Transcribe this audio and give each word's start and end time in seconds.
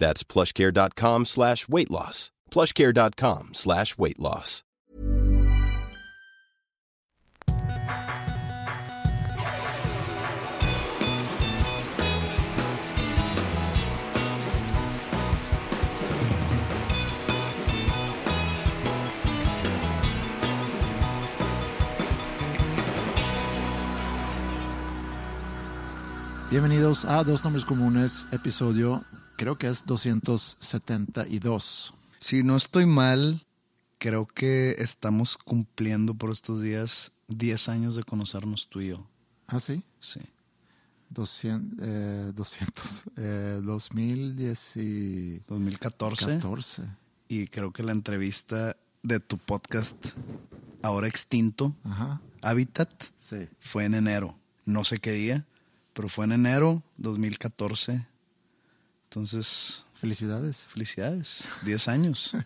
That's 0.00 0.24
plushcare.com 0.24 1.26
slash 1.26 1.68
weight 1.68 1.90
loss. 1.90 2.32
plushcare.com 2.50 3.50
slash 3.52 3.98
weight 3.98 4.18
loss. 4.18 4.64
Bienvenidos 26.50 27.04
a 27.04 27.22
Dos 27.22 27.44
Nombres 27.44 27.64
Comunes, 27.64 28.26
episodio 28.32 29.04
creo 29.40 29.56
que 29.56 29.68
es 29.68 29.86
272. 29.86 31.94
Si 32.18 32.42
no 32.42 32.56
estoy 32.56 32.84
mal, 32.84 33.46
creo 33.96 34.26
que 34.26 34.72
estamos 34.78 35.38
cumpliendo 35.38 36.12
por 36.14 36.30
estos 36.30 36.60
días 36.60 37.12
10 37.28 37.70
años 37.70 37.96
de 37.96 38.02
conocernos 38.02 38.68
tú 38.68 38.82
y 38.82 38.88
yo. 38.88 39.08
¿Ah, 39.46 39.58
sí? 39.58 39.82
Sí. 39.98 40.20
200, 41.08 41.78
eh, 41.80 42.32
200 42.34 43.04
eh, 43.16 43.60
2010 43.64 44.76
y 44.76 45.38
2014. 45.48 46.26
14. 46.26 46.82
Y 47.28 47.46
creo 47.46 47.72
que 47.72 47.82
la 47.82 47.92
entrevista 47.92 48.76
de 49.02 49.20
tu 49.20 49.38
podcast, 49.38 49.96
ahora 50.82 51.08
extinto, 51.08 51.74
Ajá. 51.84 52.20
Habitat, 52.42 52.90
Sí. 53.16 53.48
fue 53.58 53.86
en 53.86 53.94
enero. 53.94 54.38
No 54.66 54.84
sé 54.84 54.98
qué 54.98 55.12
día, 55.12 55.46
pero 55.94 56.10
fue 56.10 56.26
en 56.26 56.32
enero 56.32 56.82
2014. 56.98 58.06
Entonces, 59.10 59.82
Felicidades. 59.92 60.68
felicidades. 60.72 61.44
10 61.64 61.88
años. 61.88 62.32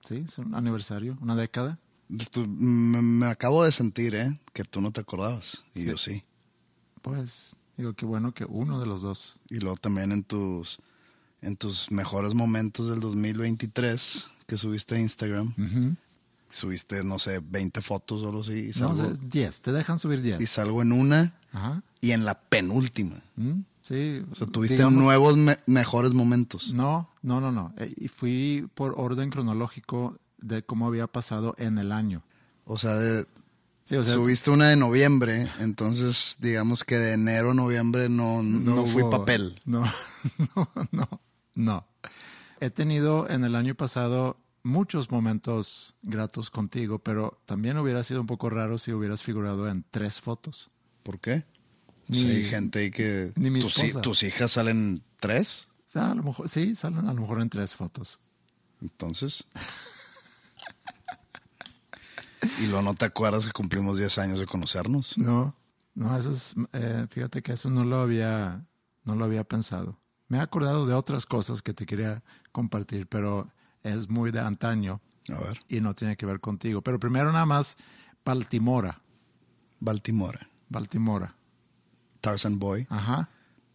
Sí, 0.00 0.24
es 0.26 0.38
un 0.38 0.54
aniversario, 0.54 1.18
una 1.20 1.36
década. 1.36 1.78
Me, 2.08 3.02
me 3.02 3.26
acabo 3.26 3.62
de 3.64 3.70
sentir, 3.72 4.14
¿eh? 4.14 4.40
Que 4.54 4.64
tú 4.64 4.80
no 4.80 4.90
te 4.90 5.00
acordabas. 5.00 5.64
Y 5.74 5.84
yo 5.84 5.98
sí. 5.98 6.22
Pues 7.02 7.56
digo 7.76 7.92
que 7.92 8.06
bueno 8.06 8.32
que 8.32 8.46
uno 8.46 8.80
de 8.80 8.86
los 8.86 9.02
dos. 9.02 9.38
Y 9.50 9.56
luego 9.58 9.76
también 9.76 10.12
en 10.12 10.22
tus, 10.24 10.78
en 11.42 11.58
tus 11.58 11.90
mejores 11.90 12.32
momentos 12.32 12.88
del 12.88 13.00
2023 13.00 14.30
que 14.46 14.56
subiste 14.56 14.94
a 14.94 14.98
Instagram, 15.00 15.54
subiste, 16.48 17.04
no 17.04 17.18
sé, 17.18 17.40
20 17.40 17.82
fotos 17.82 18.22
o 18.22 18.28
algo 18.28 18.40
así. 18.40 18.70
Y 18.74 18.80
No, 18.80 18.96
salgo, 18.96 19.02
de 19.10 19.18
10, 19.28 19.60
te 19.60 19.72
dejan 19.72 19.98
subir 19.98 20.22
10. 20.22 20.40
y 20.40 20.46
salgo 20.46 20.80
en 20.80 20.92
una 20.92 21.34
Ajá. 21.52 21.82
y 22.00 22.12
en 22.12 22.24
la 22.24 22.40
penúltima. 22.40 23.20
Mm, 23.36 23.60
Sí. 23.88 24.22
O 24.30 24.34
sea, 24.34 24.46
tuviste 24.46 24.76
digamos- 24.76 25.02
nuevos 25.02 25.36
me- 25.38 25.58
mejores 25.66 26.12
momentos. 26.12 26.74
No, 26.74 27.10
no, 27.22 27.40
no, 27.40 27.50
no. 27.50 27.72
Eh, 27.78 27.90
Y 27.96 28.08
fui 28.08 28.68
por 28.74 28.94
orden 28.98 29.30
cronológico 29.30 30.14
de 30.36 30.62
cómo 30.62 30.86
había 30.86 31.06
pasado 31.06 31.54
en 31.56 31.78
el 31.78 31.90
año. 31.92 32.22
O 32.66 32.76
sea, 32.76 32.94
de- 32.96 33.24
Sí, 33.84 33.96
o 33.96 34.02
sea, 34.04 34.12
subiste 34.14 34.50
una 34.50 34.68
de 34.68 34.76
noviembre, 34.76 35.48
entonces 35.60 36.36
digamos 36.40 36.84
que 36.84 36.98
de 36.98 37.12
enero 37.14 37.52
a 37.52 37.54
noviembre 37.54 38.10
no, 38.10 38.42
no, 38.42 38.84
fui 38.84 39.02
papel. 39.04 39.58
No, 39.64 39.82
no, 40.56 40.68
no, 40.92 41.08
no. 41.54 41.86
He 42.60 42.68
tenido 42.68 43.26
en 43.30 43.44
el 43.44 43.54
año 43.54 43.74
pasado 43.74 44.36
muchos 44.62 45.10
momentos 45.10 45.94
gratos 46.02 46.50
contigo, 46.50 46.98
pero 46.98 47.38
también 47.46 47.78
hubiera 47.78 48.02
sido 48.02 48.20
un 48.20 48.26
poco 48.26 48.50
raro 48.50 48.76
si 48.76 48.92
hubieras 48.92 49.22
figurado 49.22 49.66
en 49.70 49.82
tres 49.90 50.20
fotos. 50.20 50.68
¿Por 51.02 51.18
qué? 51.18 51.44
Ni- 52.08 52.20
Sí, 52.20 52.26
hay 52.28 52.44
gente 52.44 52.78
ahí 52.80 52.90
que... 52.90 53.32
ni 53.36 53.50
mi 53.50 53.60
tus, 53.60 54.00
tus 54.02 54.22
hijas 54.22 54.52
salen 54.52 55.02
tres, 55.20 55.68
sea, 55.86 56.10
a 56.10 56.14
lo 56.14 56.22
mejor, 56.22 56.48
sí, 56.48 56.74
salen 56.74 57.08
a 57.08 57.14
lo 57.14 57.20
mejor 57.22 57.40
en 57.40 57.48
tres 57.48 57.74
fotos. 57.74 58.20
entonces... 58.80 59.46
y 62.60 62.66
luego 62.66 62.82
no 62.82 62.94
te 62.94 63.04
acuerdas 63.04 63.46
que 63.46 63.52
cumplimos 63.52 63.98
10 63.98 64.18
años 64.18 64.40
de 64.40 64.46
conocernos. 64.46 65.18
No, 65.18 65.54
no, 65.94 66.16
eso 66.16 66.30
es, 66.30 66.54
eh, 66.72 67.06
fíjate 67.08 67.42
que 67.42 67.52
eso 67.52 67.70
no 67.70 67.84
lo 67.84 68.00
había, 68.00 68.64
no 69.04 69.14
lo 69.14 69.24
había 69.24 69.44
pensado. 69.44 69.98
Me 70.28 70.38
he 70.38 70.40
acordado 70.40 70.86
de 70.86 70.94
otras 70.94 71.26
cosas 71.26 71.62
que 71.62 71.72
te 71.74 71.86
quería 71.86 72.22
compartir, 72.52 73.06
pero 73.08 73.50
es 73.82 74.08
muy 74.08 74.30
de 74.30 74.40
antaño 74.40 75.00
A 75.28 75.38
ver, 75.40 75.58
y 75.68 75.80
no 75.80 75.94
tiene 75.94 76.16
que 76.16 76.26
ver 76.26 76.40
contigo. 76.40 76.82
Pero 76.82 77.00
primero 77.00 77.32
nada 77.32 77.46
más, 77.46 77.76
Baltimora, 78.24 78.98
Baltimore, 79.80 80.38
Baltimora. 80.68 81.34
Tarzan 82.28 82.58
Boy. 82.58 82.86
Ajá. 82.90 83.28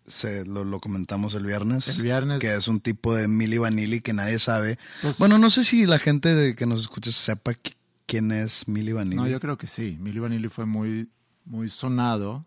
Se, 0.06 0.46
lo, 0.46 0.64
lo 0.66 0.80
comentamos 0.82 1.34
el 1.34 1.46
viernes. 1.46 1.88
El 1.88 2.02
viernes. 2.02 2.42
Que 2.42 2.54
es 2.54 2.68
un 2.68 2.80
tipo 2.82 3.16
de 3.16 3.28
Milli 3.28 3.58
Vanilli 3.58 4.02
que 4.02 4.12
nadie 4.14 4.38
sabe. 4.40 4.78
Pues- 5.02 5.18
bueno, 5.18 5.38
no 5.38 5.50
sé 5.50 5.64
si 5.64 5.86
la 5.86 5.98
gente 6.00 6.56
que 6.56 6.66
nos 6.66 6.82
escucha 6.82 7.12
sepa 7.12 7.54
qui- 7.54 7.76
quién 8.06 8.32
es 8.34 8.68
Milli 8.68 8.92
Vanilli. 8.92 9.16
No, 9.16 9.28
yo 9.28 9.40
creo 9.40 9.58
que 9.58 9.66
sí. 9.68 9.98
Milli 10.02 10.20
Vanilli 10.20 10.50
fue 10.50 10.66
muy, 10.66 11.10
muy 11.46 11.70
sonado 11.70 12.46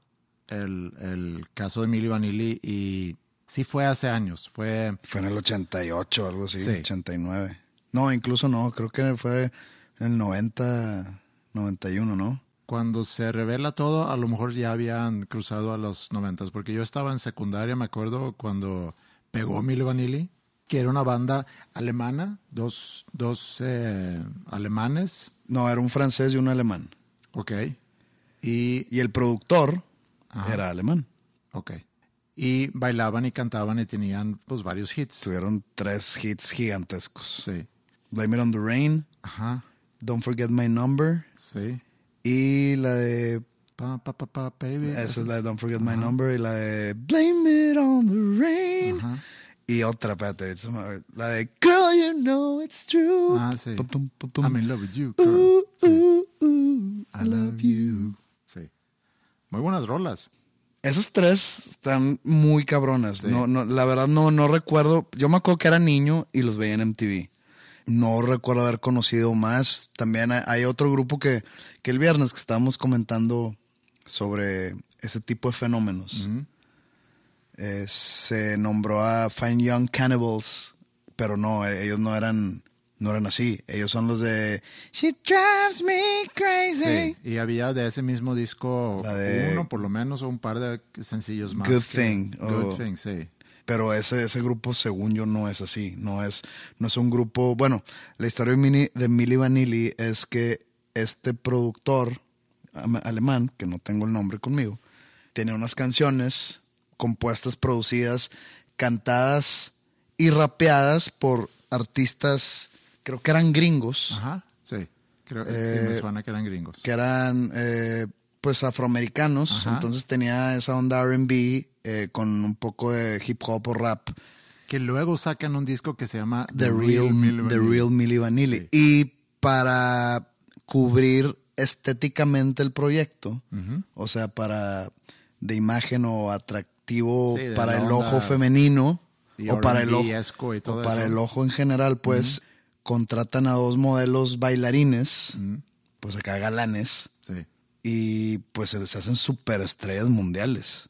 el, 0.48 0.92
el 1.00 1.46
caso 1.54 1.80
de 1.80 1.88
Milli 1.88 2.08
Vanilli 2.08 2.60
y 2.62 3.16
sí 3.46 3.64
fue 3.64 3.86
hace 3.86 4.10
años. 4.10 4.50
Fue 4.52 4.94
Fue 5.02 5.22
en 5.22 5.28
el 5.28 5.36
88 5.38 6.26
algo 6.26 6.44
así, 6.44 6.62
Sí. 6.62 6.70
89. 6.70 7.58
No, 7.92 8.12
incluso 8.12 8.48
no, 8.50 8.70
creo 8.72 8.90
que 8.90 9.16
fue 9.16 9.50
en 9.98 10.06
el 10.08 10.18
90, 10.18 11.20
91, 11.54 12.16
¿no? 12.16 12.42
Cuando 12.66 13.04
se 13.04 13.30
revela 13.32 13.72
todo, 13.72 14.10
a 14.10 14.16
lo 14.16 14.26
mejor 14.28 14.52
ya 14.52 14.72
habían 14.72 15.22
cruzado 15.24 15.72
a 15.72 15.76
los 15.78 16.12
noventas, 16.12 16.50
porque 16.50 16.72
yo 16.72 16.82
estaba 16.82 17.12
en 17.12 17.18
secundaria, 17.18 17.76
me 17.76 17.84
acuerdo, 17.84 18.32
cuando 18.32 18.94
pegó 19.30 19.62
Milli 19.62 19.82
Vanilli, 19.82 20.30
que 20.66 20.80
era 20.80 20.90
una 20.90 21.02
banda 21.04 21.46
alemana, 21.74 22.38
dos, 22.50 23.04
dos 23.12 23.58
eh, 23.60 24.20
alemanes, 24.50 25.32
No, 25.46 25.70
era 25.70 25.80
un 25.80 25.90
francés 25.90 26.34
y 26.34 26.38
un 26.38 26.48
alemán. 26.48 26.90
ok, 27.32 27.52
y, 28.42 28.86
Y 28.90 29.00
el 29.00 29.10
productor 29.10 29.82
era 30.52 30.68
alemán. 30.70 31.06
ok, 31.52 31.70
y 32.34 32.66
bailaban 32.74 33.24
y 33.26 33.30
cantaban 33.32 33.78
y 33.78 33.86
tenían 33.86 34.40
pues 34.46 34.62
varios 34.62 34.96
hits, 34.98 35.20
Tuvieron 35.20 35.62
tres 35.76 36.22
hits 36.24 36.50
gigantescos. 36.50 37.42
sí, 37.44 37.66
Blame 38.10 38.36
It 38.36 38.42
on 38.42 38.50
the 38.52 38.58
Rain, 38.58 39.06
ajá, 39.22 39.64
Don't 40.00 40.22
Forget 40.24 40.50
My 40.50 40.68
Number. 40.68 41.24
Sí, 41.34 41.80
y 42.28 42.76
la 42.76 42.94
de... 42.94 43.42
pa, 43.76 43.98
pa, 43.98 44.12
pa, 44.12 44.26
pa, 44.26 44.52
baby, 44.58 44.88
Esa 44.88 45.20
es 45.20 45.26
la 45.26 45.36
de 45.36 45.42
Don't 45.42 45.60
Forget 45.60 45.80
My 45.80 45.96
Number 45.96 46.34
y 46.34 46.38
la 46.38 46.52
de 46.54 46.94
Blame 46.94 47.70
It 47.70 47.76
on 47.76 48.06
the 48.08 48.40
Rain. 48.42 48.96
Ajá. 48.98 49.18
Y 49.68 49.82
otra, 49.82 50.12
espérate, 50.12 50.54
la 51.14 51.28
de 51.28 51.48
Girl, 51.60 51.94
you 51.96 52.22
know 52.22 52.60
it's 52.62 52.86
true. 52.86 53.36
Ah, 53.38 53.54
sí. 53.56 53.74
Pum, 53.76 53.86
pum, 53.86 54.10
pum, 54.16 54.30
pum. 54.30 54.44
I'm 54.44 54.56
in 54.56 54.68
love 54.68 54.80
with 54.80 54.92
you, 54.94 55.12
girl. 55.16 55.28
Ooh, 55.28 55.64
Sí. 55.76 55.86
ooh, 55.88 56.26
ooh, 56.42 57.04
I 57.14 57.24
love 57.24 57.60
you. 57.60 58.14
Sí. 58.44 58.70
Muy 59.50 59.60
buenas 59.60 59.86
rolas. 59.88 60.30
Esas 60.82 61.10
tres 61.10 61.66
están 61.66 62.20
muy 62.22 62.64
cabronas. 62.64 63.24
No, 63.24 63.48
no, 63.48 63.64
la 63.64 63.84
verdad 63.84 64.06
no, 64.06 64.30
no 64.30 64.46
recuerdo. 64.46 65.08
Yo 65.16 65.28
me 65.28 65.36
acuerdo 65.38 65.58
que 65.58 65.66
era 65.68 65.80
niño 65.80 66.28
y 66.32 66.42
los 66.42 66.56
veía 66.56 66.74
en 66.74 66.82
MTV. 66.90 67.28
No 67.86 68.20
recuerdo 68.20 68.62
haber 68.62 68.80
conocido 68.80 69.32
más. 69.34 69.90
También 69.96 70.32
hay- 70.32 70.64
otro 70.64 70.90
grupo 70.90 71.18
que, 71.18 71.42
que 71.82 71.90
el 71.92 71.98
viernes 71.98 72.32
que 72.32 72.40
estábamos 72.40 72.78
comentando 72.78 73.56
sobre 74.04 74.74
ese 75.00 75.20
tipo 75.20 75.48
de 75.48 75.56
fenómenos. 75.56 76.28
Eh, 77.58 77.84
se 77.88 78.58
nombró 78.58 79.02
a 79.02 79.30
Fine 79.30 79.62
Young 79.62 79.88
Cannibals, 79.90 80.74
pero 81.16 81.36
no, 81.36 81.66
eh, 81.66 81.84
ellos 81.84 81.98
no 81.98 82.14
eran 82.14 82.62
no 82.98 83.10
eran 83.10 83.26
así. 83.26 83.60
Ellos 83.66 83.90
son 83.90 84.08
los 84.08 84.20
de 84.20 84.62
She 84.92 85.12
drives 85.24 85.82
me 85.82 86.00
crazy. 86.34 87.14
Sí, 87.22 87.30
y 87.30 87.36
había 87.38 87.72
de 87.74 87.86
ese 87.86 88.02
mismo 88.02 88.34
disco 88.34 89.02
de- 89.04 89.50
uno 89.52 89.68
por 89.68 89.80
lo 89.80 89.88
menos 89.90 90.22
o 90.22 90.28
un 90.28 90.38
par 90.38 90.58
de 90.58 90.80
sencillos 91.02 91.54
más. 91.54 91.68
Good 91.68 91.82
que- 91.82 91.98
Thing, 92.02 92.30
Good 92.38 92.72
o- 92.72 92.76
Thing, 92.76 92.96
sí. 92.96 93.28
Pero 93.66 93.92
ese, 93.92 94.22
ese 94.24 94.40
grupo, 94.40 94.72
según 94.72 95.14
yo, 95.14 95.26
no 95.26 95.48
es 95.48 95.60
así. 95.60 95.94
No 95.98 96.24
es, 96.24 96.42
no 96.78 96.86
es 96.86 96.96
un 96.96 97.10
grupo. 97.10 97.54
Bueno, 97.56 97.82
la 98.16 98.26
historia 98.26 98.52
de, 98.52 98.56
Mini, 98.56 98.88
de 98.94 99.08
Milli 99.08 99.36
Vanilli 99.36 99.92
es 99.98 100.24
que 100.24 100.58
este 100.94 101.34
productor 101.34 102.22
alemán, 103.02 103.50
que 103.58 103.66
no 103.66 103.78
tengo 103.78 104.06
el 104.06 104.12
nombre 104.12 104.38
conmigo, 104.38 104.78
tiene 105.32 105.52
unas 105.52 105.74
canciones 105.74 106.62
compuestas, 106.96 107.56
producidas, 107.56 108.30
cantadas 108.76 109.72
y 110.16 110.30
rapeadas 110.30 111.10
por 111.10 111.50
artistas, 111.70 112.70
creo 113.02 113.20
que 113.20 113.30
eran 113.30 113.52
gringos, 113.52 114.12
Ajá, 114.18 114.44
sí. 114.62 114.88
Creo 115.24 115.44
que 115.44 115.50
sí 115.50 115.56
me 115.84 115.90
Eh, 115.90 115.98
suena 116.00 116.22
que 116.22 116.30
eran 116.30 116.44
gringos. 116.44 116.80
que 116.82 116.90
eran 116.92 117.50
eh, 117.54 118.06
pues 118.46 118.62
afroamericanos. 118.62 119.66
Ajá. 119.66 119.74
Entonces 119.74 120.06
tenía 120.06 120.54
esa 120.54 120.76
onda 120.76 121.04
RB 121.04 121.66
eh, 121.82 122.08
con 122.12 122.44
un 122.44 122.54
poco 122.54 122.92
de 122.92 123.20
hip 123.26 123.42
hop 123.44 123.66
o 123.66 123.74
rap. 123.74 124.08
Que 124.68 124.78
luego 124.78 125.16
sacan 125.16 125.56
un 125.56 125.64
disco 125.64 125.96
que 125.96 126.06
se 126.06 126.18
llama 126.18 126.46
The 126.56 126.70
Real, 126.70 127.12
Milli 127.12 127.42
The. 127.48 127.58
Real 127.58 127.90
Milli 127.90 128.18
Vanilli. 128.18 128.68
Y 128.70 129.06
para 129.40 130.28
cubrir 130.64 131.36
estéticamente 131.56 132.62
el 132.62 132.70
proyecto, 132.70 133.42
o 133.94 134.06
sea, 134.06 134.28
para 134.28 134.90
de 135.40 135.56
imagen 135.56 136.04
o 136.04 136.30
atractivo 136.30 137.34
Sí, 137.36 137.46
para 137.56 137.82
el 137.82 137.90
ojo 137.90 138.20
femenino 138.20 139.00
y 139.38 139.48
o 139.48 139.60
para 139.60 139.82
el 139.82 139.92
ojo, 139.92 140.04
R&B-esco 140.04 140.54
y 140.54 140.60
todo 140.60 140.82
o 140.82 140.84
para 140.84 141.00
eso. 141.00 141.12
el 141.12 141.18
ojo 141.18 141.42
en 141.42 141.50
general, 141.50 141.98
pues 141.98 142.42
contratan 142.84 143.48
a 143.48 143.54
dos 143.54 143.76
modelos 143.76 144.38
bailarines, 144.38 145.36
pues 145.98 146.14
acá 146.14 146.38
galanes. 146.38 147.10
Y 147.88 148.38
pues 148.50 148.70
se 148.70 148.84
se 148.84 148.98
hacen 148.98 149.14
superestrellas 149.14 150.08
mundiales. 150.08 150.88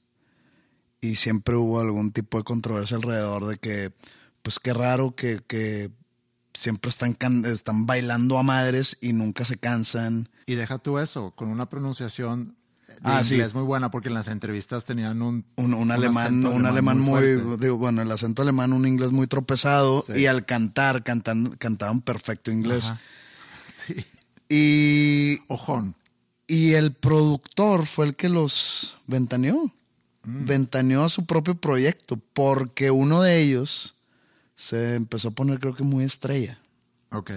Y 1.02 1.16
siempre 1.16 1.54
hubo 1.54 1.78
algún 1.78 2.10
tipo 2.10 2.38
de 2.38 2.44
controversia 2.44 2.96
alrededor 2.96 3.44
de 3.46 3.58
que, 3.58 3.92
pues 4.40 4.58
qué 4.58 4.72
raro 4.72 5.14
que, 5.14 5.42
que 5.46 5.90
siempre 6.54 6.88
están, 6.88 7.14
están 7.44 7.84
bailando 7.84 8.38
a 8.38 8.42
madres 8.42 8.96
y 9.02 9.12
nunca 9.12 9.44
se 9.44 9.58
cansan. 9.58 10.30
Y 10.46 10.54
deja 10.54 10.78
tú 10.78 10.98
eso, 10.98 11.32
con 11.32 11.48
una 11.48 11.68
pronunciación 11.68 12.56
de 12.86 12.94
Ah, 13.02 13.22
sí. 13.22 13.34
inglés 13.34 13.52
muy 13.52 13.64
buena, 13.64 13.90
porque 13.90 14.08
en 14.08 14.14
las 14.14 14.28
entrevistas 14.28 14.86
tenían 14.86 15.20
un, 15.20 15.44
Un, 15.56 15.74
un 15.74 15.90
alemán, 15.90 16.46
un 16.46 16.64
alemán 16.64 16.98
muy, 16.98 17.24
digo, 17.60 17.76
bueno, 17.76 18.00
el 18.00 18.10
acento 18.10 18.40
alemán, 18.40 18.72
un 18.72 18.86
inglés 18.86 19.12
muy 19.12 19.26
tropezado, 19.26 20.02
Sí. 20.06 20.20
y 20.20 20.26
al 20.26 20.46
cantar, 20.46 21.04
cantan, 21.04 21.56
cantaban 21.58 22.00
perfecto 22.00 22.50
inglés. 22.50 22.86
Ajá. 22.86 23.00
Sí. 23.86 23.94
Y, 24.48 25.38
Ojón. 25.48 25.94
Y 26.46 26.72
el 26.74 26.92
productor 26.92 27.86
fue 27.86 28.06
el 28.06 28.14
que 28.16 28.28
los 28.28 28.98
ventaneó. 29.06 29.72
Ventaneó 30.28 31.04
a 31.04 31.08
su 31.08 31.24
propio 31.24 31.54
proyecto, 31.60 32.20
porque 32.32 32.90
uno 32.90 33.22
de 33.22 33.40
ellos 33.40 33.94
se 34.56 34.96
empezó 34.96 35.28
a 35.28 35.30
poner, 35.30 35.60
creo 35.60 35.74
que 35.74 35.84
muy 35.84 36.04
estrella. 36.04 36.58
Ok. 37.12 37.30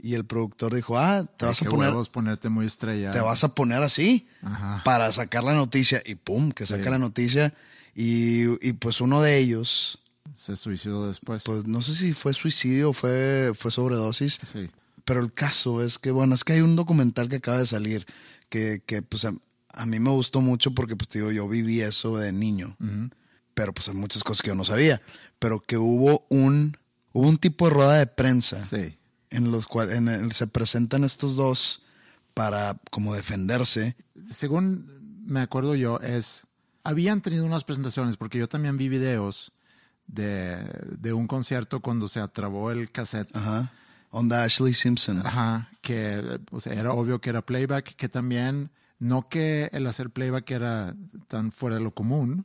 Y 0.00 0.14
el 0.14 0.24
productor 0.24 0.74
dijo, 0.74 0.98
ah, 0.98 1.24
te 1.36 1.46
vas 1.46 1.62
a 1.62 1.66
poner, 1.66 1.92
ponerte 2.10 2.48
muy 2.48 2.66
estrella. 2.66 3.12
te 3.12 3.20
vas 3.20 3.44
a 3.44 3.54
poner 3.54 3.80
así 3.84 4.26
Ajá. 4.42 4.82
para 4.84 5.12
sacar 5.12 5.44
la 5.44 5.54
noticia. 5.54 6.02
Y 6.04 6.16
pum, 6.16 6.50
que 6.50 6.66
Sí. 6.66 6.74
saca 6.74 6.90
la 6.90 6.98
noticia. 6.98 7.54
Y, 7.94 8.44
y 8.66 8.72
pues 8.72 9.00
uno 9.00 9.22
de 9.22 9.38
ellos, 9.38 10.00
Se 10.34 10.56
suicidó 10.56 11.06
después. 11.06 11.44
pues 11.44 11.64
no 11.66 11.80
sé 11.82 11.94
si 11.94 12.12
fue 12.12 12.34
suicidio 12.34 12.90
o 12.90 12.92
fue, 12.92 13.52
fue 13.54 13.70
sobredosis. 13.70 14.40
sí. 14.44 14.68
Pero 15.04 15.20
el 15.20 15.32
caso 15.32 15.82
es 15.82 15.98
que, 15.98 16.10
bueno, 16.10 16.34
es 16.34 16.44
que 16.44 16.52
hay 16.54 16.60
un 16.60 16.76
documental 16.76 17.28
que 17.28 17.36
acaba 17.36 17.58
de 17.58 17.66
salir 17.66 18.06
que, 18.48 18.82
que 18.86 19.02
pues 19.02 19.24
a, 19.24 19.32
a 19.74 19.86
mí 19.86 19.98
me 19.98 20.10
gustó 20.10 20.40
mucho 20.40 20.72
porque, 20.74 20.94
pues 20.96 21.08
digo, 21.10 21.30
yo 21.32 21.48
viví 21.48 21.80
eso 21.80 22.16
de 22.16 22.32
niño. 22.32 22.76
Pero 23.54 23.72
pues 23.74 23.88
hay 23.88 23.94
muchas 23.94 24.22
cosas 24.24 24.42
que 24.42 24.48
yo 24.48 24.54
no 24.54 24.64
sabía. 24.64 25.02
Pero 25.38 25.60
que 25.60 25.76
hubo 25.78 26.24
un, 26.30 26.76
hubo 27.12 27.28
un 27.28 27.38
tipo 27.38 27.66
de 27.68 27.74
rueda 27.74 27.94
de 27.98 28.06
prensa 28.06 28.62
Sí. 28.64 28.96
en 29.30 29.50
los 29.50 29.66
cuales 29.66 29.96
en 29.96 30.08
el- 30.08 30.32
se 30.32 30.46
presentan 30.46 31.04
estos 31.04 31.36
dos 31.36 31.82
para 32.34 32.78
como 32.90 33.14
defenderse. 33.14 33.96
Según 34.30 35.22
me 35.26 35.40
acuerdo 35.40 35.74
yo, 35.74 35.98
es. 36.00 36.46
Habían 36.84 37.20
tenido 37.20 37.44
unas 37.44 37.62
presentaciones, 37.64 38.16
porque 38.16 38.38
yo 38.38 38.48
también 38.48 38.76
vi 38.76 38.88
videos 38.88 39.52
de, 40.06 40.56
de 40.98 41.12
un 41.12 41.26
concierto 41.28 41.80
cuando 41.80 42.08
se 42.08 42.18
atrabó 42.20 42.70
el 42.72 42.90
cassette. 42.90 43.34
Ajá. 43.36 43.72
Onda 44.14 44.44
Ashley 44.44 44.72
Simpson. 44.74 45.18
Ajá, 45.26 45.68
que 45.80 46.22
o 46.50 46.60
sea, 46.60 46.74
era 46.74 46.92
obvio 46.92 47.20
que 47.20 47.30
era 47.30 47.42
playback, 47.42 47.96
que 47.96 48.08
también, 48.08 48.70
no 48.98 49.26
que 49.28 49.68
el 49.72 49.86
hacer 49.86 50.10
playback 50.10 50.48
era 50.50 50.94
tan 51.28 51.50
fuera 51.50 51.76
de 51.76 51.82
lo 51.82 51.92
común, 51.92 52.44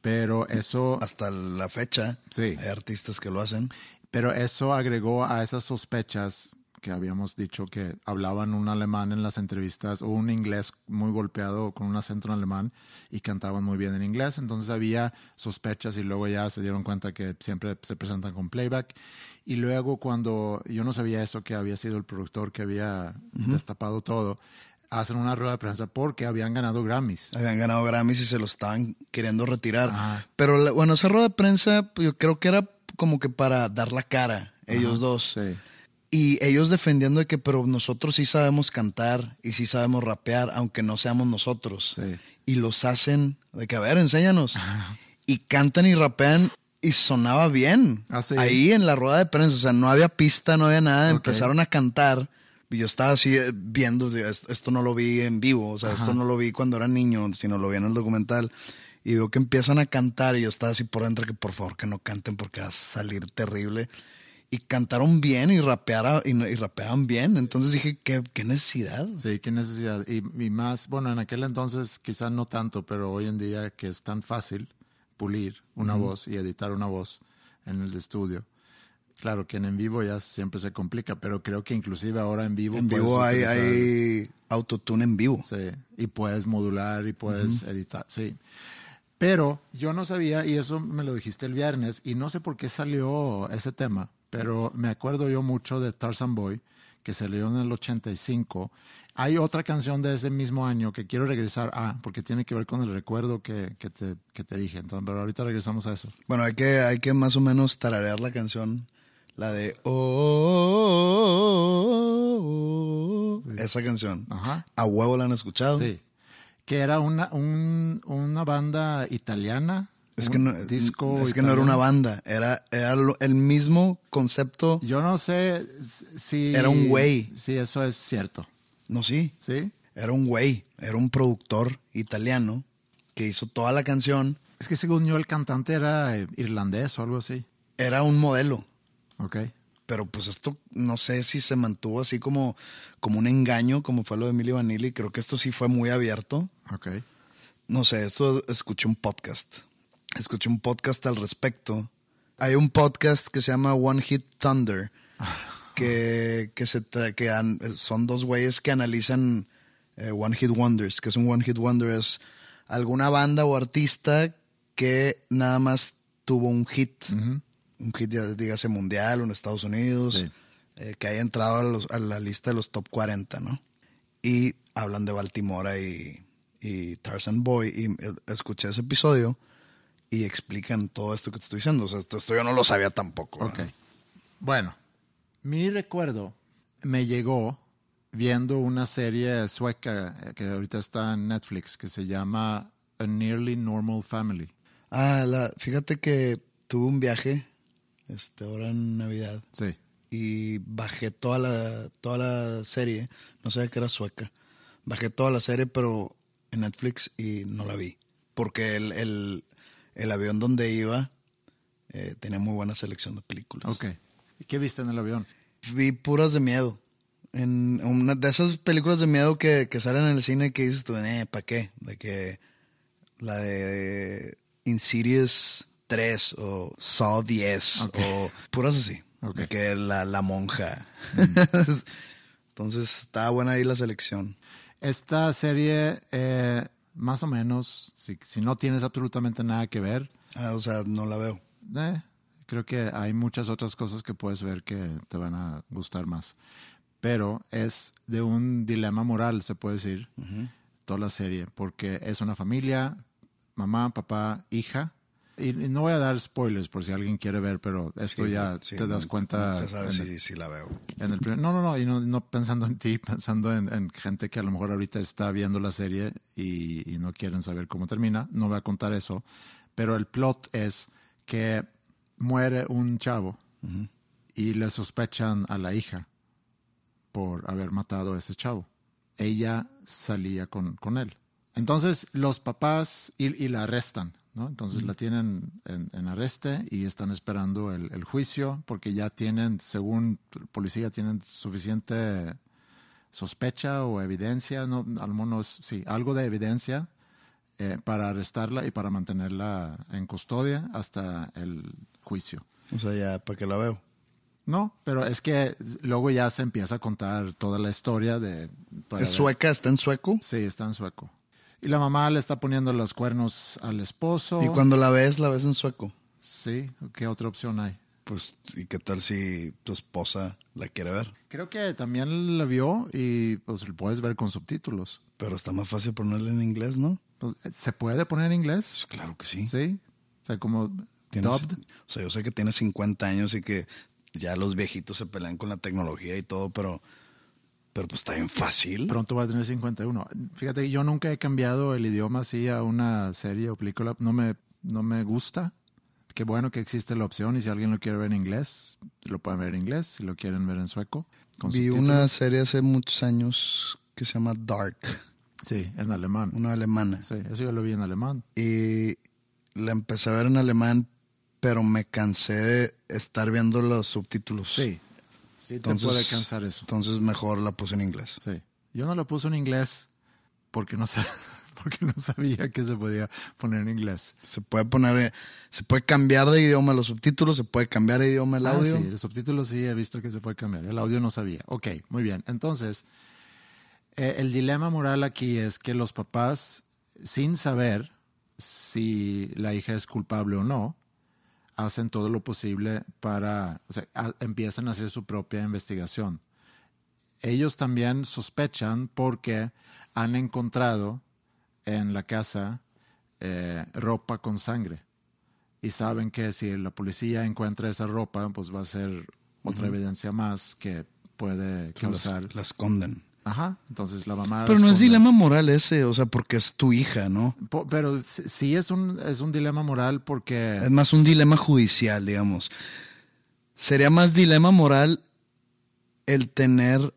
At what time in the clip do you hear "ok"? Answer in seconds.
51.10-51.16, 139.18-139.36, 146.72-146.88, 183.44-183.60, 213.68-213.86, 381.46-381.68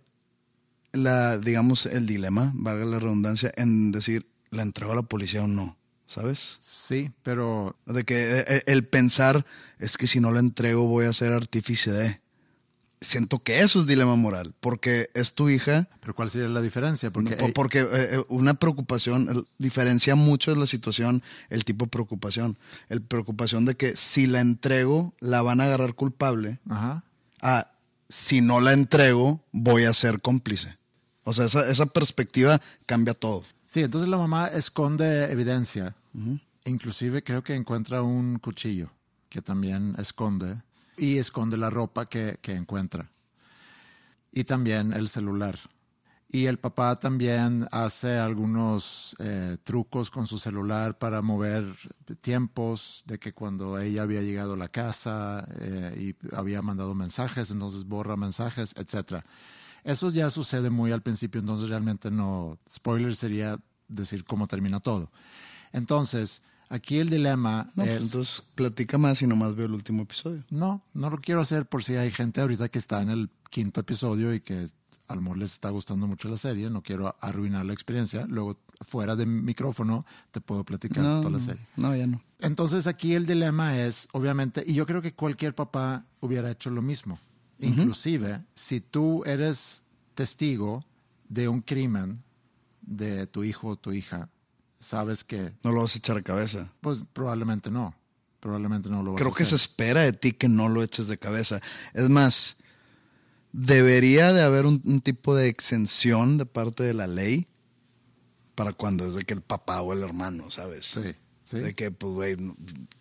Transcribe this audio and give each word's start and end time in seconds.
la, 0.94 1.38
digamos, 1.38 1.86
el 1.86 2.06
dilema, 2.06 2.52
valga 2.56 2.86
la 2.86 3.00
redundancia, 3.00 3.52
en 3.56 3.92
decir, 3.92 4.26
¿la 4.50 4.62
entrego 4.62 4.94
a 4.94 4.96
la 4.96 5.02
policía 5.02 5.44
o 5.44 5.48
no? 5.48 5.78
¿Sabes? 6.06 6.58
Sí, 6.60 7.12
pero... 7.24 7.76
De 7.86 8.04
que 8.04 8.40
eh, 8.40 8.46
eh, 8.48 8.64
el 8.68 8.86
pensar 8.86 9.46
es 9.80 9.98
que 9.98 10.08
si 10.08 10.20
no 10.20 10.32
la 10.32 10.40
entrego 10.40 10.86
voy 10.88 11.06
a 11.06 11.14
ser 11.14 11.34
artífice 11.34 11.92
de... 11.92 12.22
siento 13.02 13.40
que 13.40 13.62
eso 13.62 13.80
es 13.80 13.88
dilema 13.88 14.16
moral, 14.16 14.54
porque 14.60 15.10
es 15.16 15.34
tu 15.34 15.50
hija. 15.50 15.90
Pero 16.00 16.14
¿cuál 16.14 16.30
sería 16.30 16.48
la 16.48 16.62
diferencia? 16.62 17.12
Porque, 17.12 17.36
porque 17.54 17.80
eh, 17.80 17.88
eh, 17.92 18.24
una 18.30 18.54
preocupación 18.54 19.46
diferencia 19.58 20.16
mucho 20.16 20.56
la 20.56 20.68
situación, 20.68 21.24
el 21.50 21.66
tipo 21.66 21.86
de 21.86 21.90
preocupación. 21.90 22.58
El 22.90 23.02
preocupación 23.02 23.66
de 23.66 23.76
que 23.76 23.96
si 23.96 24.28
la 24.28 24.40
entrego, 24.40 25.14
la 25.20 25.42
van 25.42 25.60
a 25.60 25.66
agarrar 25.66 25.96
culpable. 25.96 26.60
Ajá. 26.70 27.04
A 27.42 27.68
si 28.08 28.42
no 28.42 28.62
la 28.62 28.74
entrego, 28.74 29.44
voy 29.52 29.86
a 29.86 29.94
ser 29.94 30.22
cómplice. 30.22 30.78
O 31.24 31.34
sea, 31.34 31.46
esa, 31.46 31.70
esa 31.70 31.86
perspectiva 31.86 32.62
cambia 32.86 33.14
todo. 33.14 33.44
Sí, 33.66 33.82
entonces 33.82 34.10
la 34.10 34.18
mamá 34.18 34.48
esconde 34.48 35.32
evidencia. 35.32 35.96
Inclusive 36.66 37.24
creo 37.24 37.42
que 37.44 37.56
encuentra 37.56 38.04
un 38.04 38.38
cuchillo 38.38 38.92
que 39.30 39.42
también 39.42 39.96
esconde 39.98 40.62
y 41.02 41.18
esconde 41.18 41.58
la 41.58 41.72
ropa 41.72 42.06
que, 42.06 42.38
encuentra. 42.46 43.10
Y 44.32 44.44
también 44.44 44.94
el 44.94 45.10
celular. 45.10 45.58
Y 46.30 46.46
el 46.46 46.60
papá 46.60 47.00
también 47.00 47.68
hace 47.72 48.20
algunos 48.20 49.16
eh, 49.18 49.58
trucos 49.64 50.12
con 50.12 50.28
su 50.28 50.38
celular 50.38 51.00
para 51.00 51.24
mover 51.24 51.66
tiempos 52.22 53.04
de 53.08 53.18
que 53.18 53.34
cuando 53.34 53.80
ella 53.80 54.04
había 54.04 54.22
llegado 54.22 54.54
a 54.54 54.58
la 54.58 54.68
casa 54.68 55.44
eh, 55.60 56.14
y 56.22 56.36
había 56.36 56.62
mandado 56.62 56.94
mensajes, 56.94 57.50
entonces 57.50 57.86
borra 57.86 58.16
mensajes, 58.16 58.76
etc. 58.78 59.24
Eso 59.84 60.12
ya 60.12 60.30
sucede 60.30 60.70
muy 60.70 60.92
al 60.92 61.02
principio, 61.02 61.40
entonces 61.42 61.70
realmente 61.70 62.12
no, 62.12 62.60
spoiler 62.70 63.16
sería 63.16 63.58
decir 63.88 64.24
cómo 64.24 64.46
termina 64.46 64.80
todo. 64.80 65.10
Entonces, 65.74 66.44
Aquí 66.72 67.00
el 67.00 67.10
dilema 67.10 67.70
no, 67.76 67.84
pues 67.84 67.90
es... 67.90 68.02
entonces 68.02 68.44
platica 68.56 68.98
más 68.98 69.22
y 69.22 69.28
nomás 69.28 69.56
veo 69.56 69.66
el 69.66 69.74
último 69.74 70.04
episodio. 70.04 70.42
No, 70.50 70.82
no 70.94 71.10
lo 71.10 71.18
quiero 71.18 71.42
hacer 71.42 71.66
por 71.66 71.84
si 71.84 71.96
hay 71.96 72.12
gente 72.12 72.40
ahorita 72.40 72.70
que 72.70 72.80
está 72.80 73.02
en 73.02 73.10
el 73.10 73.30
quinto 73.50 73.82
episodio 73.82 74.34
y 74.34 74.40
que 74.40 74.70
a 75.10 75.16
lo 75.16 75.22
mejor 75.22 75.38
les 75.40 75.52
está 75.52 75.70
gustando 75.70 76.08
mucho 76.08 76.30
la 76.30 76.38
serie. 76.38 76.70
No 76.70 76.82
quiero 76.82 77.14
arruinar 77.20 77.66
la 77.66 77.74
experiencia. 77.74 78.26
Luego, 78.26 78.58
fuera 78.80 79.18
de 79.18 79.26
micrófono, 79.26 80.06
te 80.32 80.40
puedo 80.40 80.64
platicar 80.64 81.04
toda 81.04 81.30
la 81.30 81.42
serie. 81.42 81.62
No, 81.76 81.94
ya 81.94 82.08
no. 82.08 82.24
Entonces 82.40 82.88
aquí 82.88 83.16
el 83.16 83.26
dilema 83.26 83.78
es, 83.78 84.08
obviamente, 84.14 84.64
y 84.66 84.74
yo 84.74 84.86
creo 84.86 85.02
que 85.02 85.14
cualquier 85.14 85.54
papá 85.54 86.06
hubiera 86.22 86.50
hecho 86.50 86.70
lo 86.70 86.82
mismo. 86.82 87.20
Inclusive, 87.60 88.40
si 88.54 88.80
tú 88.80 89.24
eres 89.26 89.84
testigo 90.16 90.86
de 91.28 91.50
un 91.50 91.62
crimen 91.62 92.24
de 92.82 93.28
tu 93.28 93.44
hijo 93.44 93.68
o 93.68 93.76
tu 93.76 93.92
hija, 93.92 94.30
sabes 94.82 95.24
que... 95.24 95.54
No 95.64 95.72
lo 95.72 95.82
vas 95.82 95.96
a 95.96 96.00
echar 96.00 96.18
a 96.18 96.22
cabeza. 96.22 96.74
Pues 96.82 97.04
probablemente 97.14 97.72
no. 97.72 97.96
Probablemente 98.40 98.90
no 98.90 99.04
lo 99.04 99.14
vas 99.14 99.22
Creo 99.22 99.32
a 99.32 99.36
que 99.36 99.46
se 99.46 99.56
espera 99.56 100.02
de 100.02 100.14
ti 100.14 100.34
que 100.34 100.50
no 100.50 100.68
lo 100.68 100.84
eches 100.84 101.08
de 101.08 101.18
cabeza. 101.18 101.62
Es 101.94 102.10
más, 102.10 102.58
debería 103.54 104.34
de 104.34 104.42
haber 104.42 104.66
un, 104.66 105.02
tipo 105.02 105.36
de 105.36 105.48
exención 105.48 106.38
de 106.38 106.46
parte 106.46 106.84
de 106.84 106.94
la 106.94 107.08
ley 107.08 107.48
para 108.56 108.74
cuando 108.74 109.06
es 109.06 109.16
de 109.16 109.24
que 109.24 109.34
el 109.34 109.42
papá 109.42 109.82
o 109.82 109.94
el 109.94 110.04
hermano, 110.04 110.50
¿sabes? 110.50 110.86
Sí, 110.86 111.16
sí. 111.44 111.60
De 111.60 111.74
que, 111.74 111.92
pues, 111.92 112.14
güey, 112.14 112.38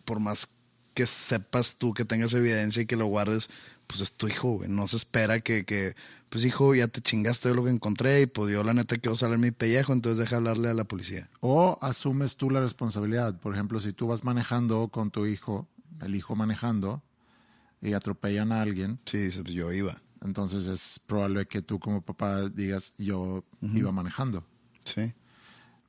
por 0.05 0.21
más 0.21 0.47
que 0.95 1.07
sepas 1.07 1.77
tú 1.77 1.95
que 1.95 2.05
tengas 2.05 2.35
evidencia 2.35 2.83
y 2.83 2.87
que 2.87 2.97
lo 2.97 3.07
guardes, 3.07 3.49
pues 3.91 4.03
es 4.03 4.13
tu 4.13 4.29
hijo, 4.29 4.53
güey. 4.53 4.71
No 4.71 4.87
se 4.87 4.97
espera 4.97 5.41
que, 5.41 5.65
que, 5.65 5.97
pues 6.29 6.45
hijo, 6.45 6.77
ya 6.77 6.87
te 6.87 7.01
chingaste 7.01 7.49
de 7.49 7.57
lo 7.57 7.65
que 7.65 7.71
encontré 7.71 8.23
y 8.23 8.27
pues 8.27 8.53
yo 8.53 8.63
la 8.63 8.73
neta 8.73 8.97
quiero 8.99 9.17
salir 9.17 9.39
mi 9.39 9.51
pellejo, 9.51 9.93
entonces 9.93 10.21
deja 10.21 10.37
hablarle 10.37 10.69
a 10.69 10.75
la 10.75 10.85
policía. 10.85 11.29
O 11.41 11.77
asumes 11.83 12.37
tú 12.37 12.51
la 12.51 12.61
responsabilidad. 12.61 13.41
Por 13.41 13.53
ejemplo, 13.53 13.81
si 13.81 13.93
tú 13.93 14.07
vas 14.07 14.23
manejando 14.23 14.87
con 14.89 15.11
tu 15.11 15.27
hijo, 15.27 15.67
el 16.03 16.15
hijo 16.15 16.37
manejando, 16.37 17.03
y 17.83 17.95
atropellan 17.95 18.53
a 18.53 18.63
alguien. 18.63 19.01
Sí, 19.07 19.19
dices, 19.19 19.43
pues 19.43 19.55
yo 19.55 19.73
iba. 19.73 20.01
Entonces 20.23 20.69
es 20.69 21.01
probable 21.05 21.47
que 21.47 21.61
tú 21.61 21.81
como 21.81 22.01
papá 22.01 22.49
digas, 22.49 22.93
yo 22.97 23.43
iba 23.61 23.91
manejando. 23.91 24.45
Sí. 24.85 25.13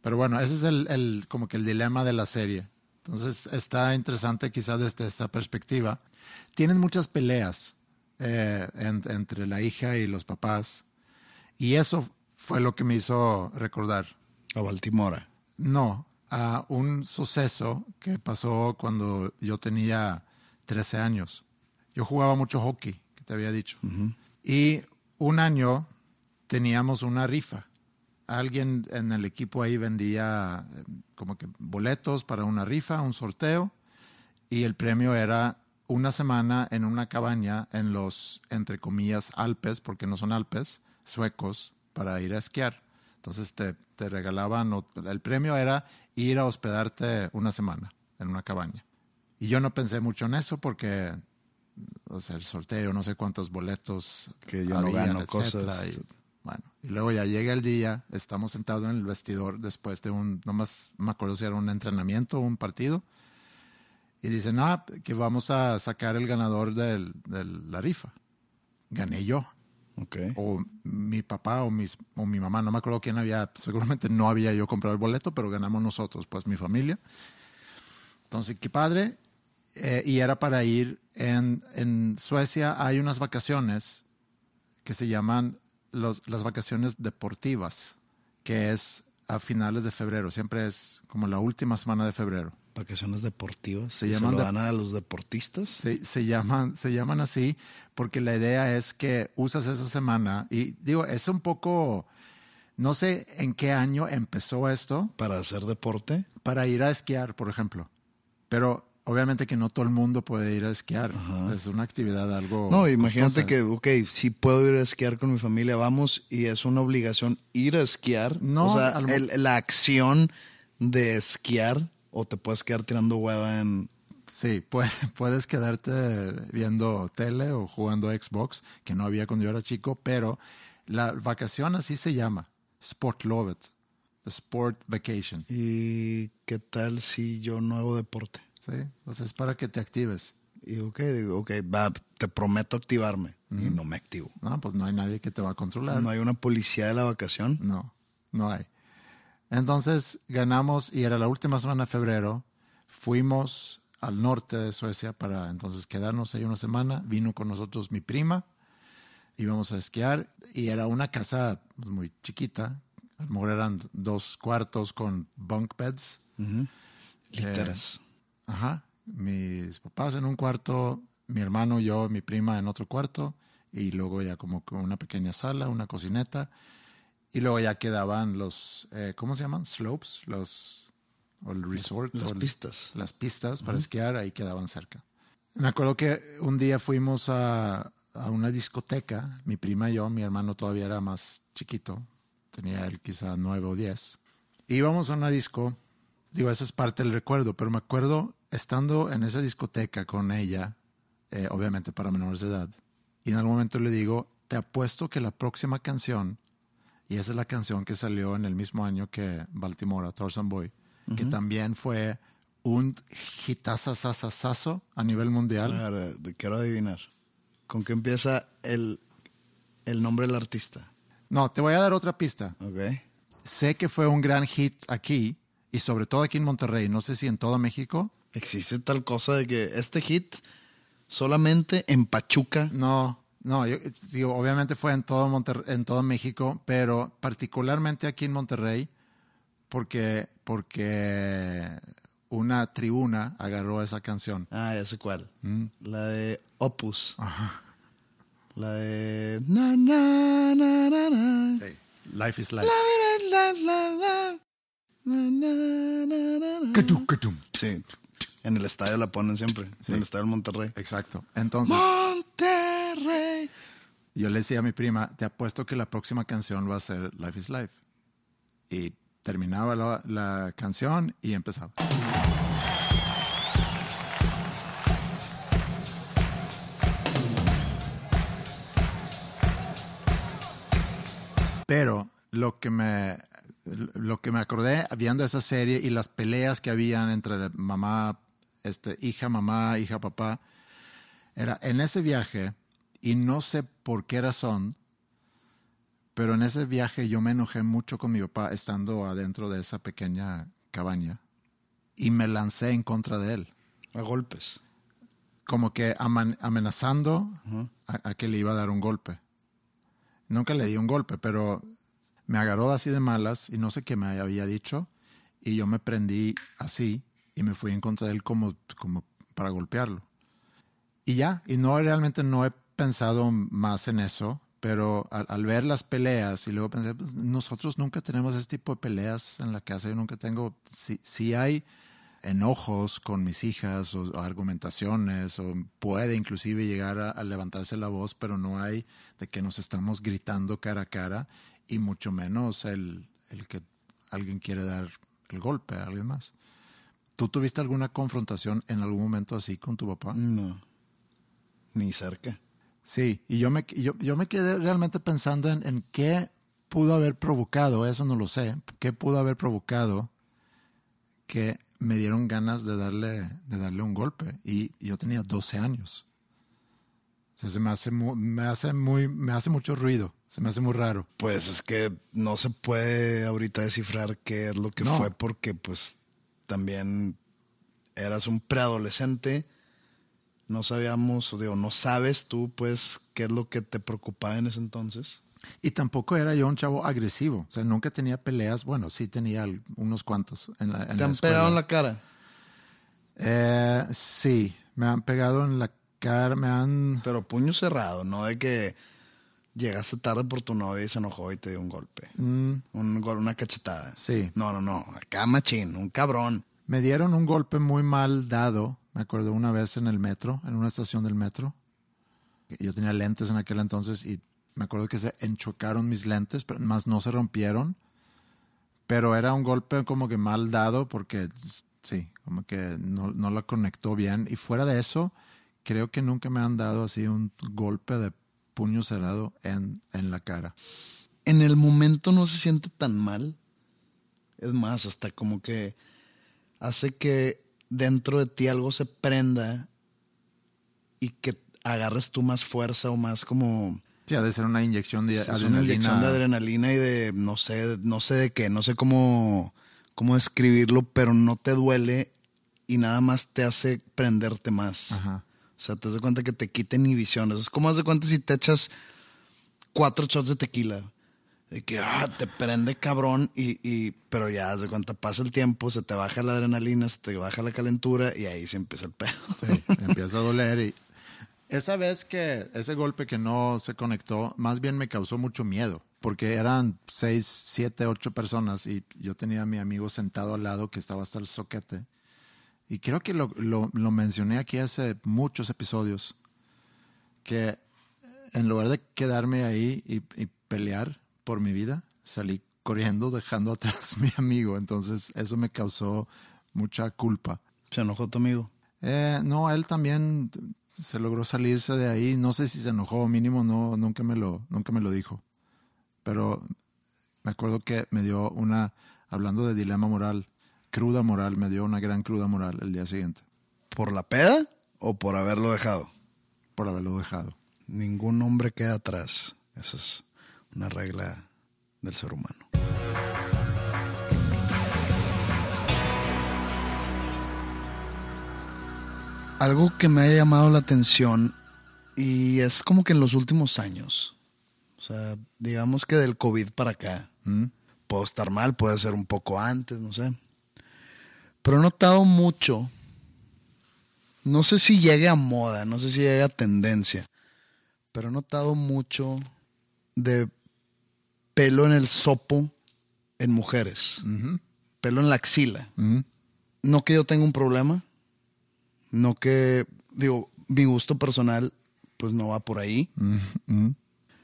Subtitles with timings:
[0.02, 2.68] Pero bueno, ese es el, el, como que el dilema de la serie.
[3.06, 6.00] Entonces está interesante quizás desde esta perspectiva.
[6.56, 7.76] Tienen muchas peleas
[8.22, 10.86] eh, entre la hija y los papás.
[11.58, 14.06] Y eso fue lo que me hizo recordar.
[14.56, 15.30] A Baltimora.
[15.58, 20.24] No, a un suceso que pasó cuando yo tenía
[20.66, 21.46] 13 años.
[21.94, 23.78] Yo jugaba mucho hockey, que te había dicho.
[24.44, 24.82] Y
[25.18, 25.88] un año
[26.48, 27.68] teníamos una rifa.
[28.28, 30.84] Alguien en el equipo ahí vendía eh,
[31.16, 33.72] como que boletos para una rifa, un sorteo,
[34.50, 35.58] y el premio era
[35.92, 41.74] una semana en una cabaña en los, entre comillas, Alpes, porque no son Alpes, suecos,
[41.92, 42.82] para ir a esquiar.
[43.18, 44.72] Entonces te, te regalaban,
[45.06, 48.86] el premio era ir a hospedarte una semana en una cabaña.
[49.38, 51.14] Y yo no pensé mucho en eso porque,
[52.08, 55.88] o sea, el sorteo, no sé cuántos boletos que yo no gano, cosas.
[55.88, 56.02] Y,
[56.44, 60.42] bueno, y luego ya llega el día, estamos sentados en el vestidor después de un,
[60.46, 63.04] no más me acuerdo si era un entrenamiento o un partido
[64.22, 67.00] y dicen, ah, que vamos a sacar el ganador de
[67.70, 68.14] la rifa.
[68.90, 69.46] Gané yo.
[69.96, 70.32] Okay.
[70.36, 74.30] O mi papá o, mis, o mi mamá, no me acuerdo quién había, seguramente no
[74.30, 76.98] había yo comprado el boleto, pero ganamos nosotros, pues mi familia.
[78.24, 79.18] Entonces, qué padre.
[79.76, 84.04] Eh, y era para ir en, en, Suecia, hay unas vacaciones
[84.84, 85.58] que se llaman
[85.92, 87.96] los, las vacaciones deportivas,
[88.44, 89.04] que es
[89.36, 93.94] a finales de febrero, siempre es como la última semana de febrero vacaciones deportivas.
[93.94, 95.70] ¿Se, llaman se a los deportistas?
[95.70, 97.58] Se, se, llaman, se llaman así
[97.96, 102.06] porque la idea es que usas esa semana y digo, es un poco,
[102.78, 105.10] no sé en qué año empezó esto.
[105.18, 106.26] ¿Para hacer deporte?
[106.44, 107.90] Para ir a esquiar, por ejemplo.
[108.50, 111.14] Pero obviamente que no todo el mundo puede ir a esquiar.
[111.54, 112.70] Es una actividad algo...
[112.72, 116.66] No, imagínate que, ok, si puedo ir a esquiar con mi familia, vamos, y es
[116.66, 118.42] una obligación ir a esquiar.
[118.42, 119.02] No, o sea,
[119.38, 120.32] la acción
[120.80, 123.90] de esquiar o te puedes quedar tirando hueva en...
[124.32, 124.64] Sí,
[125.16, 125.92] puedes quedarte
[126.54, 130.40] viendo tele o jugando Xbox, que no había cuando yo era chico, pero
[130.86, 133.66] la vacación así se llama, Sport Love It,
[134.26, 135.46] Sport Vacation.
[135.50, 138.40] ¿Y qué tal si yo no hago deporte?
[138.62, 138.74] Sí,
[139.06, 140.36] o sea, es para que te actives.
[140.62, 143.36] Y ok, digo, ok, va, te prometo activarme.
[143.50, 144.32] Y no me activo.
[144.42, 146.02] No, pues no hay nadie que te va a controlar.
[146.02, 147.58] ¿No hay una policía de la vacación?
[147.60, 147.94] No,
[148.32, 148.66] no hay.
[149.50, 152.46] Entonces ganamos y era la última semana de febrero.
[152.88, 157.04] Fuimos al norte de Suecia para entonces quedarnos ahí una semana.
[157.06, 158.46] Vino con nosotros mi prima.
[159.36, 162.80] Íbamos a esquiar y era una casa pues, muy chiquita.
[163.18, 166.22] A lo mejor eran dos cuartos con bunk beds.
[167.32, 168.00] Literas.
[168.00, 168.11] Eh,
[168.52, 168.84] ajá.
[169.06, 173.34] Mis papás en un cuarto, mi hermano, yo, mi prima en otro cuarto
[173.72, 176.50] y luego ya como una pequeña sala, una cocineta
[177.34, 179.66] y luego ya quedaban los, eh, ¿cómo se llaman?
[179.66, 180.92] Slopes, los,
[181.46, 182.14] o el resort.
[182.16, 182.92] Las o el- pistas.
[182.96, 185.04] Las pistas para esquiar, ahí quedaban cerca.
[185.56, 190.22] Me acuerdo que un día fuimos a, a una discoteca, mi prima y yo, mi
[190.22, 192.02] hermano todavía era más chiquito,
[192.52, 194.20] tenía él quizá nueve o diez.
[194.68, 195.76] Íbamos a una disco,
[196.32, 200.76] digo, esa es parte del recuerdo, pero me acuerdo estando en esa discoteca con ella,
[201.32, 202.70] eh, obviamente para menores de edad,
[203.24, 206.38] y en algún momento le digo, te apuesto que la próxima canción,
[207.08, 210.72] y esa es la canción que salió en el mismo año que Baltimore, Tarzan Boy,
[211.16, 212.20] que también fue
[212.64, 212.96] un
[213.48, 215.74] hitazazazazazo a nivel mundial.
[215.74, 217.00] A ver, quiero adivinar.
[217.68, 219.00] ¿Con qué empieza el,
[219.86, 220.94] el nombre del artista?
[221.30, 222.56] No, te voy a dar otra pista.
[222.60, 222.80] Ok.
[223.44, 225.38] Sé que fue un gran hit aquí
[225.72, 228.12] y sobre todo aquí en Monterrey, no sé si en todo México.
[228.34, 230.36] Existe tal cosa de que este hit
[231.08, 232.70] solamente en Pachuca.
[232.72, 233.78] No, no, yo,
[234.12, 238.88] digo, obviamente fue en todo, Monter- en todo México, pero particularmente aquí en Monterrey,
[239.70, 241.68] porque, porque
[242.30, 244.48] una tribuna agarró esa canción.
[244.52, 245.30] Ah, ya sé cuál.
[245.82, 247.16] La de Opus.
[248.56, 249.42] La de.
[249.48, 251.60] Na, na, na, na, na.
[252.14, 252.68] Life is life.
[253.32, 254.38] La, la, la,
[257.54, 257.84] Sí.
[258.44, 259.66] En el estadio la ponen siempre.
[259.80, 259.92] Sí.
[259.92, 260.72] En el estadio del Monterrey.
[260.76, 261.24] Exacto.
[261.36, 263.50] Entonces, Monterrey.
[264.16, 267.14] yo le decía a mi prima, te apuesto que la próxima canción va a ser
[267.20, 267.80] Life is Life.
[268.70, 271.72] Y terminaba la, la canción y empezaba.
[281.68, 283.18] Pero lo que me
[283.66, 288.20] lo que me acordé viendo esa serie y las peleas que habían entre mamá,
[288.64, 290.40] este, hija, mamá, hija, papá,
[291.36, 292.54] era en ese viaje,
[293.02, 294.76] y no sé por qué razón,
[296.14, 299.80] pero en ese viaje yo me enojé mucho con mi papá estando adentro de esa
[299.80, 301.20] pequeña cabaña
[301.96, 303.54] y me lancé en contra de él,
[303.94, 304.62] A golpes.
[305.46, 305.96] como que
[306.40, 307.30] amenazando
[307.88, 309.20] a, a que le iba a dar un golpe.
[310.28, 311.62] Nunca le di un golpe, pero
[312.32, 314.88] me agarró así de malas y no sé qué me había dicho
[315.42, 317.04] y yo me prendí así
[317.36, 319.04] y me fui en contra de él como, como
[319.36, 320.02] para golpearlo.
[321.04, 325.84] Y ya, y no realmente no he pensado más en eso, pero al, ver las
[325.84, 329.90] peleas y luego pensé, pues, nosotros nunca tenemos ese tipo de peleas en la casa,
[329.90, 331.66] yo nunca tengo, si, si hay
[332.24, 338.38] enojos con mis hijas o, argumentaciones o puede inclusive llegar a levantarse la voz, pero
[338.38, 338.86] no hay
[339.20, 341.28] de que nos estamos gritando cara a cara
[341.72, 343.62] y mucho menos el, el que
[344.12, 344.90] alguien quiere dar
[345.30, 346.34] el golpe a alguien más.
[347.16, 350.14] ¿Tú tuviste alguna confrontación en algún momento así con tu papá?
[350.14, 350.60] No.
[351.74, 352.40] Ni cerca.
[352.84, 356.30] Sí, y yo me, yo, yo me quedé realmente pensando en, en qué
[356.68, 360.10] pudo haber provocado, eso no lo sé, qué pudo haber provocado
[361.28, 364.26] que me dieron ganas de darle, de darle un golpe.
[364.44, 366.06] Y yo tenía 12 años.
[367.36, 370.62] O sea, se me hace, me, hace muy, me hace mucho ruido, se me hace
[370.62, 371.06] muy raro.
[371.18, 374.98] Pues es que no se puede ahorita descifrar qué es lo que No.
[374.98, 375.98] fue porque pues
[376.48, 377.18] también
[377.98, 379.46] eras un preadolescente.
[380.48, 384.48] No sabíamos, o digo, no sabes tú pues qué es lo que te preocupaba en
[384.48, 385.24] ese entonces.
[385.62, 389.46] Y tampoco era yo un chavo agresivo, o sea, nunca tenía peleas, bueno, sí tenía
[389.76, 392.00] unos cuantos en la, en ¿Te han pegado en la cara?
[393.18, 397.02] Eh, sí, me han pegado en la cara, me han...
[397.04, 398.76] Pero puño cerrado, no de que
[399.56, 402.10] llegaste tarde por tu novia y se enojó y te dio un golpe.
[402.18, 403.92] Un gol, una cachetada.
[403.92, 403.96] Mm.
[403.96, 404.32] Sí.
[404.36, 404.86] No, no, no.
[404.96, 406.44] Acá machín, un cabrón.
[406.68, 410.56] Me dieron un golpe muy mal dado, me acuerdo una vez en el metro, en
[410.56, 411.54] una estación del metro.
[412.60, 414.20] Yo tenía lentes en aquel entonces y
[414.56, 417.76] me acuerdo que se enchocaron mis lentes, pero más no se rompieron.
[418.88, 421.30] Pero era un golpe como que mal dado porque
[421.82, 424.28] sí, como que no, no la conectó bien.
[424.30, 425.14] Y fuera de eso,
[425.64, 428.12] creo que nunca me han dado así un golpe de
[428.62, 430.54] puño cerrado en, en la cara.
[431.26, 433.36] en el momento no se siente tan mal.
[434.38, 435.76] Es más, hasta como que
[436.60, 439.68] hace que dentro de ti algo se prenda
[441.00, 445.08] y que agarres tú más fuerza o más como Sí, ha de ser una inyección
[445.08, 445.64] de es una adrenalina.
[445.74, 449.54] inyección de adrenalina y de no sé, no sé de qué, no sé cómo
[449.96, 452.12] cómo describirlo, pero no te duele
[452.68, 454.92] y nada más te hace prenderte más.
[454.92, 455.26] Ajá.
[455.62, 457.40] O sea, te das cuenta que te quita inhibiciones.
[457.40, 458.72] Es como haz de cuenta si te echas
[459.74, 460.92] cuatro shots de tequila.
[461.52, 465.30] De que ah, te prende cabrón, y, y, pero ya haz de cuenta, pasa el
[465.30, 468.86] tiempo, se te baja la adrenalina, se te baja la calentura y ahí se empieza
[468.86, 469.12] el pedo.
[469.40, 470.74] Sí, empieza a doler y,
[471.50, 475.84] Esa vez que ese golpe que no se conectó, más bien me causó mucho miedo,
[476.00, 480.72] porque eran seis, siete, ocho personas y yo tenía a mi amigo sentado al lado
[480.72, 481.84] que estaba hasta el soquete.
[482.72, 486.16] Y creo que lo, lo, lo mencioné aquí hace muchos episodios,
[487.22, 487.60] que
[488.32, 493.96] en lugar de quedarme ahí y, y pelear por mi vida, salí corriendo dejando atrás
[493.98, 494.56] a mi amigo.
[494.56, 496.08] Entonces eso me causó
[496.54, 497.42] mucha culpa.
[497.70, 498.50] ¿Se enojó tu amigo?
[498.82, 500.32] Eh, no, él también
[500.72, 502.16] se logró salirse de ahí.
[502.16, 505.22] No sé si se enojó, mínimo no, nunca me lo, nunca me lo dijo.
[506.04, 506.42] Pero
[507.24, 508.72] me acuerdo que me dio una,
[509.10, 510.26] hablando de dilema moral,
[510.72, 513.22] cruda moral, me dio una gran cruda moral el día siguiente.
[513.70, 514.48] ¿Por la peda
[514.80, 515.90] o por haberlo dejado?
[516.56, 517.38] Por haberlo dejado.
[517.68, 519.36] Ningún hombre queda atrás.
[519.56, 520.04] Esa es
[520.56, 521.30] una regla
[521.82, 522.48] del ser humano.
[529.40, 531.34] Algo que me ha llamado la atención
[531.96, 534.16] y es como que en los últimos años,
[534.78, 537.10] o sea, digamos que del COVID para acá,
[537.88, 540.14] puedo estar mal, puede ser un poco antes, no sé.
[541.42, 542.70] Pero he notado mucho,
[544.24, 547.06] no sé si llegue a moda, no sé si llegue a tendencia,
[547.92, 549.20] pero he notado mucho
[549.96, 550.28] de
[551.34, 552.52] pelo en el sopo
[553.18, 554.04] en mujeres,
[554.82, 555.70] pelo en la axila.
[556.64, 557.84] No que yo tenga un problema,
[558.92, 561.54] no que, digo, mi gusto personal
[561.98, 562.90] pues no va por ahí.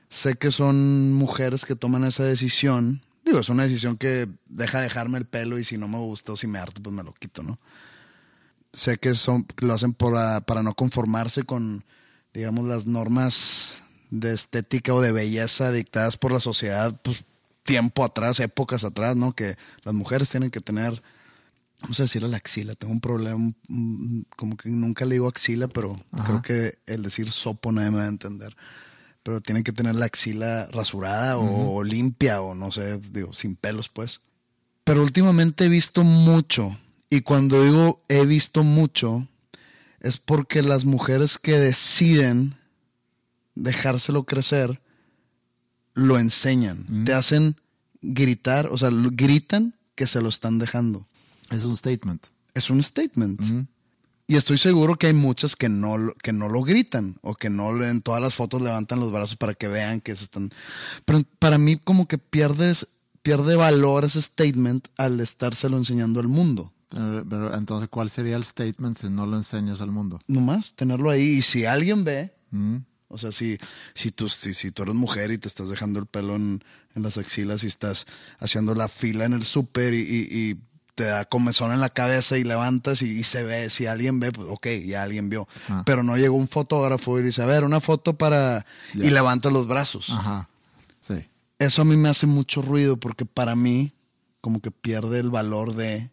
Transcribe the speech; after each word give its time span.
Sé 0.09 0.35
que 0.35 0.51
son 0.51 1.13
mujeres 1.13 1.65
que 1.65 1.75
toman 1.75 2.03
esa 2.03 2.23
decisión. 2.23 3.01
Digo, 3.27 3.39
es 3.39 3.49
una 3.49 3.63
decisión 3.63 3.97
que 3.97 4.27
deja 4.47 4.81
dejarme 4.81 5.17
el 5.17 5.25
pelo 5.25 5.59
y 5.59 5.63
si 5.63 5.77
no 5.77 5.87
me 5.87 5.97
gusta 5.97 6.31
o 6.31 6.37
si 6.37 6.47
me 6.47 6.59
harto, 6.59 6.81
pues 6.81 6.95
me 6.95 7.03
lo 7.03 7.13
quito, 7.13 7.43
¿no? 7.43 7.59
Sé 8.71 8.97
que 8.97 9.13
son, 9.13 9.45
lo 9.59 9.73
hacen 9.73 9.93
para 9.93 10.63
no 10.63 10.73
conformarse 10.73 11.43
con, 11.43 11.83
digamos, 12.33 12.65
las 12.65 12.85
normas 12.85 13.83
de 14.09 14.33
estética 14.33 14.93
o 14.93 15.01
de 15.01 15.11
belleza 15.11 15.71
dictadas 15.71 16.17
por 16.17 16.31
la 16.31 16.39
sociedad, 16.39 16.99
pues 17.03 17.25
tiempo 17.63 18.05
atrás, 18.05 18.39
épocas 18.39 18.83
atrás, 18.83 19.15
¿no? 19.15 19.33
Que 19.33 19.57
las 19.83 19.93
mujeres 19.93 20.29
tienen 20.29 20.49
que 20.49 20.61
tener 20.61 21.01
vamos 21.81 21.99
a 21.99 22.03
decir 22.03 22.23
a 22.23 22.27
la 22.27 22.37
axila, 22.37 22.75
tengo 22.75 22.93
un 22.93 23.01
problema, 23.01 23.53
como 24.35 24.57
que 24.57 24.69
nunca 24.69 25.05
le 25.05 25.13
digo 25.15 25.27
axila, 25.27 25.67
pero 25.67 25.99
creo 26.25 26.41
que 26.41 26.79
el 26.85 27.03
decir 27.03 27.31
sopo 27.31 27.71
nadie 27.71 27.91
me 27.91 27.97
va 27.97 28.05
a 28.05 28.07
entender. 28.07 28.55
Pero 29.27 29.41
tienen 29.41 29.65
que 29.65 29.73
tener 29.73 29.93
la 29.93 30.05
axila 30.05 30.67
rasurada 30.71 31.37
o 31.37 31.83
limpia 31.83 32.39
o 32.39 32.55
no 32.55 32.71
sé, 32.71 32.97
digo, 33.11 33.33
sin 33.33 33.57
pelos 33.57 33.89
pues. 33.89 34.21
Pero 34.85 35.01
últimamente 35.01 35.65
he 35.65 35.69
visto 35.69 36.05
mucho, 36.05 36.79
y 37.09 37.19
cuando 37.19 37.61
digo 37.61 38.01
he 38.07 38.25
visto 38.25 38.63
mucho, 38.63 39.27
es 39.99 40.15
porque 40.15 40.63
las 40.63 40.85
mujeres 40.85 41.37
que 41.37 41.59
deciden 41.59 42.55
dejárselo 43.53 44.23
crecer, 44.23 44.79
lo 45.93 46.17
enseñan, 46.19 47.03
te 47.03 47.13
hacen 47.13 47.57
gritar, 48.01 48.67
o 48.67 48.77
sea, 48.77 48.91
gritan 48.93 49.75
que 49.95 50.07
se 50.07 50.21
lo 50.21 50.29
están 50.29 50.57
dejando. 50.57 51.05
Es 51.51 51.65
un 51.65 51.75
statement. 51.75 52.27
Es 52.53 52.69
un 52.69 52.81
statement. 52.81 53.67
Y 54.29 54.35
estoy 54.35 54.57
seguro 54.57 54.97
que 54.97 55.07
hay 55.07 55.13
muchas 55.13 55.55
que 55.55 55.69
no, 55.69 56.13
que 56.21 56.33
no 56.33 56.49
lo 56.49 56.61
gritan 56.61 57.17
o 57.21 57.35
que 57.35 57.49
no 57.49 57.81
en 57.81 58.01
todas 58.01 58.21
las 58.21 58.35
fotos 58.35 58.61
levantan 58.61 58.99
los 58.99 59.13
brazos 59.13 59.37
para 59.37 59.53
que 59.53 59.69
vean 59.69 60.01
que 60.01 60.13
se 60.17 60.25
están. 60.25 60.49
Pero 61.05 61.23
para 61.39 61.57
mí, 61.57 61.77
como 61.77 62.09
que 62.09 62.17
pierdes, 62.17 62.87
pierde 63.21 63.55
valor 63.55 64.03
ese 64.03 64.21
statement 64.21 64.89
al 64.97 65.21
estárselo 65.21 65.77
enseñando 65.77 66.19
al 66.19 66.27
mundo. 66.27 66.73
Pero, 66.89 67.53
entonces, 67.53 67.87
¿cuál 67.87 68.09
sería 68.09 68.35
el 68.35 68.43
statement 68.43 68.97
si 68.97 69.07
no 69.07 69.25
lo 69.25 69.37
enseñas 69.37 69.79
al 69.79 69.91
mundo? 69.91 70.19
Nomás 70.27 70.73
tenerlo 70.73 71.09
ahí. 71.09 71.37
Y 71.37 71.41
si 71.41 71.63
alguien 71.63 72.03
ve, 72.03 72.33
o 73.07 73.17
sea, 73.17 73.31
si, 73.31 73.57
si, 73.93 74.11
tú, 74.11 74.27
si, 74.27 74.53
si, 74.53 74.71
tú 74.71 74.83
eres 74.83 74.95
mujer 74.95 75.31
y 75.31 75.37
te 75.37 75.47
estás 75.47 75.69
dejando 75.69 75.99
el 75.99 76.05
pelo 76.05 76.35
en, 76.35 76.61
las 76.95 77.17
axilas 77.17 77.63
y 77.63 77.67
estás 77.67 78.07
haciendo 78.39 78.73
la 78.73 78.87
fila 78.87 79.25
en 79.25 79.33
el 79.33 79.43
súper 79.43 79.93
y 79.93 80.59
te 80.97 81.03
da 81.03 81.25
comezón 81.25 81.71
en 81.71 81.79
la 81.79 81.91
cabeza 81.91 82.39
y 82.39 82.43
levantas 82.43 83.03
y, 83.03 83.21
se 83.21 83.43
ve, 83.43 83.69
si 83.69 83.85
alguien 83.85 84.19
ve, 84.19 84.31
pues 84.31 84.47
ok, 84.49 84.67
ya 84.83 85.03
alguien 85.03 85.29
vio. 85.29 85.47
Ah. 85.69 85.83
Pero 85.85 86.01
no 86.01 86.17
llegó 86.17 86.35
un 86.35 86.47
fotógrafo 86.47 87.19
y 87.19 87.21
dice, 87.23 87.43
a 87.43 87.45
ver, 87.45 87.63
una 87.63 87.79
foto 87.79 88.17
para... 88.17 88.65
Y 88.95 89.11
levanta 89.11 89.51
los 89.51 89.67
brazos. 89.67 90.09
Ajá, 90.09 90.47
sí. 90.99 91.13
Eso 91.59 91.83
a 91.83 91.85
mí 91.85 91.95
me 91.97 92.09
hace 92.09 92.25
mucho 92.25 92.63
ruido 92.63 92.97
porque 92.97 93.25
para 93.25 93.55
mí 93.55 93.93
como 94.41 94.59
que 94.59 94.71
pierde 94.71 95.19
el 95.19 95.29
valor 95.29 95.75
de 95.75 96.09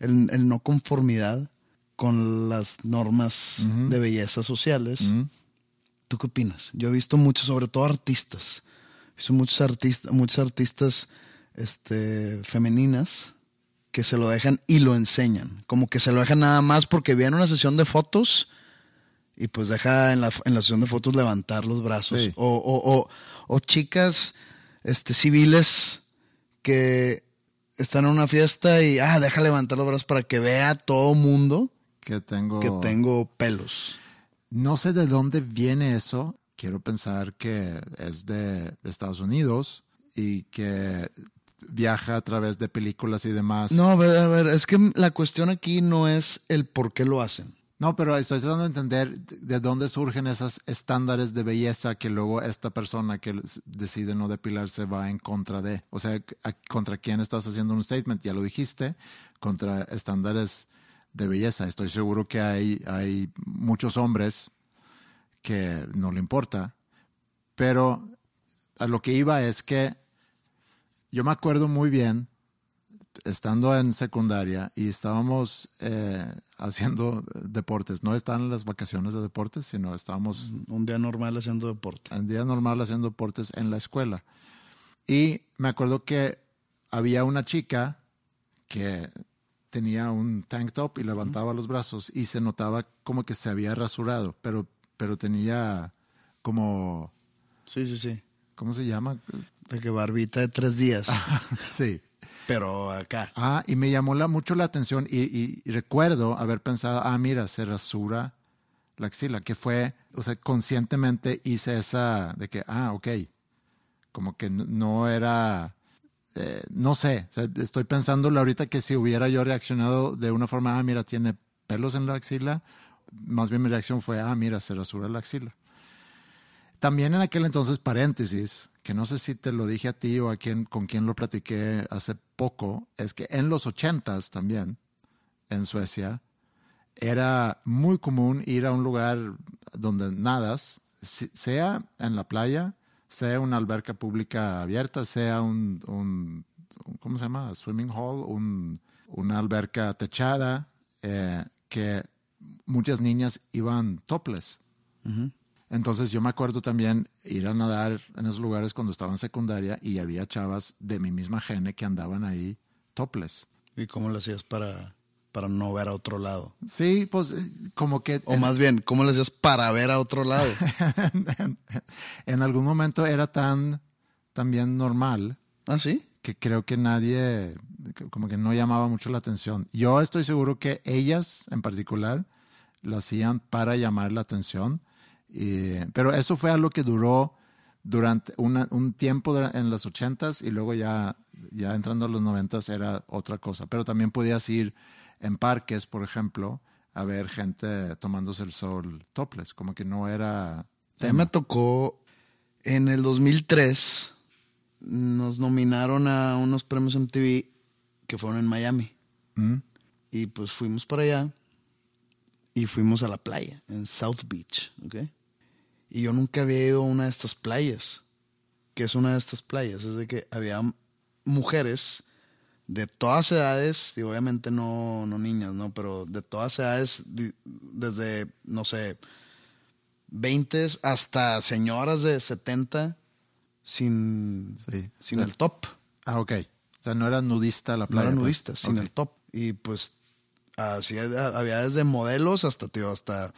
el, 0.00 0.48
no 0.48 0.58
conformidad 0.58 1.48
con 1.94 2.48
las 2.48 2.78
normas 2.82 3.66
de 3.88 4.00
belleza 4.00 4.42
sociales. 4.42 5.14
¿Tú 6.08 6.18
qué 6.18 6.26
opinas? 6.26 6.72
Yo 6.74 6.88
he 6.88 6.92
visto 6.92 7.16
muchos, 7.16 7.46
sobre 7.46 7.68
todo 7.68 7.84
artistas, 7.84 8.64
he 9.12 9.16
visto 9.16 9.32
muchos 9.32 9.60
artistas, 9.60 10.12
muchas 10.12 10.38
artistas 10.40 11.08
este, 11.54 12.42
femeninas 12.42 13.34
que 13.94 14.02
se 14.02 14.16
lo 14.18 14.28
dejan 14.28 14.60
y 14.66 14.80
lo 14.80 14.96
enseñan. 14.96 15.62
Como 15.68 15.86
que 15.86 16.00
se 16.00 16.10
lo 16.10 16.18
dejan 16.18 16.40
nada 16.40 16.60
más 16.62 16.84
porque 16.84 17.14
viene 17.14 17.36
una 17.36 17.46
sesión 17.46 17.76
de 17.76 17.84
fotos 17.84 18.48
y 19.36 19.46
pues 19.46 19.68
deja 19.68 20.12
en 20.12 20.20
la, 20.20 20.32
sesión 20.32 20.80
de 20.80 20.88
fotos 20.88 21.14
levantar 21.14 21.64
los 21.64 21.80
brazos. 21.80 22.30
O, 22.34 23.06
o, 23.46 23.58
chicas 23.60 24.34
este, 24.82 25.14
civiles 25.14 26.02
que 26.60 27.22
están 27.76 28.06
en 28.06 28.10
una 28.10 28.26
fiesta 28.26 28.82
y, 28.82 28.98
ah, 28.98 29.20
deja 29.20 29.40
levantar 29.40 29.78
los 29.78 29.86
brazos 29.86 30.06
para 30.06 30.24
que 30.24 30.40
vea 30.40 30.74
todo 30.74 31.14
mundo 31.14 31.70
que 32.00 32.20
tengo, 32.20 32.58
que 32.58 32.72
tengo 32.82 33.26
pelos. 33.36 33.94
No 34.50 34.76
sé 34.76 34.92
de 34.92 35.06
dónde 35.06 35.40
viene 35.40 35.94
eso. 35.94 36.34
Quiero 36.56 36.80
pensar 36.80 37.32
que 37.34 37.80
es 37.98 38.26
de 38.26 38.76
Estados 38.82 39.20
Unidos 39.20 39.84
y 40.16 40.42
que 40.44 41.08
viaja 41.68 42.16
a 42.16 42.20
través 42.20 42.58
de 42.58 42.68
películas 42.68 43.24
y 43.24 43.30
demás. 43.30 43.72
No, 43.72 43.90
a 43.90 43.96
ver, 43.96 44.16
a 44.16 44.28
ver, 44.28 44.46
es 44.46 44.66
que 44.66 44.92
la 44.94 45.10
cuestión 45.10 45.50
aquí 45.50 45.80
no 45.82 46.08
es 46.08 46.40
el 46.48 46.66
por 46.66 46.92
qué 46.92 47.04
lo 47.04 47.20
hacen. 47.20 47.54
No, 47.78 47.96
pero 47.96 48.16
estoy 48.16 48.38
tratando 48.38 48.62
de 48.62 48.68
entender 48.68 49.20
de 49.20 49.60
dónde 49.60 49.88
surgen 49.88 50.26
esos 50.26 50.60
estándares 50.66 51.34
de 51.34 51.42
belleza 51.42 51.96
que 51.96 52.08
luego 52.08 52.40
esta 52.40 52.70
persona 52.70 53.18
que 53.18 53.38
decide 53.64 54.14
no 54.14 54.28
depilarse 54.28 54.84
va 54.86 55.10
en 55.10 55.18
contra 55.18 55.60
de. 55.60 55.82
O 55.90 55.98
sea, 55.98 56.18
¿contra 56.68 56.96
quién 56.98 57.20
estás 57.20 57.46
haciendo 57.46 57.74
un 57.74 57.82
statement? 57.82 58.22
Ya 58.22 58.32
lo 58.32 58.42
dijiste, 58.42 58.94
contra 59.40 59.82
estándares 59.82 60.68
de 61.12 61.28
belleza. 61.28 61.66
Estoy 61.66 61.88
seguro 61.88 62.26
que 62.26 62.40
hay, 62.40 62.80
hay 62.86 63.30
muchos 63.44 63.96
hombres 63.96 64.52
que 65.42 65.86
no 65.94 66.12
le 66.12 66.20
importa, 66.20 66.74
pero 67.54 68.08
a 68.78 68.86
lo 68.86 69.02
que 69.02 69.12
iba 69.12 69.42
es 69.42 69.62
que 69.62 69.94
yo 71.14 71.22
me 71.22 71.30
acuerdo 71.30 71.68
muy 71.68 71.90
bien, 71.90 72.26
estando 73.24 73.78
en 73.78 73.92
secundaria 73.92 74.72
y 74.74 74.88
estábamos 74.88 75.68
eh, 75.78 76.26
haciendo 76.58 77.22
deportes. 77.40 78.02
No 78.02 78.16
estaban 78.16 78.50
las 78.50 78.64
vacaciones 78.64 79.14
de 79.14 79.20
deportes, 79.20 79.64
sino 79.64 79.94
estábamos... 79.94 80.52
Un 80.66 80.86
día 80.86 80.98
normal 80.98 81.36
haciendo 81.36 81.68
deportes. 81.68 82.18
Un 82.18 82.26
día 82.26 82.44
normal 82.44 82.80
haciendo 82.80 83.10
deportes 83.10 83.52
en 83.54 83.70
la 83.70 83.76
escuela. 83.76 84.24
Y 85.06 85.42
me 85.56 85.68
acuerdo 85.68 86.04
que 86.04 86.36
había 86.90 87.22
una 87.22 87.44
chica 87.44 88.00
que 88.66 89.08
tenía 89.70 90.10
un 90.10 90.42
tank 90.42 90.72
top 90.72 90.98
y 90.98 91.04
levantaba 91.04 91.54
los 91.54 91.68
brazos 91.68 92.10
y 92.12 92.26
se 92.26 92.40
notaba 92.40 92.84
como 93.04 93.22
que 93.22 93.34
se 93.34 93.50
había 93.50 93.76
rasurado, 93.76 94.34
pero, 94.42 94.66
pero 94.96 95.16
tenía 95.16 95.92
como... 96.42 97.12
Sí, 97.66 97.86
sí, 97.86 97.98
sí. 97.98 98.20
¿Cómo 98.56 98.72
se 98.72 98.84
llama? 98.84 99.18
De 99.68 99.80
que 99.80 99.90
barbita 99.90 100.40
de 100.40 100.48
tres 100.48 100.76
días. 100.76 101.08
sí. 101.60 102.00
Pero 102.46 102.90
acá. 102.90 103.32
Ah, 103.36 103.62
y 103.66 103.76
me 103.76 103.90
llamó 103.90 104.14
la, 104.14 104.28
mucho 104.28 104.54
la 104.54 104.64
atención 104.64 105.06
y, 105.08 105.62
recuerdo 105.70 106.38
haber 106.38 106.60
pensado, 106.60 107.00
ah, 107.04 107.16
mira, 107.18 107.48
se 107.48 107.64
rasura 107.64 108.34
la 108.96 109.06
axila, 109.06 109.40
que 109.40 109.54
fue, 109.54 109.94
o 110.14 110.22
sea, 110.22 110.36
conscientemente 110.36 111.40
hice 111.44 111.78
esa 111.78 112.34
de 112.36 112.48
que, 112.48 112.62
ah, 112.66 112.92
ok, 112.92 113.08
como 114.12 114.36
que 114.36 114.50
no 114.50 115.08
era, 115.08 115.74
eh, 116.36 116.62
no 116.70 116.94
sé, 116.94 117.28
estoy 117.56 117.84
pensándolo 117.84 118.38
ahorita 118.38 118.66
que 118.66 118.80
si 118.80 118.94
hubiera 118.94 119.28
yo 119.28 119.42
reaccionado 119.42 120.14
de 120.14 120.30
una 120.30 120.46
forma, 120.46 120.78
ah, 120.78 120.82
mira, 120.82 121.02
tiene 121.02 121.34
pelos 121.66 121.94
en 121.94 122.06
la 122.06 122.14
axila, 122.14 122.62
más 123.26 123.50
bien 123.50 123.62
mi 123.62 123.68
reacción 123.68 124.02
fue, 124.02 124.20
ah, 124.20 124.34
mira, 124.34 124.60
se 124.60 124.74
rasura 124.74 125.08
la 125.08 125.18
axila. 125.18 125.54
También 126.84 127.14
en 127.14 127.22
aquel 127.22 127.46
entonces, 127.46 127.78
paréntesis, 127.78 128.68
que 128.82 128.92
no 128.92 129.06
sé 129.06 129.18
si 129.18 129.34
te 129.34 129.52
lo 129.52 129.66
dije 129.66 129.88
a 129.88 129.94
ti 129.94 130.18
o 130.18 130.28
a 130.28 130.36
quien, 130.36 130.66
con 130.66 130.84
quien 130.84 131.06
lo 131.06 131.14
platiqué 131.14 131.86
hace 131.88 132.14
poco, 132.36 132.88
es 132.98 133.14
que 133.14 133.26
en 133.30 133.48
los 133.48 133.66
ochentas 133.66 134.28
también, 134.28 134.76
en 135.48 135.64
Suecia, 135.64 136.20
era 136.96 137.62
muy 137.64 137.96
común 137.96 138.42
ir 138.44 138.66
a 138.66 138.72
un 138.72 138.82
lugar 138.82 139.18
donde 139.72 140.12
nadas, 140.12 140.82
sea 141.00 141.82
en 141.98 142.16
la 142.16 142.28
playa, 142.28 142.74
sea 143.08 143.40
una 143.40 143.56
alberca 143.56 143.94
pública 143.94 144.60
abierta, 144.60 145.06
sea 145.06 145.40
un, 145.40 146.44
¿cómo 147.00 147.16
se 147.16 147.24
llama? 147.24 147.54
Swimming 147.54 147.88
hall, 147.88 148.26
un, 148.28 148.78
una 149.08 149.38
alberca 149.38 149.94
techada, 149.94 150.68
eh, 151.00 151.46
que 151.70 152.04
muchas 152.66 153.00
niñas 153.00 153.40
iban 153.52 154.02
topless. 154.04 154.58
Entonces 155.74 156.12
yo 156.12 156.20
me 156.20 156.28
acuerdo 156.28 156.62
también 156.62 157.08
ir 157.24 157.48
a 157.48 157.52
nadar 157.52 158.00
en 158.16 158.26
esos 158.26 158.38
lugares 158.38 158.72
cuando 158.72 158.92
estaba 158.92 159.10
en 159.10 159.18
secundaria 159.18 159.76
y 159.82 159.98
había 159.98 160.24
chavas 160.24 160.74
de 160.78 161.00
mi 161.00 161.10
misma 161.10 161.40
gene 161.40 161.74
que 161.74 161.84
andaban 161.84 162.22
ahí 162.22 162.56
topless. 162.94 163.48
¿Y 163.76 163.88
cómo 163.88 164.08
lo 164.08 164.18
hacías 164.18 164.44
para 164.44 164.94
para 165.32 165.48
no 165.48 165.72
ver 165.72 165.88
a 165.88 165.92
otro 165.92 166.18
lado. 166.18 166.54
Sí, 166.64 167.08
pues 167.10 167.32
eh, 167.32 167.70
como 167.74 168.04
que... 168.04 168.22
O 168.24 168.36
más 168.36 168.56
bien, 168.56 168.80
¿cómo 168.84 169.02
le 169.02 169.08
decías 169.08 169.30
para 169.30 169.72
ver 169.72 169.90
a 169.90 169.98
otro 169.98 170.22
lado? 170.22 170.48
en, 172.26 172.42
algún 172.42 172.62
momento 172.62 173.04
era 173.04 173.26
tan 173.26 173.80
también 174.32 174.78
normal. 174.78 175.36
¿Ah, 175.66 175.80
sí? 175.80 176.08
Que 176.22 176.36
creo 176.36 176.64
que 176.64 176.76
nadie, 176.76 177.52
como 178.10 178.28
que 178.28 178.36
no 178.36 178.54
llamaba 178.54 178.86
mucho 178.86 179.10
la 179.10 179.18
atención. 179.18 179.66
Yo 179.72 180.00
estoy 180.00 180.22
seguro 180.22 180.60
que 180.60 180.80
ellas 180.84 181.46
en 181.50 181.62
particular 181.62 182.24
lo 182.82 182.98
hacían 182.98 183.40
para 183.40 183.74
llamar 183.74 184.12
la 184.12 184.20
atención. 184.20 184.80
Pero 185.92 186.12
eso 186.14 186.36
fue 186.36 186.50
algo 186.50 186.70
que 186.70 186.82
duró 186.82 187.34
durante 187.82 188.32
un 188.38 188.94
tiempo 188.94 189.38
en 189.38 189.70
los 189.70 189.84
ochentas 189.84 190.40
y 190.40 190.50
luego 190.50 190.74
ya, 190.74 191.16
ya 191.50 191.74
entrando 191.74 192.06
a 192.06 192.08
los 192.08 192.22
noventas 192.22 192.68
era 192.68 193.04
otra 193.08 193.38
cosa. 193.38 193.66
Pero 193.66 193.84
también 193.84 194.10
podías 194.10 194.48
ir 194.48 194.74
en 195.20 195.36
parques, 195.36 195.86
por 195.86 196.02
ejemplo, 196.02 196.62
a 196.94 197.04
ver 197.04 197.28
gente 197.28 197.96
tomándose 197.96 198.42
el 198.42 198.52
sol 198.52 199.04
topless, 199.12 199.52
como 199.52 199.74
que 199.74 199.84
no 199.84 200.08
era... 200.08 200.60
A 200.60 201.06
mí 201.06 201.12
me 201.12 201.26
tocó 201.26 202.00
en 202.62 202.88
el 202.88 203.02
2003, 203.02 204.14
nos 204.80 205.38
nominaron 205.38 206.08
a 206.08 206.36
unos 206.36 206.64
premios 206.64 206.94
MTV 206.94 207.46
que 208.06 208.18
fueron 208.18 208.38
en 208.38 208.46
Miami. 208.46 208.92
Mm. 209.34 209.56
Y 210.10 210.26
pues 210.26 210.52
fuimos 210.52 210.86
para 210.86 211.02
allá 211.02 211.34
y 212.54 212.66
fuimos 212.66 213.02
a 213.02 213.08
la 213.08 213.18
playa, 213.18 213.60
en 213.68 213.84
South 213.84 214.22
Beach, 214.26 214.72
¿ok? 214.86 214.96
Y 215.94 216.02
yo 216.02 216.12
nunca 216.12 216.42
había 216.42 216.66
ido 216.66 216.82
a 216.82 216.86
una 216.86 217.04
de 217.04 217.10
estas 217.10 217.36
playas. 217.36 218.02
que 218.74 218.82
es 218.82 218.96
una 218.96 219.12
de 219.12 219.18
estas 219.18 219.42
playas? 219.42 219.84
Es 219.84 219.94
de 219.94 220.08
que 220.08 220.26
había 220.32 220.60
mujeres 221.24 222.02
de 222.66 222.88
todas 222.88 223.30
edades, 223.30 223.92
y 223.96 224.02
obviamente 224.02 224.50
no, 224.50 225.06
no 225.06 225.20
niñas, 225.20 225.54
¿no? 225.54 225.72
Pero 225.72 226.04
de 226.06 226.20
todas 226.20 226.58
edades, 226.58 227.04
desde, 227.44 228.26
no 228.42 228.64
sé, 228.64 228.98
20 230.08 230.66
hasta 230.82 231.40
señoras 231.40 232.02
de 232.02 232.18
70 232.18 232.96
sin, 233.62 234.56
sin 234.98 235.20
el 235.20 235.36
top. 235.36 235.54
Ah, 236.06 236.18
ok. 236.18 236.32
O 236.32 236.82
sea, 236.82 236.94
no 236.94 237.06
era 237.06 237.22
nudista 237.22 237.76
la 237.76 237.86
playa. 237.86 238.02
No 238.02 238.08
era 238.08 238.16
pues. 238.16 238.24
nudista, 238.24 238.56
sin 238.56 238.78
el 238.78 238.90
top. 238.90 239.12
Y 239.30 239.52
pues 239.52 239.92
así 240.56 240.98
había 240.98 241.62
desde 241.62 241.84
modelos 241.84 242.44
hasta, 242.44 242.66
tío, 242.66 242.90
hasta 242.90 243.32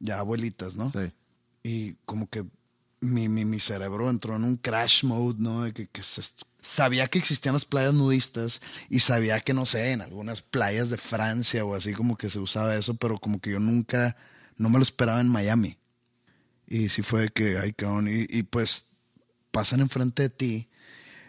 ya 0.00 0.18
abuelitas, 0.18 0.74
¿no? 0.74 0.88
Sí. 0.88 1.12
Y 1.64 1.94
como 2.04 2.28
que 2.28 2.44
mi, 3.00 3.28
mi, 3.28 3.44
mi 3.44 3.58
cerebro 3.58 4.08
entró 4.08 4.36
en 4.36 4.44
un 4.44 4.56
crash 4.56 5.02
mode, 5.02 5.36
¿no? 5.38 5.64
De 5.64 5.72
que, 5.72 5.88
que 5.88 6.02
se, 6.02 6.22
sabía 6.60 7.08
que 7.08 7.18
existían 7.18 7.54
las 7.54 7.64
playas 7.64 7.94
nudistas 7.94 8.60
y 8.88 9.00
sabía 9.00 9.40
que, 9.40 9.52
no 9.54 9.66
sé, 9.66 9.90
en 9.90 10.02
algunas 10.02 10.42
playas 10.42 10.90
de 10.90 10.98
Francia 10.98 11.64
o 11.64 11.74
así 11.74 11.92
como 11.92 12.16
que 12.16 12.30
se 12.30 12.38
usaba 12.38 12.76
eso, 12.76 12.94
pero 12.94 13.18
como 13.18 13.40
que 13.40 13.50
yo 13.50 13.58
nunca, 13.58 14.16
no 14.56 14.70
me 14.70 14.78
lo 14.78 14.82
esperaba 14.84 15.20
en 15.20 15.28
Miami. 15.28 15.76
Y 16.68 16.88
sí 16.90 17.02
fue 17.02 17.30
que, 17.30 17.58
ay, 17.58 17.72
cabrón, 17.72 18.06
y, 18.08 18.26
y 18.28 18.44
pues 18.44 18.90
pasan 19.50 19.80
enfrente 19.80 20.22
de 20.22 20.30
ti 20.30 20.68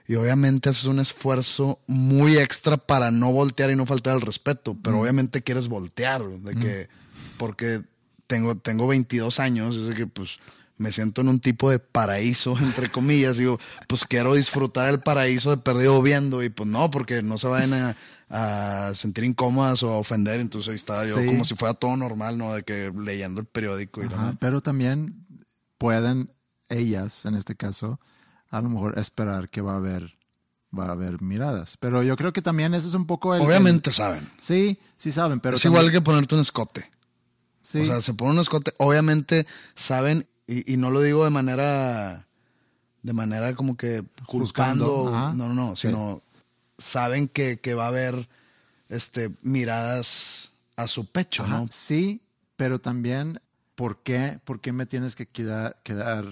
y 0.07 0.15
obviamente 0.15 0.69
haces 0.69 0.85
un 0.85 0.99
esfuerzo 0.99 1.79
muy 1.87 2.37
extra 2.37 2.77
para 2.77 3.09
no 3.11 3.31
voltear 3.31 3.71
y 3.71 3.75
no 3.75 3.85
faltar 3.85 4.13
al 4.13 4.21
respeto, 4.21 4.77
pero 4.81 5.01
obviamente 5.01 5.41
quieres 5.41 5.67
voltear, 5.67 6.23
de 6.23 6.55
que, 6.55 6.89
porque 7.37 7.81
tengo, 8.27 8.55
tengo 8.55 8.87
22 8.87 9.39
años, 9.39 9.75
es 9.77 9.87
de 9.87 9.95
que 9.95 10.07
pues 10.07 10.39
me 10.77 10.91
siento 10.91 11.21
en 11.21 11.29
un 11.29 11.39
tipo 11.39 11.69
de 11.69 11.79
paraíso, 11.79 12.57
entre 12.61 12.89
comillas. 12.89 13.37
Digo, 13.37 13.59
pues 13.87 14.05
quiero 14.05 14.33
disfrutar 14.33 14.89
el 14.89 14.99
paraíso 14.99 15.51
de 15.51 15.57
perdido 15.57 16.01
viendo. 16.01 16.43
Y 16.43 16.49
pues 16.49 16.69
no, 16.69 16.91
porque 16.91 17.23
no 17.23 17.37
se 17.37 17.47
vayan 17.47 17.73
a, 17.73 18.91
sentir 18.93 19.23
incómodas 19.23 19.83
o 19.83 19.93
a 19.93 19.97
ofender. 19.97 20.39
Entonces 20.39 20.69
ahí 20.69 20.75
estaba 20.75 21.05
yo 21.05 21.15
como 21.25 21.45
si 21.45 21.55
fuera 21.55 21.73
todo 21.73 21.95
normal, 21.95 22.37
¿no? 22.37 22.53
De 22.53 22.63
que 22.63 22.91
leyendo 22.95 23.39
el 23.39 23.47
periódico 23.47 24.03
y 24.03 24.07
Pero 24.39 24.61
también 24.61 25.25
pueden 25.77 26.29
ellas, 26.69 27.25
en 27.25 27.35
este 27.35 27.55
caso, 27.55 27.99
a 28.49 28.61
lo 28.61 28.69
mejor 28.69 28.97
esperar 28.97 29.49
que 29.49 29.61
va 29.61 29.73
a 29.73 29.77
haber 29.77 30.15
va 30.77 30.87
a 30.87 30.91
haber 30.91 31.21
miradas. 31.21 31.77
Pero 31.79 32.03
yo 32.03 32.17
creo 32.17 32.33
que 32.33 32.41
también 32.41 32.73
eso 32.73 32.87
es 32.87 32.93
un 32.93 33.05
poco 33.05 33.33
el... 33.33 33.41
Obviamente 33.41 33.93
saben. 33.93 34.29
Sí, 34.37 34.77
sí 34.97 35.11
saben, 35.11 35.39
pero... 35.39 35.55
Es 35.55 35.63
igual 35.63 35.89
que 35.89 36.01
ponerte 36.01 36.35
un 36.35 36.41
escote. 36.41 36.91
Sí. 37.65 37.79
O 37.79 37.85
sea, 37.85 38.01
se 38.01 38.13
pone 38.13 38.31
un 38.31 38.39
escote, 38.39 38.73
obviamente 38.77 39.47
saben 39.73 40.27
y, 40.47 40.77
no 40.77 40.91
lo 40.91 41.01
digo 41.01 41.23
de 41.23 41.31
manera, 41.31 42.27
de 43.01 43.13
manera 43.13 43.55
como 43.55 43.75
que 43.75 44.03
juzgando, 44.23 45.09
no, 45.11 45.33
no, 45.33 45.53
no, 45.53 45.75
sino 45.75 46.21
saben 46.77 47.27
que, 47.27 47.57
va 47.75 47.85
a 47.85 47.87
haber 47.87 48.29
este, 48.89 49.31
miradas 49.41 50.51
a 50.75 50.87
su 50.87 51.05
pecho, 51.05 51.47
¿no? 51.47 51.67
Sí, 51.71 52.21
pero 52.55 52.77
también, 52.77 53.39
¿por 53.73 54.03
qué, 54.03 54.39
por 54.43 54.61
qué 54.61 54.71
me 54.71 54.85
tienes 54.85 55.15
que 55.15 55.25
quedar, 55.25 55.77
quedar 55.83 56.25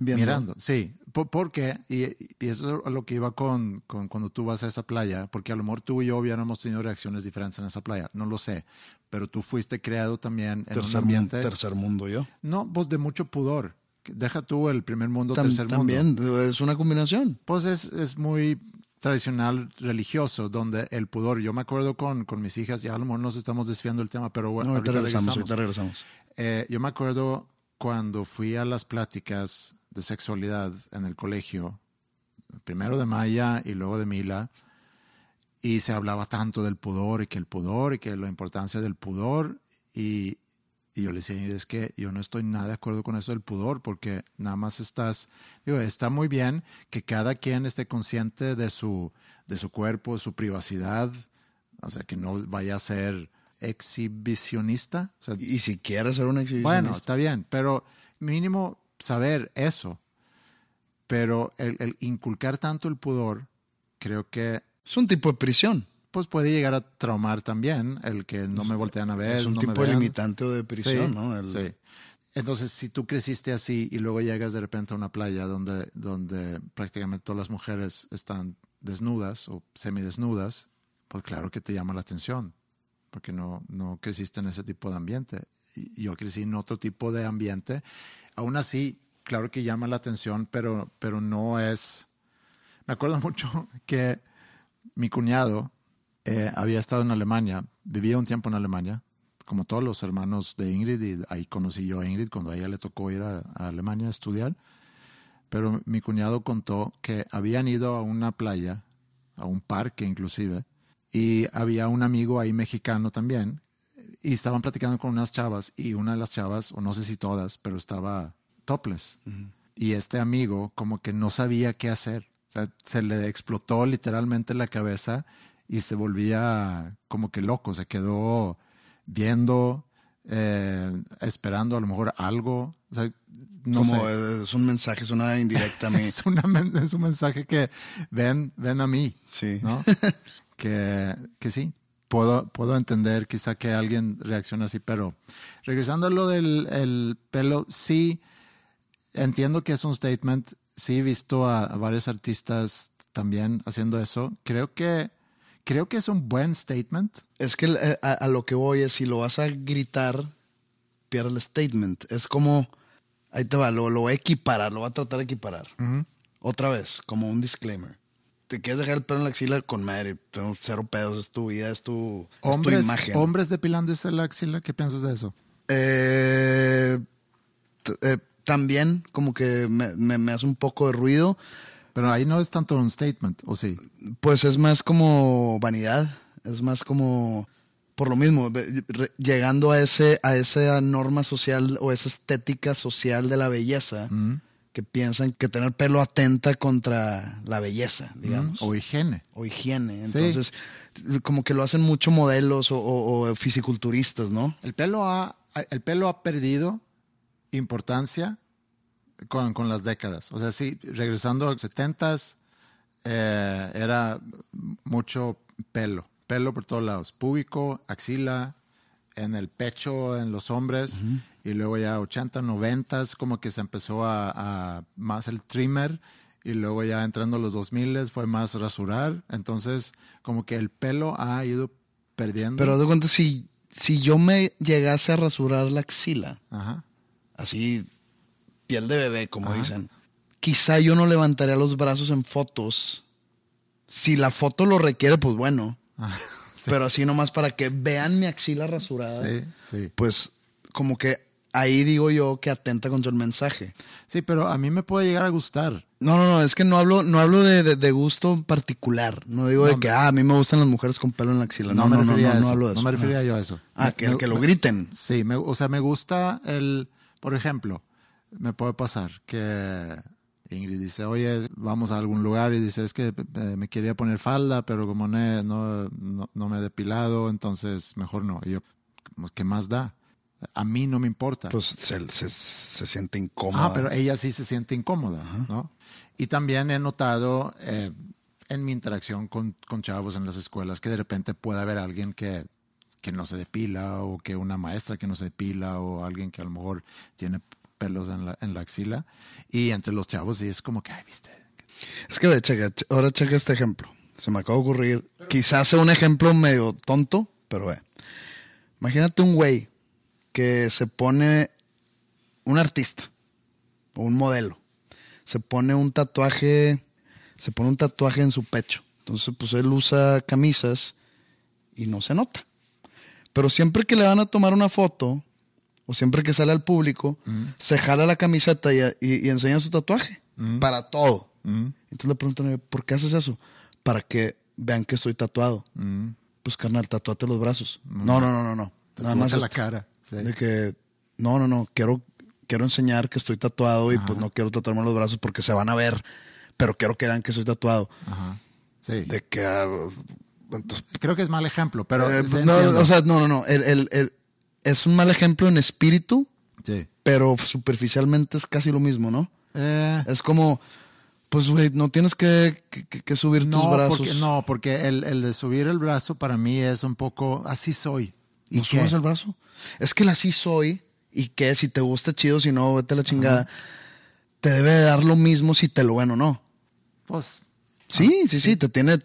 mirando? 0.00 0.54
Sí, 0.58 0.96
¿por, 1.12 1.52
qué? 1.52 1.78
Y, 1.88 2.04
eso 2.44 2.82
es 2.84 2.92
lo 2.92 3.04
que 3.04 3.14
iba 3.14 3.30
con, 3.30 3.82
con, 3.86 4.08
cuando 4.08 4.30
tú 4.30 4.44
vas 4.44 4.64
a 4.64 4.66
esa 4.66 4.82
playa, 4.82 5.28
porque 5.28 5.52
a 5.52 5.56
lo 5.56 5.62
mejor 5.62 5.80
tú 5.80 6.02
y 6.02 6.06
yo 6.06 6.18
hubiéramos 6.18 6.58
tenido 6.60 6.82
reacciones 6.82 7.22
diferentes 7.22 7.60
en 7.60 7.66
esa 7.66 7.82
playa, 7.82 8.10
no 8.14 8.26
lo 8.26 8.36
sé, 8.36 8.64
pero 9.10 9.26
tú 9.26 9.42
fuiste 9.42 9.80
creado 9.80 10.18
también 10.18 10.60
en 10.60 10.64
tercer 10.64 10.96
un 10.98 11.04
ambiente. 11.04 11.40
tercer 11.40 11.74
mundo 11.74 12.08
yo. 12.08 12.26
No, 12.42 12.70
pues 12.72 12.88
de 12.88 12.98
mucho 12.98 13.24
pudor. 13.24 13.74
Deja 14.04 14.42
tú 14.42 14.68
el 14.70 14.82
primer 14.82 15.08
mundo, 15.08 15.34
tercer 15.34 15.68
mundo. 15.68 15.76
También 15.76 16.16
es 16.48 16.60
una 16.60 16.76
combinación. 16.76 17.38
Pues 17.44 17.64
es, 17.64 17.84
es, 17.84 18.16
muy 18.16 18.58
tradicional 19.00 19.68
religioso, 19.78 20.48
donde 20.48 20.88
el 20.90 21.06
pudor, 21.06 21.40
yo 21.40 21.52
me 21.52 21.60
acuerdo 21.60 21.94
con, 21.94 22.24
con 22.24 22.40
mis 22.40 22.56
hijas, 22.56 22.82
ya 22.82 22.94
a 22.94 22.98
lo 22.98 23.04
mejor 23.04 23.20
nos 23.20 23.36
estamos 23.36 23.66
desviando 23.66 24.00
del 24.00 24.10
tema, 24.10 24.32
pero 24.32 24.50
bueno, 24.50 24.70
ahorita, 24.70 24.92
regresamos. 24.92 25.36
Ahorita 25.36 25.56
regresamos. 25.56 26.06
Eh, 26.36 26.66
yo 26.68 26.80
me 26.80 26.88
acuerdo 26.88 27.46
cuando 27.76 28.24
fui 28.24 28.56
a 28.56 28.64
las 28.64 28.84
pláticas 28.84 29.74
de 29.90 30.02
sexualidad 30.02 30.72
en 30.92 31.04
el 31.04 31.14
colegio, 31.14 31.78
primero 32.64 32.98
de 32.98 33.06
Maya 33.06 33.62
y 33.64 33.74
luego 33.74 33.98
de 33.98 34.06
Mila, 34.06 34.50
y 35.60 35.80
se 35.80 35.92
hablaba 35.92 36.26
tanto 36.26 36.62
del 36.62 36.76
pudor 36.76 37.22
y 37.22 37.26
que 37.26 37.38
el 37.38 37.46
pudor 37.46 37.94
y 37.94 37.98
que 37.98 38.16
la 38.16 38.28
importancia 38.28 38.80
del 38.80 38.94
pudor 38.94 39.60
y, 39.94 40.38
yo 40.94 41.12
le 41.12 41.20
decía, 41.20 41.36
es 41.46 41.64
que 41.64 41.92
yo 41.96 42.10
no 42.10 42.18
estoy 42.18 42.42
nada 42.42 42.66
de 42.66 42.72
acuerdo 42.72 43.04
con 43.04 43.14
eso 43.14 43.30
del 43.30 43.40
pudor 43.40 43.82
porque 43.82 44.24
nada 44.36 44.56
más 44.56 44.80
estás, 44.80 45.28
digo, 45.64 45.78
está 45.78 46.10
muy 46.10 46.26
bien 46.26 46.64
que 46.90 47.02
cada 47.02 47.36
quien 47.36 47.66
esté 47.66 47.86
consciente 47.86 48.56
de 48.56 48.68
su, 48.68 49.12
de 49.46 49.56
su 49.56 49.70
cuerpo, 49.70 50.14
de 50.14 50.18
su 50.18 50.32
privacidad, 50.32 51.12
o 51.82 51.90
sea, 51.90 52.02
que 52.02 52.16
no 52.16 52.44
vaya 52.46 52.74
a 52.74 52.80
ser 52.80 53.30
exhibicionista. 53.60 55.12
y 55.38 55.60
si 55.60 55.78
quiere 55.78 56.12
ser 56.12 56.26
un 56.26 56.38
exhibicionista. 56.38 56.80
Bueno, 56.80 56.90
está 56.90 57.14
bien, 57.14 57.46
pero 57.48 57.84
mínimo 58.18 58.80
saber 58.98 59.52
eso. 59.54 60.00
Pero 61.06 61.52
el 61.58 61.96
inculcar 62.00 62.58
tanto 62.58 62.88
el 62.88 62.96
pudor, 62.96 63.46
creo 63.98 64.28
que 64.28 64.62
es 64.88 64.96
un 64.96 65.06
tipo 65.06 65.30
de 65.30 65.36
prisión. 65.36 65.86
Pues 66.10 66.26
puede 66.26 66.50
llegar 66.50 66.72
a 66.72 66.80
traumar 66.80 67.42
también 67.42 68.00
el 68.04 68.24
que 68.24 68.48
no 68.48 68.64
me 68.64 68.74
voltean 68.74 69.10
a 69.10 69.16
ver. 69.16 69.36
Es 69.36 69.44
un 69.44 69.58
tipo 69.58 69.82
de 69.82 69.88
limitante 69.88 70.44
o 70.44 70.50
de 70.50 70.64
prisión, 70.64 71.14
¿no? 71.14 71.42
Sí. 71.44 71.74
Entonces, 72.34 72.72
si 72.72 72.88
tú 72.88 73.06
creciste 73.06 73.52
así 73.52 73.88
y 73.92 73.98
luego 73.98 74.22
llegas 74.22 74.54
de 74.54 74.60
repente 74.60 74.94
a 74.94 74.96
una 74.96 75.12
playa 75.12 75.44
donde, 75.44 75.90
donde 75.92 76.60
prácticamente 76.72 77.24
todas 77.24 77.38
las 77.38 77.50
mujeres 77.50 78.08
están 78.10 78.56
desnudas 78.80 79.48
o 79.48 79.62
semidesnudas, 79.74 80.70
pues 81.08 81.22
claro 81.22 81.50
que 81.50 81.60
te 81.60 81.74
llama 81.74 81.92
la 81.92 82.00
atención. 82.00 82.54
porque 83.10 83.32
no, 83.32 83.62
no 83.68 83.98
creciste 84.00 84.40
en 84.40 84.46
ese 84.46 84.62
tipo 84.62 84.88
de 84.90 84.96
ambiente. 84.96 85.42
Y 85.74 86.02
yo 86.02 86.14
crecí 86.14 86.42
en 86.42 86.54
otro 86.54 86.78
tipo 86.78 87.12
de 87.12 87.26
ambiente. 87.26 87.82
Aún 88.36 88.56
así, 88.56 88.98
claro 89.22 89.50
que 89.50 89.62
llama 89.62 89.86
la 89.86 89.96
atención, 89.96 90.46
pero, 90.46 90.90
pero 90.98 91.20
no 91.20 91.60
es... 91.60 92.06
Me 92.86 92.94
acuerdo 92.94 93.20
mucho 93.20 93.68
que 93.84 94.26
mi 94.94 95.08
cuñado 95.08 95.72
eh, 96.24 96.50
había 96.56 96.78
estado 96.78 97.02
en 97.02 97.10
Alemania, 97.10 97.64
vivía 97.84 98.18
un 98.18 98.26
tiempo 98.26 98.48
en 98.48 98.54
Alemania, 98.54 99.02
como 99.46 99.64
todos 99.64 99.82
los 99.82 100.02
hermanos 100.02 100.56
de 100.58 100.70
Ingrid, 100.70 101.00
y 101.00 101.24
ahí 101.30 101.46
conocí 101.46 101.86
yo 101.86 102.00
a 102.00 102.06
Ingrid 102.06 102.28
cuando 102.28 102.50
a 102.50 102.56
ella 102.56 102.68
le 102.68 102.76
tocó 102.76 103.10
ir 103.10 103.22
a, 103.22 103.38
Alemania 103.54 104.08
a 104.08 104.10
estudiar. 104.10 104.54
Pero 105.48 105.80
mi 105.86 106.02
cuñado 106.02 106.42
contó 106.42 106.92
que 107.00 107.24
habían 107.30 107.66
ido 107.66 107.96
a 107.96 108.02
una 108.02 108.32
playa, 108.32 108.84
a 109.36 109.46
un 109.46 109.62
parque 109.62 110.04
inclusive, 110.04 110.64
y 111.10 111.46
había 111.54 111.88
un 111.88 112.02
amigo 112.02 112.40
ahí 112.40 112.52
mexicano 112.52 113.10
también, 113.10 113.62
y 114.22 114.34
estaban 114.34 114.60
platicando 114.60 114.98
con 114.98 115.12
unas 115.12 115.32
chavas, 115.32 115.72
y 115.76 115.94
una 115.94 116.12
de 116.12 116.18
las 116.18 116.30
chavas, 116.30 116.72
o 116.72 116.82
no 116.82 116.92
sé 116.92 117.04
si 117.04 117.16
todas, 117.16 117.56
pero 117.56 117.78
estaba 117.78 118.34
topless. 118.66 119.20
Y 119.74 119.92
este 119.92 120.20
amigo 120.20 120.72
como 120.74 121.00
que 121.00 121.14
no 121.14 121.30
sabía 121.30 121.72
qué 121.72 121.88
hacer. 121.88 122.28
O 122.48 122.50
sea, 122.50 122.66
se 122.84 123.02
le 123.02 123.28
explotó 123.28 123.84
literalmente 123.86 124.54
la 124.54 124.66
cabeza 124.66 125.26
y 125.68 125.82
se 125.82 125.94
volvía 125.94 126.96
como 127.08 127.30
que 127.30 127.42
loco, 127.42 127.74
se 127.74 127.86
quedó 127.86 128.58
viendo, 129.06 129.86
eh, 130.24 130.90
esperando 131.20 131.76
a 131.76 131.80
lo 131.80 131.86
mejor 131.86 132.14
algo. 132.16 132.74
no 133.64 133.80
como 133.80 134.08
es 134.08 134.54
un 134.54 134.64
mensaje, 134.64 135.04
es 135.04 135.10
una 135.10 135.38
indirecta 135.38 135.88
a 135.88 135.90
mí. 135.90 136.02
es, 136.02 136.22
un 136.24 137.00
mensaje 137.00 137.44
que 137.44 137.70
ven, 138.10 138.52
ven 138.56 138.80
a 138.80 138.86
mí. 138.86 139.14
Sí. 139.26 139.60
¿no? 139.62 139.84
que, 140.56 141.14
que 141.38 141.50
sí, 141.50 141.72
puedo, 142.08 142.48
puedo 142.48 142.76
entender 142.76 143.26
quizá 143.26 143.54
que 143.54 143.72
alguien 143.72 144.18
reaccione 144.20 144.64
así, 144.64 144.78
pero 144.78 145.14
regresando 145.64 146.06
a 146.06 146.10
lo 146.10 146.26
del 146.26 146.66
el 146.72 147.18
pelo, 147.30 147.66
sí, 147.68 148.20
entiendo 149.14 149.62
que 149.62 149.72
es 149.72 149.84
un 149.84 149.94
statement. 149.94 150.52
Sí, 150.78 150.98
he 150.98 151.02
visto 151.02 151.48
a 151.48 151.66
varios 151.76 152.06
artistas 152.06 152.92
también 153.12 153.62
haciendo 153.66 154.00
eso. 154.00 154.32
Creo 154.44 154.72
que 154.72 155.10
creo 155.68 155.86
que 155.86 155.98
es 155.98 156.08
un 156.08 156.30
buen 156.30 156.54
statement. 156.54 157.18
Es 157.38 157.54
que 157.54 157.66
eh, 157.66 157.98
a, 158.00 158.26
lo 158.28 158.46
que 158.46 158.54
voy 158.54 158.80
es, 158.80 158.92
si 158.92 159.04
lo 159.04 159.18
vas 159.18 159.38
a 159.38 159.48
gritar, 159.48 160.32
pierde 161.10 161.28
el 161.28 161.40
statement. 161.40 162.10
Es 162.10 162.26
como, 162.26 162.66
ahí 163.30 163.44
te 163.44 163.58
va, 163.58 163.70
lo, 163.70 163.90
lo 163.90 164.00
voy 164.00 164.12
a 164.12 164.14
equiparar, 164.14 164.72
lo 164.72 164.80
voy 164.80 164.88
a 164.88 164.92
tratar 164.92 165.18
de 165.18 165.24
equiparar. 165.24 165.66
Otra 166.40 166.70
vez, 166.70 167.02
como 167.04 167.28
un 167.28 167.42
disclaimer. 167.42 167.98
Te 168.46 168.62
quieres 168.62 168.78
dejar 168.78 168.96
el 168.96 169.02
pelo 169.02 169.20
en 169.20 169.24
la 169.24 169.30
axila 169.30 169.60
con 169.60 169.84
madre, 169.84 170.14
tengo 170.30 170.56
cero 170.58 170.88
pedos, 170.90 171.18
es 171.18 171.30
tu 171.32 171.48
vida, 171.48 171.68
es 171.68 171.82
tu, 171.82 172.26
hombres, 172.40 172.82
imagen. 172.82 173.14
¿Hombres 173.18 173.50
depilándose 173.50 174.10
la 174.10 174.22
axila? 174.22 174.62
¿Qué 174.62 174.72
piensas 174.72 175.02
de 175.02 175.12
eso? 175.12 175.34
Eh, 175.68 176.98
eh, 178.00 178.16
también 178.48 179.04
como 179.12 179.34
que 179.34 179.68
me, 179.68 180.16
me 180.16 180.32
hace 180.32 180.46
un 180.46 180.54
poco 180.54 180.86
de 180.86 180.94
ruido. 180.94 181.36
Pero 181.92 182.10
ahí 182.10 182.24
no 182.24 182.40
es 182.40 182.48
tanto 182.48 182.78
un 182.78 182.88
statement, 182.90 183.42
¿o 183.44 183.56
sí? 183.56 183.76
Pues 184.20 184.44
es 184.44 184.56
más 184.56 184.82
como 184.82 185.58
vanidad, 185.60 186.08
es 186.44 186.62
más 186.62 186.82
como 186.82 187.46
por 187.94 188.08
lo 188.08 188.16
mismo, 188.16 188.50
llegando 189.18 189.72
a 189.72 189.80
ese 189.82 190.20
a 190.22 190.36
esa 190.36 190.80
norma 190.80 191.24
social 191.24 191.76
o 191.80 191.90
esa 191.92 192.08
estética 192.08 192.74
social 192.74 193.28
de 193.28 193.36
la 193.36 193.48
belleza, 193.48 194.08
que 194.72 194.82
piensan 194.84 195.32
que 195.32 195.48
tener 195.48 195.72
pelo 195.72 196.00
atenta 196.00 196.54
contra 196.54 197.40
la 197.44 197.58
belleza, 197.58 198.12
digamos. 198.14 198.62
O 198.62 198.74
higiene. 198.74 199.22
O 199.34 199.44
higiene. 199.44 200.04
Entonces, 200.04 200.52
como 201.22 201.42
que 201.42 201.52
lo 201.52 201.64
hacen 201.64 201.80
mucho 201.80 202.12
modelos 202.12 202.70
o, 202.70 202.78
o, 202.80 203.34
fisiculturistas, 203.34 204.30
¿no? 204.30 204.56
El 204.62 204.72
pelo 204.72 205.04
ha, 205.04 205.34
el 205.70 205.80
pelo 205.80 206.08
ha 206.08 206.22
perdido 206.22 206.80
importancia 207.50 208.38
con, 209.28 209.52
con, 209.54 209.68
las 209.68 209.82
décadas. 209.84 210.32
O 210.32 210.38
sea, 210.38 210.52
sí, 210.52 210.78
regresando 210.82 211.48
a 211.48 211.52
los 211.52 211.60
70 211.60 212.16
eh, 213.04 213.70
era 213.74 214.20
mucho 214.84 215.38
pelo, 215.72 216.06
pelo 216.26 216.52
por 216.52 216.64
todos 216.64 216.82
lados, 216.82 217.12
púbico, 217.12 217.80
axila, 217.86 218.54
en 219.16 219.34
el 219.34 219.48
pecho, 219.48 220.16
en 220.16 220.30
los 220.30 220.50
hombres, 220.50 221.02
y 221.44 221.52
luego 221.54 221.76
ya 221.76 221.98
80, 221.98 222.42
90, 222.42 223.04
como 223.18 223.40
que 223.40 223.50
se 223.50 223.60
empezó 223.60 224.04
a, 224.04 224.84
más 224.96 225.28
el 225.28 225.42
trimmer, 225.42 226.00
y 226.44 226.54
luego 226.54 226.84
ya 226.84 227.02
entrando 227.02 227.36
a 227.36 227.40
los 227.40 227.52
2000 227.52 228.08
fue 228.08 228.26
más 228.26 228.54
rasurar, 228.54 229.22
entonces 229.28 229.92
como 230.22 230.44
que 230.44 230.56
el 230.56 230.70
pelo 230.70 231.14
ha 231.18 231.44
ido 231.44 231.70
perdiendo. 232.14 232.56
Pero 232.56 232.78
de 232.78 232.86
cuenta, 232.86 233.08
si, 233.08 233.46
si 233.68 234.00
yo 234.00 234.18
me 234.18 234.52
llegase 234.60 235.12
a 235.12 235.16
rasurar 235.16 235.72
la 235.72 235.80
axila, 235.80 236.40
así 237.38 237.86
piel 238.66 238.86
de 238.86 238.98
bebé, 238.98 239.28
como 239.28 239.54
dicen. 239.54 239.88
Quizá 240.40 240.78
yo 240.78 240.94
no 240.94 241.06
levantaría 241.06 241.56
los 241.56 241.76
brazos 241.78 242.10
en 242.10 242.22
fotos. 242.22 243.04
Si 243.86 244.16
la 244.16 244.30
foto 244.30 244.66
lo 244.66 244.78
requiere, 244.78 245.16
pues 245.16 245.34
bueno. 245.34 245.78
Pero 246.66 246.84
así 246.84 247.06
nomás 247.06 247.30
para 247.30 247.50
que 247.50 247.70
vean 247.70 248.20
mi 248.20 248.26
axila 248.26 248.66
rasurada. 248.66 249.26
Sí, 249.26 249.44
sí. 249.62 249.90
Pues 249.94 250.32
como 250.72 250.96
que 250.98 251.26
ahí 251.52 251.84
digo 251.84 252.10
yo 252.10 252.40
que 252.40 252.50
atenta 252.50 252.90
contra 252.90 253.10
el 253.10 253.16
mensaje. 253.16 253.72
Sí, 254.06 254.22
pero 254.22 254.48
a 254.48 254.58
mí 254.58 254.70
me 254.70 254.82
puede 254.82 255.06
llegar 255.06 255.24
a 255.24 255.28
gustar. 255.28 255.84
No, 256.00 256.16
no, 256.16 256.24
no, 256.24 256.42
es 256.42 256.54
que 256.54 256.64
no 256.64 256.76
hablo, 256.76 257.02
no 257.02 257.20
hablo 257.20 257.42
de, 257.42 257.90
gusto 257.90 258.42
particular. 258.46 259.20
No 259.26 259.48
digo 259.48 259.66
de 259.66 259.76
que, 259.76 259.88
ah, 259.88 260.08
a 260.08 260.12
mí 260.12 260.22
me 260.22 260.34
gustan 260.34 260.60
las 260.60 260.68
mujeres 260.68 260.98
con 260.98 261.10
pelo 261.10 261.32
en 261.32 261.38
la 261.38 261.44
axila. 261.44 261.74
No, 261.74 261.88
no, 261.88 262.04
no, 262.04 262.16
no, 262.16 262.34
no, 262.40 262.48
hablo 262.48 262.66
de 262.66 262.74
eso. 262.74 262.82
No 262.82 262.84
me 262.84 262.90
refería 262.92 263.22
yo 263.22 263.34
a 263.34 263.40
eso. 263.40 263.58
Ah, 263.74 263.92
que, 263.92 264.16
que, 264.18 264.26
lo 264.26 264.38
griten. 264.38 264.88
Sí, 264.92 265.24
o 265.26 265.54
sea, 265.54 265.68
me 265.68 265.80
gusta 265.80 266.40
el, 266.44 266.88
por 267.20 267.34
ejemplo, 267.34 267.82
me 268.30 268.52
puede 268.52 268.74
pasar 268.74 269.10
que 269.26 269.96
Ingrid 270.50 270.80
dice, 270.80 271.04
oye, 271.04 271.48
vamos 271.56 271.90
a 271.90 271.98
algún 271.98 272.22
lugar 272.22 272.52
y 272.54 272.60
dice, 272.60 272.84
es 272.84 272.92
que 272.92 273.08
eh, 273.08 273.56
me 273.56 273.68
quería 273.68 273.94
poner 273.94 274.18
falda, 274.18 274.62
pero 274.62 274.86
como 274.86 275.08
no, 275.08 275.42
no, 275.42 276.30
no, 276.32 276.48
me 276.48 276.58
he 276.58 276.60
depilado, 276.60 277.28
entonces 277.28 277.96
mejor 277.96 278.24
no. 278.24 278.40
Y 278.44 278.50
yo, 278.50 278.60
¿qué 279.34 279.44
más 279.44 279.68
da? 279.68 279.94
A 280.54 280.64
mí 280.64 280.86
no 280.86 280.98
me 281.00 281.06
importa. 281.06 281.48
Pues 281.48 281.64
se, 281.64 281.98
se, 282.08 282.86
siente 282.86 283.18
incómoda. 283.18 283.66
Ah, 283.66 283.72
pero 283.74 283.90
ella 283.90 284.16
sí 284.16 284.30
se 284.32 284.44
siente 284.44 284.74
incómoda, 284.74 285.22
¿no? 285.48 285.70
Y 286.16 286.28
también 286.28 286.70
he 286.70 286.78
notado 286.78 287.52
eh, 287.62 287.90
en 288.48 288.64
mi 288.64 288.72
interacción 288.72 289.28
con, 289.28 289.56
con, 289.66 289.82
chavos 289.82 290.16
en 290.16 290.24
las 290.24 290.36
escuelas 290.36 290.80
que 290.80 290.90
de 290.90 290.96
repente 290.96 291.34
puede 291.34 291.60
haber 291.60 291.78
alguien 291.78 292.12
que, 292.12 292.46
que 293.00 293.12
no 293.12 293.26
se 293.26 293.36
depila 293.36 294.02
o 294.02 294.18
que 294.18 294.36
una 294.36 294.56
maestra 294.56 294.96
que 294.96 295.06
no 295.06 295.14
se 295.14 295.24
depila 295.24 295.80
o 295.80 296.04
alguien 296.04 296.30
que 296.30 296.42
a 296.42 296.44
lo 296.44 296.50
mejor 296.50 296.84
tiene 297.16 297.40
pelos 297.78 298.08
en 298.08 298.26
la, 298.26 298.36
en 298.40 298.54
la 298.54 298.60
axila. 298.60 299.06
Y 299.50 299.70
entre 299.70 299.92
los 299.92 300.06
chavos, 300.06 300.42
y 300.42 300.48
es 300.48 300.62
como 300.62 300.82
que, 300.82 300.92
ay, 300.92 301.02
viste. 301.06 301.30
Es 302.08 302.18
que, 302.18 302.40
checa, 302.40 302.70
ahora 302.90 303.10
checa 303.10 303.36
este 303.36 303.52
ejemplo. 303.52 303.88
Se 304.16 304.30
me 304.30 304.40
acaba 304.40 304.56
de 304.56 304.62
ocurrir. 304.62 305.10
Quizás 305.28 305.68
sea 305.68 305.78
un 305.78 305.90
ejemplo 305.90 306.34
medio 306.34 306.72
tonto, 306.72 307.30
pero 307.48 307.66
ve. 307.66 307.80
Imagínate 308.80 309.22
un 309.22 309.34
güey 309.34 309.68
que 310.32 310.70
se 310.70 310.86
pone 310.86 311.50
un 312.44 312.58
artista 312.58 313.10
o 313.94 314.02
un 314.02 314.14
modelo. 314.14 314.58
Se 315.24 315.40
pone 315.40 315.74
un 315.74 315.92
tatuaje, 315.92 316.82
se 317.36 317.52
pone 317.52 317.70
un 317.70 317.76
tatuaje 317.76 318.22
en 318.22 318.30
su 318.30 318.44
pecho. 318.44 318.82
Entonces, 319.00 319.34
pues 319.38 319.52
él 319.52 319.66
usa 319.66 320.20
camisas 320.20 320.94
y 321.74 321.86
no 321.86 322.00
se 322.00 322.14
nota. 322.14 322.44
Pero 323.32 323.48
siempre 323.48 323.84
que 323.84 323.96
le 323.96 324.04
van 324.04 324.18
a 324.18 324.26
tomar 324.26 324.52
una 324.52 324.68
foto, 324.68 325.22
o 325.86 325.94
siempre 325.94 326.22
que 326.22 326.34
sale 326.34 326.52
al 326.52 326.64
público, 326.64 327.18
se 327.58 327.78
jala 327.78 328.06
la 328.06 328.16
camiseta 328.16 328.72
y, 328.74 329.28
enseña 329.28 329.60
su 329.60 329.70
tatuaje. 329.70 330.22
Para 330.60 330.90
todo. 330.90 331.30
Entonces 331.44 332.08
le 332.08 332.14
preguntan, 332.14 332.62
¿por 332.68 332.84
qué 332.84 332.94
haces 332.94 333.12
eso? 333.12 333.38
Para 333.82 334.02
que 334.02 334.36
vean 334.56 334.84
que 334.84 334.96
estoy 334.96 335.14
tatuado. 335.14 335.64
Pues 336.42 336.56
carnal, 336.56 336.88
tatuate 336.88 337.26
los 337.26 337.38
brazos. 337.38 337.80
No, 337.84 338.20
no, 338.20 338.32
no, 338.32 338.42
no, 338.42 338.54
no. 338.54 338.72
Nada 339.00 339.14
más 339.14 339.32
la 339.32 339.48
cara. 339.48 339.86
De 340.10 340.32
que, 340.34 340.74
no, 341.16 341.38
no, 341.38 341.48
no, 341.48 341.66
quiero, 341.74 342.02
quiero 342.46 342.64
enseñar 342.64 343.08
que 343.08 343.18
estoy 343.18 343.36
tatuado 343.36 343.92
y 343.92 343.98
pues 343.98 344.18
no 344.18 344.30
quiero 344.30 344.50
tatuarme 344.50 344.82
los 344.82 344.94
brazos 344.94 345.18
porque 345.18 345.42
se 345.42 345.52
van 345.52 345.68
a 345.68 345.74
ver, 345.74 346.02
pero 346.56 346.74
quiero 346.74 346.96
que 346.96 347.06
vean 347.06 347.22
que 347.22 347.32
soy 347.32 347.44
tatuado. 347.44 347.88
Ajá. 348.06 348.36
Sí. 348.80 349.04
De 349.04 349.22
que... 349.22 349.40
Ah, 350.52 350.58
Creo 351.00 351.16
que 351.16 351.22
es 351.22 351.28
mal 351.28 351.44
ejemplo, 351.46 351.84
pero... 351.84 352.10
Eh, 352.10 352.24
no, 352.44 352.56
o 352.80 352.84
sea, 352.84 353.00
no, 353.02 353.20
no, 353.20 353.28
no. 353.28 353.46
el, 353.46 354.12
es 354.64 354.86
un 354.86 354.96
mal 354.96 355.10
ejemplo 355.10 355.48
en 355.48 355.58
espíritu, 355.58 356.28
pero 357.02 357.36
superficialmente 357.42 358.36
es 358.36 358.46
casi 358.46 358.70
lo 358.70 358.80
mismo, 358.80 359.10
¿no? 359.10 359.30
Eh. 359.54 360.04
Es 360.06 360.22
como, 360.22 360.60
pues, 361.28 361.48
güey, 361.48 361.70
no 361.70 361.88
tienes 361.88 362.14
que, 362.14 362.54
subir 363.16 363.50
tus 363.50 363.70
brazos. 363.70 363.98
Porque, 363.98 364.14
no, 364.14 364.44
porque 364.46 364.88
el, 364.88 365.22
de 365.22 365.32
subir 365.32 365.66
el 365.66 365.78
brazo 365.78 366.16
para 366.16 366.36
mí 366.36 366.58
es 366.58 366.84
un 366.84 366.94
poco, 366.94 367.42
así 367.46 367.72
soy. 367.72 368.12
¿Y 368.50 368.58
¿No 368.58 368.64
subes 368.64 368.92
el 368.92 369.00
brazo? 369.00 369.34
Es 369.78 369.94
que 369.94 370.02
el 370.02 370.08
así 370.08 370.32
soy, 370.32 370.82
y 371.12 371.28
que 371.28 371.54
si 371.54 371.68
te 371.68 371.80
gusta 371.80 372.12
chido, 372.12 372.40
si 372.40 372.52
no, 372.52 372.74
vete 372.74 372.94
a 372.94 372.96
la 372.96 373.02
chingada. 373.02 373.46
Te 374.40 374.50
debe 374.50 374.82
dar 374.82 375.02
lo 375.02 375.16
mismo 375.16 375.52
si 375.52 375.68
te 375.68 375.82
lo 375.82 375.96
ven 375.96 376.12
o 376.12 376.16
no. 376.16 376.40
Pues. 377.06 377.42
Sí, 377.88 378.26
sí, 378.28 378.40
sí, 378.40 378.56
te 378.56 378.68
tiene. 378.68 378.98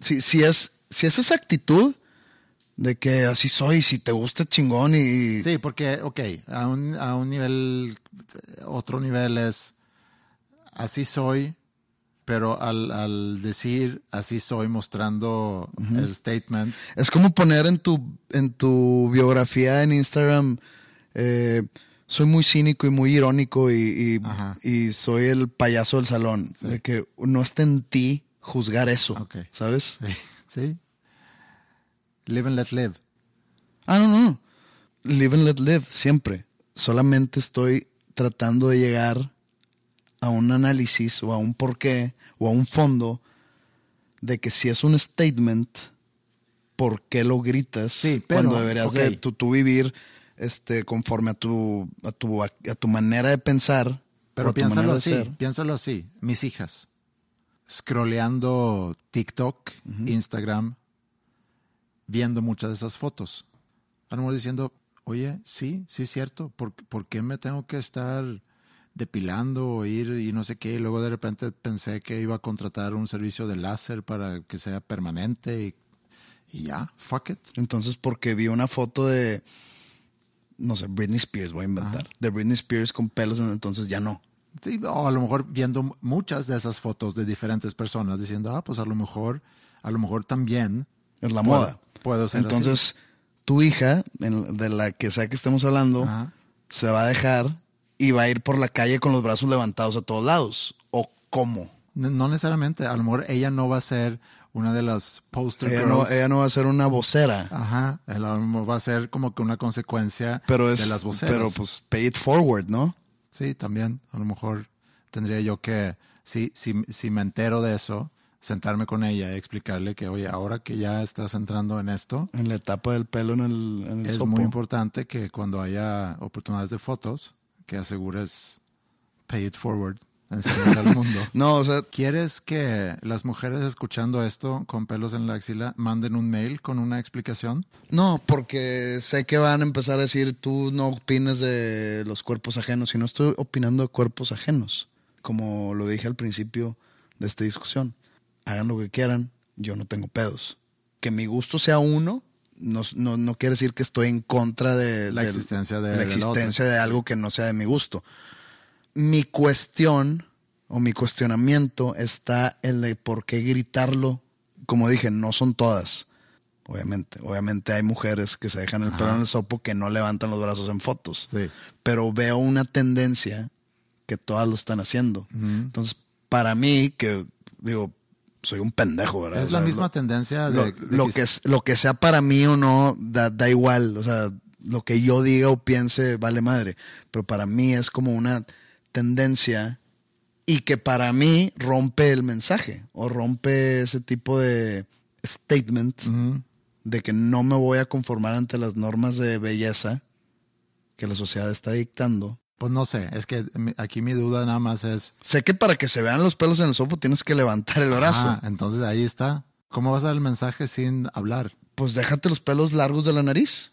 si, 0.00 0.42
es, 0.42 0.72
si 0.90 1.06
es 1.06 1.18
esa 1.18 1.34
actitud, 1.34 1.94
De 2.78 2.94
que 2.96 3.24
así 3.24 3.48
soy, 3.48 3.80
si 3.80 3.98
te 3.98 4.12
gusta 4.12 4.44
chingón 4.44 4.94
y... 4.94 5.40
Sí, 5.42 5.56
porque, 5.56 6.00
ok, 6.02 6.20
a 6.48 6.68
un, 6.68 6.94
a 6.96 7.14
un 7.16 7.30
nivel, 7.30 7.96
otro 8.66 9.00
nivel 9.00 9.38
es, 9.38 9.72
así 10.74 11.06
soy, 11.06 11.54
pero 12.26 12.60
al, 12.60 12.90
al 12.90 13.40
decir 13.40 14.02
así 14.10 14.40
soy 14.40 14.68
mostrando 14.68 15.70
el 15.96 16.12
statement. 16.14 16.74
Es 16.96 17.10
como 17.10 17.30
poner 17.30 17.64
en 17.66 17.78
tu, 17.78 17.98
en 18.28 18.52
tu 18.52 19.08
biografía 19.10 19.82
en 19.82 19.94
Instagram, 19.94 20.58
eh, 21.14 21.62
soy 22.06 22.26
muy 22.26 22.44
cínico 22.44 22.86
y 22.86 22.90
muy 22.90 23.16
irónico 23.16 23.70
y, 23.70 24.20
y, 24.62 24.68
y 24.70 24.92
soy 24.92 25.24
el 25.28 25.48
payaso 25.48 25.96
del 25.96 26.06
salón. 26.06 26.52
De 26.60 26.80
que 26.80 27.08
no 27.16 27.40
está 27.40 27.62
en 27.62 27.80
ti 27.80 28.22
juzgar 28.40 28.90
eso, 28.90 29.14
Ok. 29.14 29.36
¿sabes? 29.50 30.00
Sí, 30.04 30.12
sí. 30.46 30.78
Live 32.26 32.48
and 32.48 32.56
let 32.56 32.72
live. 32.72 32.94
Ah, 33.86 33.98
no, 33.98 34.08
no. 34.08 34.40
Live 35.04 35.34
and 35.34 35.44
let 35.44 35.60
live, 35.60 35.84
siempre. 35.88 36.44
Solamente 36.74 37.38
estoy 37.38 37.86
tratando 38.14 38.68
de 38.68 38.78
llegar 38.78 39.32
a 40.20 40.28
un 40.28 40.50
análisis 40.50 41.22
o 41.22 41.32
a 41.32 41.36
un 41.36 41.54
porqué 41.54 42.14
o 42.38 42.48
a 42.48 42.50
un 42.50 42.66
fondo 42.66 43.20
de 44.20 44.38
que 44.38 44.50
si 44.50 44.68
es 44.68 44.82
un 44.82 44.98
statement, 44.98 45.68
¿por 46.74 47.02
qué 47.02 47.22
lo 47.22 47.40
gritas? 47.40 47.92
Sí, 47.92 48.22
pero, 48.26 48.42
cuando 48.42 48.60
deberías 48.60 48.92
de 48.92 49.12
tú, 49.12 49.32
tú 49.32 49.50
vivir 49.50 49.94
este, 50.36 50.84
conforme 50.84 51.30
a 51.30 51.34
tu, 51.34 51.88
a, 52.02 52.12
tu, 52.12 52.42
a, 52.42 52.48
tu 52.48 52.88
manera 52.88 53.30
de 53.30 53.38
pensar. 53.38 54.02
Pero 54.34 54.52
piénsalo 54.52 54.92
así, 54.92 55.14
piénsalo 55.38 55.74
así. 55.74 56.10
Mis 56.20 56.44
hijas, 56.44 56.88
scrolleando 57.68 58.94
TikTok, 59.10 59.70
Instagram, 60.06 60.76
viendo 62.06 62.42
muchas 62.42 62.70
de 62.70 62.74
esas 62.76 62.96
fotos. 62.96 63.46
A 64.10 64.16
lo 64.16 64.22
mejor 64.22 64.34
diciendo, 64.34 64.72
oye, 65.04 65.40
sí, 65.44 65.84
sí 65.88 66.04
es 66.04 66.10
cierto, 66.10 66.50
¿por, 66.50 66.72
por 66.72 67.06
qué 67.06 67.22
me 67.22 67.38
tengo 67.38 67.66
que 67.66 67.78
estar 67.78 68.24
depilando 68.94 69.68
o 69.68 69.84
ir 69.84 70.10
y 70.18 70.32
no 70.32 70.44
sé 70.44 70.56
qué? 70.56 70.74
Y 70.74 70.78
luego 70.78 71.02
de 71.02 71.10
repente 71.10 71.50
pensé 71.52 72.00
que 72.00 72.20
iba 72.20 72.36
a 72.36 72.40
contratar 72.40 72.94
un 72.94 73.08
servicio 73.08 73.46
de 73.46 73.56
láser 73.56 74.02
para 74.02 74.40
que 74.40 74.58
sea 74.58 74.80
permanente 74.80 75.66
y, 75.66 75.74
y 76.56 76.64
ya, 76.64 76.90
fuck 76.96 77.30
it. 77.30 77.38
Entonces, 77.54 77.96
porque 77.96 78.34
vi 78.34 78.48
una 78.48 78.68
foto 78.68 79.06
de, 79.06 79.42
no 80.58 80.76
sé, 80.76 80.86
Britney 80.88 81.18
Spears, 81.18 81.52
voy 81.52 81.62
a 81.62 81.68
inventar, 81.68 82.08
de 82.20 82.30
Britney 82.30 82.54
Spears 82.54 82.92
con 82.92 83.08
pelos, 83.08 83.40
entonces 83.40 83.88
ya 83.88 84.00
no. 84.00 84.22
Sí, 84.62 84.80
o 84.84 85.06
a 85.06 85.10
lo 85.10 85.20
mejor 85.20 85.44
viendo 85.48 85.96
muchas 86.00 86.46
de 86.46 86.56
esas 86.56 86.80
fotos 86.80 87.14
de 87.14 87.24
diferentes 87.24 87.74
personas 87.74 88.20
diciendo, 88.20 88.54
ah, 88.56 88.62
pues 88.62 88.78
a 88.78 88.84
lo 88.84 88.94
mejor, 88.94 89.42
a 89.82 89.90
lo 89.90 89.98
mejor 89.98 90.24
también 90.24 90.86
Es 91.20 91.32
la 91.32 91.42
puedo- 91.42 91.58
moda. 91.60 91.78
Puedo 92.02 92.28
ser 92.28 92.42
Entonces, 92.42 92.94
tu 93.44 93.62
hija, 93.62 94.02
en- 94.20 94.56
de 94.56 94.68
la 94.68 94.92
que 94.92 95.10
sea 95.10 95.28
que 95.28 95.36
estemos 95.36 95.64
hablando, 95.64 96.04
Ajá. 96.04 96.32
se 96.68 96.88
va 96.88 97.02
a 97.02 97.06
dejar 97.06 97.56
y 97.98 98.10
va 98.12 98.22
a 98.22 98.28
ir 98.28 98.42
por 98.42 98.58
la 98.58 98.68
calle 98.68 98.98
con 99.00 99.12
los 99.12 99.22
brazos 99.22 99.48
levantados 99.48 99.96
a 99.96 100.02
todos 100.02 100.24
lados. 100.24 100.74
¿O 100.90 101.10
cómo? 101.30 101.70
No, 101.94 102.10
no 102.10 102.28
necesariamente, 102.28 102.86
a 102.86 102.96
lo 102.96 103.02
mejor 103.02 103.24
ella 103.28 103.50
no 103.50 103.68
va 103.68 103.78
a 103.78 103.80
ser 103.80 104.20
una 104.52 104.72
de 104.72 104.82
las 104.82 105.22
poster 105.30 105.70
Ella 105.72 105.84
no, 105.86 106.06
ella 106.08 106.28
no 106.28 106.38
va 106.38 106.46
a 106.46 106.50
ser 106.50 106.66
una 106.66 106.86
vocera, 106.86 107.48
Ajá, 107.50 108.00
a 108.06 108.18
lo 108.18 108.40
mejor 108.40 108.70
va 108.70 108.76
a 108.76 108.80
ser 108.80 109.10
como 109.10 109.34
que 109.34 109.42
una 109.42 109.56
consecuencia 109.58 110.42
pero 110.46 110.70
es, 110.70 110.80
de 110.80 110.86
las 110.86 111.04
voceras. 111.04 111.34
pero 111.34 111.50
pues 111.50 111.84
pay 111.88 112.06
it 112.06 112.16
forward, 112.16 112.66
¿no? 112.68 112.94
Sí, 113.36 113.54
también, 113.54 114.00
a 114.12 114.18
lo 114.18 114.24
mejor 114.24 114.66
tendría 115.10 115.40
yo 115.40 115.60
que, 115.60 115.96
si, 116.22 116.50
si, 116.54 116.84
si 116.88 117.10
me 117.10 117.20
entero 117.20 117.60
de 117.60 117.74
eso, 117.74 118.10
sentarme 118.40 118.86
con 118.86 119.04
ella 119.04 119.34
y 119.34 119.36
explicarle 119.36 119.94
que, 119.94 120.08
oye, 120.08 120.26
ahora 120.26 120.58
que 120.60 120.78
ya 120.78 121.02
estás 121.02 121.34
entrando 121.34 121.78
en 121.78 121.90
esto, 121.90 122.30
En 122.32 122.48
la 122.48 122.54
etapa 122.54 122.92
del 122.94 123.04
pelo 123.04 123.34
en 123.34 123.40
el, 123.40 123.86
en 123.90 124.00
el 124.00 124.06
es 124.06 124.14
sopo. 124.14 124.26
muy 124.26 124.42
importante 124.42 125.04
que 125.06 125.28
cuando 125.28 125.60
haya 125.60 126.16
oportunidades 126.20 126.70
de 126.70 126.78
fotos, 126.78 127.34
que 127.66 127.76
asegures 127.76 128.60
pay 129.26 129.44
it 129.44 129.54
forward, 129.54 129.98
enseñar 130.30 130.78
al 130.78 130.94
mundo. 130.94 131.18
No, 131.32 131.54
o 131.54 131.64
sea, 131.64 131.82
¿Quieres 131.82 132.40
que 132.40 132.94
las 133.02 133.24
mujeres 133.24 133.60
escuchando 133.62 134.24
esto 134.24 134.64
con 134.66 134.86
pelos 134.86 135.12
en 135.14 135.26
la 135.26 135.34
axila 135.34 135.72
manden 135.76 136.16
un 136.16 136.28
mail 136.30 136.60
con 136.62 136.78
una 136.78 136.98
explicación? 136.98 137.64
no, 137.90 138.20
porque 138.26 138.98
sé 139.00 139.24
que 139.24 139.38
van 139.38 139.60
a 139.60 139.64
empezar 139.64 139.98
a 139.98 140.02
decir, 140.02 140.32
tú 140.34 140.70
no 140.72 140.88
opines 140.88 141.38
de 141.38 142.04
los 142.06 142.22
cuerpos 142.22 142.56
ajenos, 142.56 142.94
y 142.94 142.98
no 142.98 143.04
estoy 143.04 143.34
opinando 143.36 143.82
de 143.84 143.88
cuerpos 143.88 144.32
ajenos, 144.32 144.88
como 145.22 145.74
lo 145.74 145.86
dije 145.86 146.06
al 146.08 146.14
principio 146.16 146.76
de 147.18 147.26
esta 147.26 147.44
discusión. 147.44 147.94
Hagan 148.44 148.68
lo 148.68 148.78
que 148.78 148.90
quieran, 148.90 149.30
yo 149.56 149.74
no 149.76 149.84
tengo 149.86 150.08
pedos. 150.08 150.58
Que 151.00 151.10
mi 151.10 151.26
gusto 151.26 151.58
sea 151.58 151.78
uno, 151.78 152.22
no, 152.58 152.82
no, 152.94 153.16
no 153.16 153.34
quiere 153.36 153.52
decir 153.52 153.74
que 153.74 153.82
estoy 153.82 154.08
en 154.08 154.20
contra 154.20 154.76
de 154.76 155.12
La 155.12 155.22
existencia 155.24 155.80
de- 155.80 155.96
la 155.96 156.02
existencia 156.02 156.64
de 156.64 156.78
algo 156.78 157.04
que 157.04 157.16
no 157.16 157.30
sea 157.30 157.46
de 157.46 157.52
mi 157.52 157.64
gusto. 157.64 158.02
Mi 158.96 159.22
cuestión 159.24 160.24
o 160.68 160.80
mi 160.80 160.92
cuestionamiento 160.92 161.94
está 161.94 162.58
en 162.62 162.82
el 162.82 162.96
por 162.96 163.24
qué 163.24 163.40
gritarlo. 163.42 164.22
Como 164.66 164.88
dije, 164.88 165.10
no 165.10 165.32
son 165.32 165.54
todas. 165.54 166.06
Obviamente, 166.66 167.20
obviamente 167.22 167.72
hay 167.72 167.82
mujeres 167.84 168.36
que 168.36 168.48
se 168.50 168.58
dejan 168.60 168.82
el 168.82 168.90
pelo 168.90 169.14
en 169.14 169.20
el 169.20 169.26
sopo 169.28 169.62
que 169.62 169.74
no 169.74 169.88
levantan 169.90 170.30
los 170.30 170.42
brazos 170.42 170.68
en 170.68 170.80
fotos. 170.80 171.28
Sí. 171.30 171.48
Pero 171.84 172.12
veo 172.12 172.38
una 172.38 172.64
tendencia 172.64 173.48
que 174.06 174.16
todas 174.16 174.48
lo 174.48 174.54
están 174.54 174.80
haciendo. 174.80 175.28
Entonces, 175.32 175.94
para 176.28 176.54
mí, 176.56 176.90
que 176.96 177.24
digo, 177.60 177.92
soy 178.42 178.58
un 178.58 178.72
pendejo, 178.72 179.22
¿verdad? 179.22 179.42
Es 179.42 179.48
O 179.50 179.52
la 179.52 179.58
sea, 179.58 179.66
misma 179.66 179.82
lo- 179.82 179.90
tendencia 179.90 180.48
lo, 180.48 180.64
de, 180.64 180.72
de 180.72 180.96
lo 180.96 181.06
que, 181.08 181.22
es- 181.22 181.40
lo 181.44 181.60
que 181.60 181.76
sea 181.76 181.94
para 181.94 182.20
mí 182.20 182.44
o 182.46 182.56
no, 182.56 182.96
da, 182.98 183.30
da 183.30 183.48
igual. 183.48 183.96
O 183.96 184.02
sea, 184.02 184.32
lo 184.64 184.82
que 184.84 185.00
yo 185.02 185.22
diga 185.22 185.50
o 185.50 185.56
piense 185.62 186.16
vale 186.16 186.40
madre. 186.40 186.76
Pero 187.12 187.24
para 187.24 187.46
mí 187.46 187.74
es 187.74 187.90
como 187.90 188.12
una 188.12 188.44
tendencia 188.96 189.78
y 190.46 190.60
que 190.60 190.78
para 190.78 191.12
mí 191.12 191.52
rompe 191.58 192.12
el 192.12 192.22
mensaje 192.22 192.82
o 192.92 193.10
rompe 193.10 193.82
ese 193.82 194.00
tipo 194.00 194.38
de 194.38 194.86
statement 195.22 196.00
de 196.84 197.02
que 197.02 197.12
no 197.12 197.42
me 197.42 197.56
voy 197.56 197.76
a 197.76 197.84
conformar 197.84 198.34
ante 198.34 198.56
las 198.56 198.74
normas 198.74 199.18
de 199.18 199.36
belleza 199.36 200.02
que 200.96 201.06
la 201.06 201.14
sociedad 201.14 201.50
está 201.50 201.72
dictando. 201.72 202.38
Pues 202.56 202.72
no 202.72 202.86
sé, 202.86 203.06
es 203.12 203.26
que 203.26 203.44
aquí 203.76 204.00
mi 204.00 204.12
duda 204.12 204.46
nada 204.46 204.60
más 204.60 204.84
es, 204.84 205.16
Sé 205.20 205.42
que 205.42 205.52
para 205.52 205.76
que 205.76 205.88
se 205.88 206.00
vean 206.00 206.22
los 206.22 206.36
pelos 206.36 206.58
en 206.60 206.68
el 206.68 206.74
sopo 206.74 206.96
tienes 206.96 207.22
que 207.22 207.34
levantar 207.34 207.82
el 207.82 207.90
brazo. 207.90 208.26
ah, 208.26 208.40
entonces 208.44 208.80
ahí 208.80 209.02
está. 209.02 209.44
¿Cómo 209.68 209.92
vas 209.92 210.04
a 210.04 210.06
dar 210.06 210.14
el 210.14 210.22
mensaje 210.22 210.68
sin 210.68 211.06
hablar? 211.12 211.52
Pues 211.74 211.92
déjate 211.92 212.30
los 212.30 212.40
pelos 212.40 212.72
largos 212.72 213.04
de 213.04 213.12
la 213.12 213.22
nariz. 213.22 213.72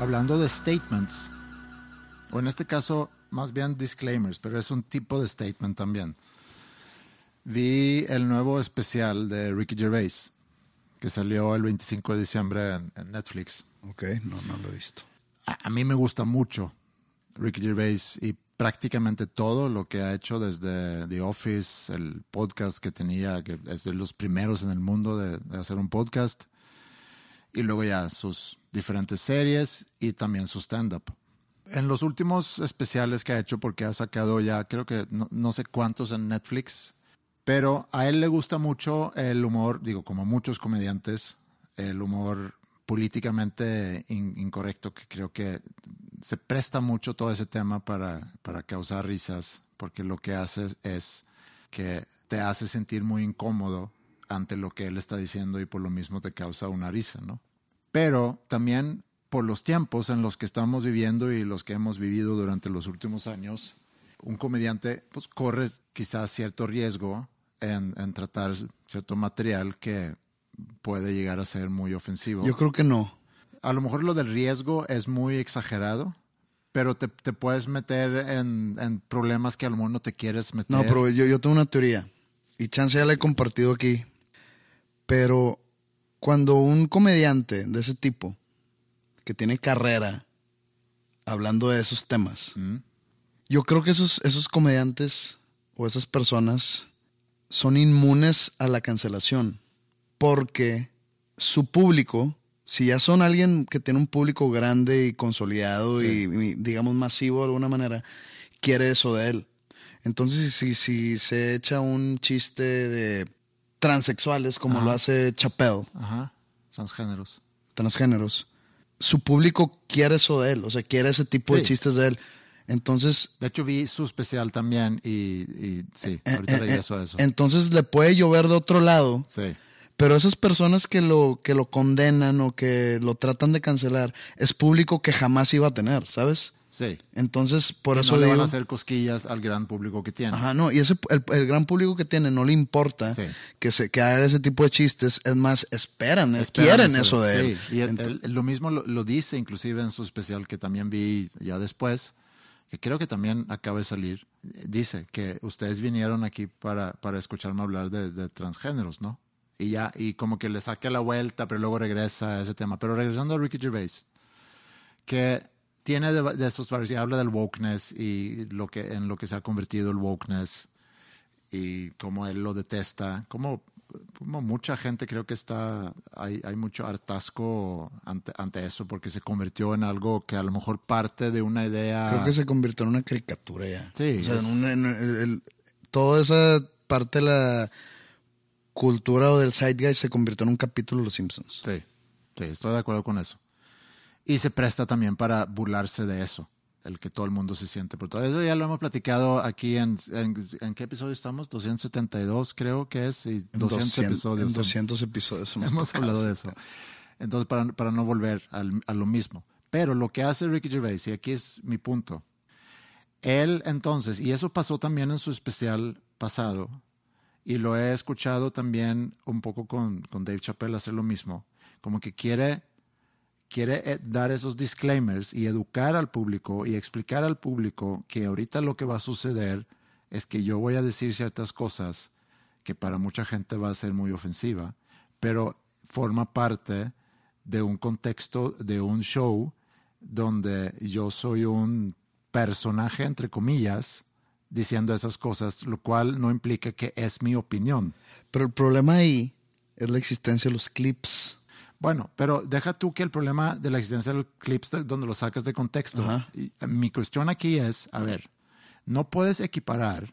Hablando 0.00 0.38
de 0.38 0.48
statements, 0.48 1.30
o 2.32 2.38
en 2.38 2.46
este 2.46 2.64
caso 2.64 3.10
más 3.28 3.52
bien 3.52 3.76
disclaimers, 3.76 4.38
pero 4.38 4.58
es 4.58 4.70
un 4.70 4.82
tipo 4.82 5.20
de 5.20 5.28
statement 5.28 5.76
también. 5.76 6.16
Vi 7.44 8.06
el 8.08 8.26
nuevo 8.26 8.58
especial 8.58 9.28
de 9.28 9.52
Ricky 9.52 9.76
Gervais, 9.76 10.32
que 11.00 11.10
salió 11.10 11.54
el 11.54 11.60
25 11.64 12.14
de 12.14 12.18
diciembre 12.20 12.72
en, 12.72 12.90
en 12.96 13.12
Netflix. 13.12 13.66
Ok, 13.90 14.04
no, 14.24 14.36
no 14.48 14.56
lo 14.62 14.70
he 14.70 14.72
visto. 14.72 15.02
A, 15.44 15.58
a 15.64 15.68
mí 15.68 15.84
me 15.84 15.92
gusta 15.92 16.24
mucho 16.24 16.72
Ricky 17.34 17.60
Gervais 17.60 18.18
y 18.22 18.34
prácticamente 18.56 19.26
todo 19.26 19.68
lo 19.68 19.84
que 19.84 20.00
ha 20.00 20.14
hecho 20.14 20.40
desde 20.40 21.08
The 21.08 21.20
Office, 21.20 21.94
el 21.94 22.22
podcast 22.30 22.78
que 22.78 22.90
tenía, 22.90 23.44
que 23.44 23.60
es 23.66 23.84
de 23.84 23.92
los 23.92 24.14
primeros 24.14 24.62
en 24.62 24.70
el 24.70 24.80
mundo 24.80 25.18
de, 25.18 25.36
de 25.36 25.58
hacer 25.58 25.76
un 25.76 25.90
podcast, 25.90 26.44
y 27.52 27.64
luego 27.64 27.84
ya 27.84 28.08
sus 28.08 28.59
diferentes 28.72 29.20
series 29.20 29.86
y 29.98 30.12
también 30.12 30.46
su 30.46 30.60
stand-up. 30.60 31.02
En 31.72 31.88
los 31.88 32.02
últimos 32.02 32.58
especiales 32.58 33.22
que 33.22 33.32
ha 33.32 33.38
hecho, 33.38 33.58
porque 33.58 33.84
ha 33.84 33.92
sacado 33.92 34.40
ya 34.40 34.64
creo 34.64 34.86
que 34.86 35.06
no, 35.10 35.28
no 35.30 35.52
sé 35.52 35.64
cuántos 35.64 36.12
en 36.12 36.28
Netflix, 36.28 36.94
pero 37.44 37.88
a 37.92 38.08
él 38.08 38.20
le 38.20 38.28
gusta 38.28 38.58
mucho 38.58 39.12
el 39.14 39.44
humor, 39.44 39.80
digo, 39.82 40.02
como 40.02 40.24
muchos 40.24 40.58
comediantes, 40.58 41.36
el 41.76 42.02
humor 42.02 42.54
políticamente 42.86 44.04
in- 44.08 44.34
incorrecto, 44.36 44.92
que 44.92 45.04
creo 45.06 45.32
que 45.32 45.60
se 46.20 46.36
presta 46.36 46.80
mucho 46.80 47.14
todo 47.14 47.30
ese 47.30 47.46
tema 47.46 47.80
para, 47.80 48.20
para 48.42 48.62
causar 48.62 49.06
risas, 49.06 49.62
porque 49.76 50.04
lo 50.04 50.16
que 50.16 50.34
hace 50.34 50.66
es 50.82 51.24
que 51.70 52.04
te 52.28 52.40
hace 52.40 52.66
sentir 52.66 53.04
muy 53.04 53.22
incómodo 53.22 53.92
ante 54.28 54.56
lo 54.56 54.70
que 54.70 54.86
él 54.86 54.96
está 54.96 55.16
diciendo 55.16 55.60
y 55.60 55.66
por 55.66 55.80
lo 55.80 55.90
mismo 55.90 56.20
te 56.20 56.32
causa 56.32 56.68
una 56.68 56.90
risa, 56.90 57.20
¿no? 57.22 57.40
Pero 57.92 58.42
también 58.48 59.02
por 59.28 59.44
los 59.44 59.62
tiempos 59.62 60.10
en 60.10 60.22
los 60.22 60.36
que 60.36 60.44
estamos 60.44 60.84
viviendo 60.84 61.32
y 61.32 61.44
los 61.44 61.64
que 61.64 61.72
hemos 61.72 61.98
vivido 61.98 62.36
durante 62.36 62.68
los 62.68 62.86
últimos 62.86 63.26
años, 63.26 63.76
un 64.22 64.36
comediante 64.36 65.02
pues 65.12 65.28
corre 65.28 65.68
quizás 65.92 66.30
cierto 66.32 66.66
riesgo 66.66 67.28
en, 67.60 67.94
en 67.96 68.12
tratar 68.12 68.54
cierto 68.86 69.16
material 69.16 69.76
que 69.78 70.14
puede 70.82 71.14
llegar 71.14 71.38
a 71.38 71.44
ser 71.44 71.70
muy 71.70 71.94
ofensivo. 71.94 72.44
Yo 72.46 72.56
creo 72.56 72.72
que 72.72 72.84
no. 72.84 73.16
a 73.62 73.72
lo 73.72 73.80
mejor 73.80 74.04
lo 74.04 74.14
del 74.14 74.32
riesgo 74.32 74.86
es 74.88 75.08
muy 75.08 75.36
exagerado, 75.36 76.14
pero 76.72 76.96
te, 76.96 77.08
te 77.08 77.32
puedes 77.32 77.68
meter 77.68 78.28
en, 78.30 78.76
en 78.80 79.00
problemas 79.00 79.56
que 79.56 79.66
a 79.66 79.70
lo 79.70 79.76
mejor 79.76 79.90
no 79.92 80.00
te 80.00 80.12
quieres 80.12 80.54
meter. 80.54 80.76
No, 80.76 80.82
pero 80.82 81.08
yo, 81.08 81.24
yo 81.24 81.40
tengo 81.40 81.54
una 81.54 81.66
teoría. 81.66 82.08
Y 82.58 82.68
chance 82.68 82.98
ya 82.98 83.06
la 83.06 83.14
he 83.14 83.18
compartido 83.18 83.72
aquí. 83.72 84.04
Pero 85.06 85.58
cuando 86.20 86.56
un 86.56 86.86
comediante 86.86 87.64
de 87.64 87.80
ese 87.80 87.94
tipo, 87.94 88.36
que 89.24 89.34
tiene 89.34 89.58
carrera, 89.58 90.26
hablando 91.24 91.70
de 91.70 91.80
esos 91.80 92.06
temas, 92.06 92.54
yo 93.48 93.62
creo 93.64 93.82
que 93.82 93.90
esos, 93.90 94.20
esos 94.24 94.48
comediantes 94.48 95.38
o 95.76 95.86
esas 95.86 96.06
personas 96.06 96.88
son 97.48 97.76
inmunes 97.76 98.52
a 98.58 98.68
la 98.68 98.80
cancelación. 98.80 99.58
Porque 100.18 100.90
su 101.36 101.64
público, 101.66 102.36
si 102.64 102.86
ya 102.86 102.98
son 102.98 103.22
alguien 103.22 103.64
que 103.64 103.80
tiene 103.80 103.98
un 103.98 104.06
público 104.06 104.50
grande 104.50 105.06
y 105.06 105.12
consolidado 105.14 106.02
y, 106.02 106.06
y, 106.06 106.54
digamos 106.54 106.94
masivo 106.94 107.38
de 107.38 107.46
alguna 107.46 107.68
manera, 107.68 108.04
quiere 108.60 108.90
eso 108.90 109.14
de 109.14 109.30
él. 109.30 109.46
Entonces, 110.04 110.54
si, 110.54 110.74
si 110.74 111.18
se 111.18 111.54
echa 111.54 111.80
un 111.80 112.18
chiste 112.18 112.62
de 112.62 113.26
transexuales, 113.80 114.58
como 114.60 114.80
lo 114.80 114.90
hace 114.92 115.32
Chappelle, 115.34 115.84
Ajá, 115.94 116.32
transgéneros. 116.72 117.42
transgéneros, 117.74 118.46
su 119.00 119.20
público 119.20 119.72
quiere 119.88 120.16
eso 120.16 120.40
de 120.42 120.52
él, 120.52 120.64
o 120.64 120.70
sea, 120.70 120.82
quiere 120.82 121.08
ese 121.08 121.24
tipo 121.24 121.56
de 121.56 121.62
chistes 121.62 121.96
de 121.96 122.08
él. 122.08 122.18
Entonces, 122.68 123.30
De 123.40 123.48
hecho, 123.48 123.64
vi 123.64 123.86
su 123.88 124.04
especial 124.04 124.52
también 124.52 125.00
y, 125.02 125.10
y 125.10 125.84
sí, 125.94 126.20
ahorita 126.24 126.52
eh, 126.52 126.56
eh, 126.56 126.60
regreso 126.60 126.96
a 126.96 127.02
eso. 127.02 127.16
entonces 127.18 127.72
le 127.74 127.82
puede 127.82 128.14
llover 128.14 128.46
de 128.46 128.54
otro 128.54 128.80
lado. 128.80 129.24
Sí, 129.26 129.56
Pero 129.96 130.14
esas 130.14 130.36
personas 130.36 130.86
que 130.86 131.00
lo, 131.00 131.40
que 131.42 131.54
lo 131.54 131.64
condenan 131.64 132.40
o 132.40 132.54
que 132.54 133.00
lo 133.02 133.16
tratan 133.16 133.52
de 133.52 133.60
cancelar 133.60 134.14
es 134.36 134.52
público 134.52 135.02
que 135.02 135.12
jamás 135.12 135.52
iba 135.52 135.66
a 135.66 135.74
tener, 135.74 136.06
¿sabes? 136.06 136.52
Sí. 136.70 136.96
Entonces, 137.12 137.74
por 137.74 137.98
eso 137.98 138.12
no 138.12 138.18
le 138.18 138.24
digo. 138.24 138.36
van 138.38 138.40
a 138.40 138.44
hacer 138.48 138.66
cosquillas 138.66 139.26
al 139.26 139.40
gran 139.42 139.66
público 139.66 140.02
que 140.02 140.12
tiene. 140.12 140.34
Ajá, 140.34 140.54
no, 140.54 140.72
y 140.72 140.78
ese, 140.78 140.94
el, 141.10 141.22
el 141.34 141.46
gran 141.46 141.66
público 141.66 141.94
que 141.96 142.06
tiene 142.06 142.30
no 142.30 142.44
le 142.46 142.52
importa 142.54 143.12
Sí. 143.14 143.24
que, 143.58 143.70
se, 143.70 143.90
que 143.90 144.00
haga 144.00 144.24
ese 144.24 144.40
tipo 144.40 144.62
de 144.64 144.70
chistes. 144.70 145.20
Es 145.24 145.36
más, 145.36 145.66
esperan, 145.70 146.34
es- 146.36 146.42
Esperan 146.42 146.76
quieren 146.78 146.96
eso 146.96 147.20
de 147.20 147.40
él. 147.40 147.58
Sí, 147.68 147.76
y 147.76 147.80
él- 147.80 147.90
Ent- 147.98 148.20
él- 148.24 148.32
lo 148.32 148.42
mismo 148.42 148.70
lo, 148.70 148.82
lo 148.86 149.04
dice 149.04 149.36
inclusive 149.36 149.82
en 149.82 149.90
su 149.90 150.02
especial 150.02 150.48
que 150.48 150.56
también 150.56 150.88
vi 150.88 151.28
ya 151.40 151.58
después, 151.58 152.14
que 152.70 152.78
creo 152.80 152.98
que 152.98 153.06
también 153.06 153.44
acaba 153.48 153.78
de 153.80 153.84
salir. 153.84 154.26
Dice 154.42 155.04
que 155.12 155.38
ustedes 155.42 155.80
vinieron 155.80 156.22
aquí 156.24 156.46
para, 156.46 156.92
para 156.92 157.18
escucharme 157.18 157.62
hablar 157.62 157.90
de, 157.90 158.10
de 158.12 158.28
transgéneros, 158.28 159.00
¿no? 159.00 159.18
Y 159.58 159.70
ya, 159.70 159.90
y 159.94 160.14
como 160.14 160.38
que 160.38 160.48
le 160.48 160.60
saca 160.62 160.88
la 160.88 161.00
vuelta, 161.00 161.46
pero 161.46 161.60
luego 161.60 161.78
regresa 161.78 162.36
a 162.36 162.40
ese 162.42 162.54
tema. 162.54 162.78
Pero 162.78 162.94
regresando 162.94 163.34
a 163.34 163.38
Ricky 163.38 163.58
Gervais, 163.58 164.06
que 165.04 165.42
tiene 165.82 166.12
de, 166.12 166.22
de 166.36 166.46
esos 166.46 166.68
varios, 166.70 166.90
y 166.90 166.94
habla 166.94 167.16
del 167.16 167.28
wokeness 167.28 167.92
y 167.92 168.46
lo 168.50 168.66
que, 168.68 168.94
en 168.94 169.08
lo 169.08 169.16
que 169.16 169.26
se 169.26 169.34
ha 169.34 169.40
convertido 169.40 169.90
el 169.90 169.96
wokeness 169.96 170.68
y 171.52 171.90
cómo 171.92 172.26
él 172.26 172.42
lo 172.42 172.54
detesta, 172.54 173.24
como, 173.28 173.62
como 174.18 174.40
mucha 174.40 174.76
gente 174.76 175.06
creo 175.06 175.24
que 175.26 175.34
está, 175.34 175.92
hay, 176.14 176.40
hay 176.44 176.54
mucho 176.54 176.86
hartazgo 176.86 177.90
ante, 178.04 178.32
ante 178.36 178.64
eso 178.64 178.86
porque 178.86 179.10
se 179.10 179.20
convirtió 179.20 179.74
en 179.74 179.82
algo 179.82 180.20
que 180.20 180.36
a 180.36 180.42
lo 180.42 180.52
mejor 180.52 180.78
parte 180.78 181.30
de 181.30 181.42
una 181.42 181.66
idea... 181.66 182.08
Creo 182.10 182.24
que 182.24 182.32
se 182.32 182.46
convirtió 182.46 182.84
en 182.84 182.90
una 182.90 183.02
caricatura 183.02 183.66
ya. 183.68 183.90
Sí, 183.96 184.18
O 184.20 184.24
sea, 184.24 184.36
es- 184.36 184.44
en 184.44 184.84
el- 184.86 185.42
toda 185.90 186.20
esa 186.20 186.64
parte 186.86 187.18
de 187.18 187.24
la 187.24 187.70
cultura 188.72 189.30
o 189.32 189.38
del 189.38 189.52
zeitgeist 189.52 190.00
se 190.02 190.08
convirtió 190.08 190.44
en 190.44 190.50
un 190.50 190.56
capítulo 190.56 191.00
de 191.00 191.04
Los 191.06 191.14
Simpsons. 191.14 191.62
Sí, 191.64 191.82
sí, 192.36 192.44
estoy 192.44 192.72
de 192.72 192.78
acuerdo 192.78 193.02
con 193.02 193.18
eso. 193.18 193.38
Y 194.30 194.38
se 194.38 194.50
presta 194.50 194.86
también 194.86 195.16
para 195.16 195.44
burlarse 195.46 196.06
de 196.06 196.22
eso, 196.22 196.48
el 196.84 196.98
que 197.00 197.10
todo 197.10 197.24
el 197.26 197.32
mundo 197.32 197.54
se 197.54 197.66
siente 197.66 197.96
por 197.96 198.08
todo. 198.08 198.22
Eso 198.22 198.42
ya 198.42 198.54
lo 198.54 198.64
hemos 198.64 198.78
platicado 198.78 199.40
aquí 199.40 199.76
en, 199.76 199.98
en, 200.12 200.48
¿en 200.60 200.74
qué 200.74 200.84
episodio 200.84 201.12
estamos? 201.12 201.48
272 201.48 202.54
creo 202.54 202.88
que 202.88 203.06
es, 203.08 203.26
y 203.26 203.46
200, 203.52 203.98
episodios. 203.98 204.48
En 204.48 204.54
200 204.54 205.02
episodios 205.02 205.56
hemos, 205.56 205.94
hablado 205.94 206.22
de 206.24 206.32
eso. 206.32 206.50
Entonces, 207.18 207.46
para, 207.46 207.64
para 207.72 207.90
no 207.90 208.04
volver 208.04 208.42
al- 208.50 208.82
a 208.86 208.94
lo 208.94 209.04
mismo. 209.06 209.42
Pero 209.68 209.94
lo 209.94 210.08
que 210.08 210.22
hace 210.22 210.46
Ricky 210.48 210.68
Gervais, 210.68 211.06
y 211.08 211.12
aquí 211.12 211.32
es 211.32 211.62
mi 211.64 211.78
punto, 211.78 212.22
él 213.22 213.62
entonces, 213.66 214.20
y 214.20 214.32
eso 214.32 214.48
pasó 214.52 214.78
también 214.78 215.10
en 215.10 215.18
su 215.18 215.30
especial 215.30 216.00
pasado, 216.18 216.68
y 217.44 217.58
lo 217.58 217.76
he 217.76 217.92
escuchado 217.92 218.50
también 218.52 219.14
un 219.24 219.40
poco 219.40 219.66
con, 219.66 220.02
con 220.02 220.24
Dave 220.24 220.40
Chappelle 220.40 220.76
hacer 220.76 220.94
lo 220.94 221.02
mismo, 221.02 221.44
como 221.80 221.98
que 222.00 222.12
quiere, 222.14 222.62
quiere 223.50 223.82
eh, 223.84 223.98
dar 224.02 224.30
esos 224.30 224.56
disclaimers 224.56 225.34
y 225.34 225.46
educar 225.46 225.96
al 225.96 226.08
público 226.10 226.64
y 226.64 226.76
explicar 226.76 227.24
al 227.24 227.36
público 227.36 228.04
que 228.08 228.24
ahorita 228.24 228.60
lo 228.62 228.76
que 228.76 228.86
va 228.86 228.96
a 228.96 229.00
suceder 229.00 229.66
es 230.08 230.24
que 230.24 230.42
yo 230.42 230.58
voy 230.58 230.76
a 230.76 230.82
decir 230.82 231.12
ciertas 231.12 231.52
cosas 231.52 232.12
que 232.62 232.74
para 232.74 232.96
mucha 232.96 233.24
gente 233.24 233.56
va 233.56 233.70
a 233.70 233.74
ser 233.74 233.92
muy 233.92 234.12
ofensiva, 234.12 234.74
pero 235.18 235.56
forma 235.84 236.32
parte 236.32 236.92
de 237.44 237.62
un 237.62 237.76
contexto, 237.76 238.50
de 238.58 238.80
un 238.80 239.00
show 239.00 239.52
donde 240.00 240.72
yo 240.80 241.10
soy 241.10 241.44
un 241.44 241.94
personaje, 242.30 243.04
entre 243.04 243.28
comillas, 243.28 244.04
diciendo 244.48 244.94
esas 244.94 245.18
cosas, 245.18 245.64
lo 245.66 245.78
cual 245.78 246.20
no 246.20 246.30
implica 246.30 246.72
que 246.72 246.92
es 246.96 247.22
mi 247.22 247.34
opinión. 247.34 247.94
Pero 248.30 248.44
el 248.44 248.52
problema 248.52 248.94
ahí 248.94 249.34
es 249.76 249.90
la 249.90 249.98
existencia 249.98 250.48
de 250.48 250.52
los 250.52 250.68
clips. 250.68 251.39
Bueno, 251.80 252.10
pero 252.14 252.42
deja 252.42 252.74
tú 252.74 252.92
que 252.92 253.02
el 253.02 253.10
problema 253.10 253.56
de 253.56 253.70
la 253.70 253.78
existencia 253.78 254.12
de 254.12 254.18
los 254.18 254.26
clips 254.38 254.70
de- 254.70 254.84
donde 254.84 255.06
los 255.06 255.18
sacas 255.18 255.44
de 255.44 255.52
contexto. 255.54 256.04
Y, 256.34 256.52
eh, 256.60 256.66
mi 256.66 256.90
cuestión 256.90 257.28
aquí 257.30 257.58
es, 257.58 257.88
a 257.92 258.00
ver, 258.00 258.28
no 258.86 259.08
puedes 259.08 259.40
equiparar 259.40 260.12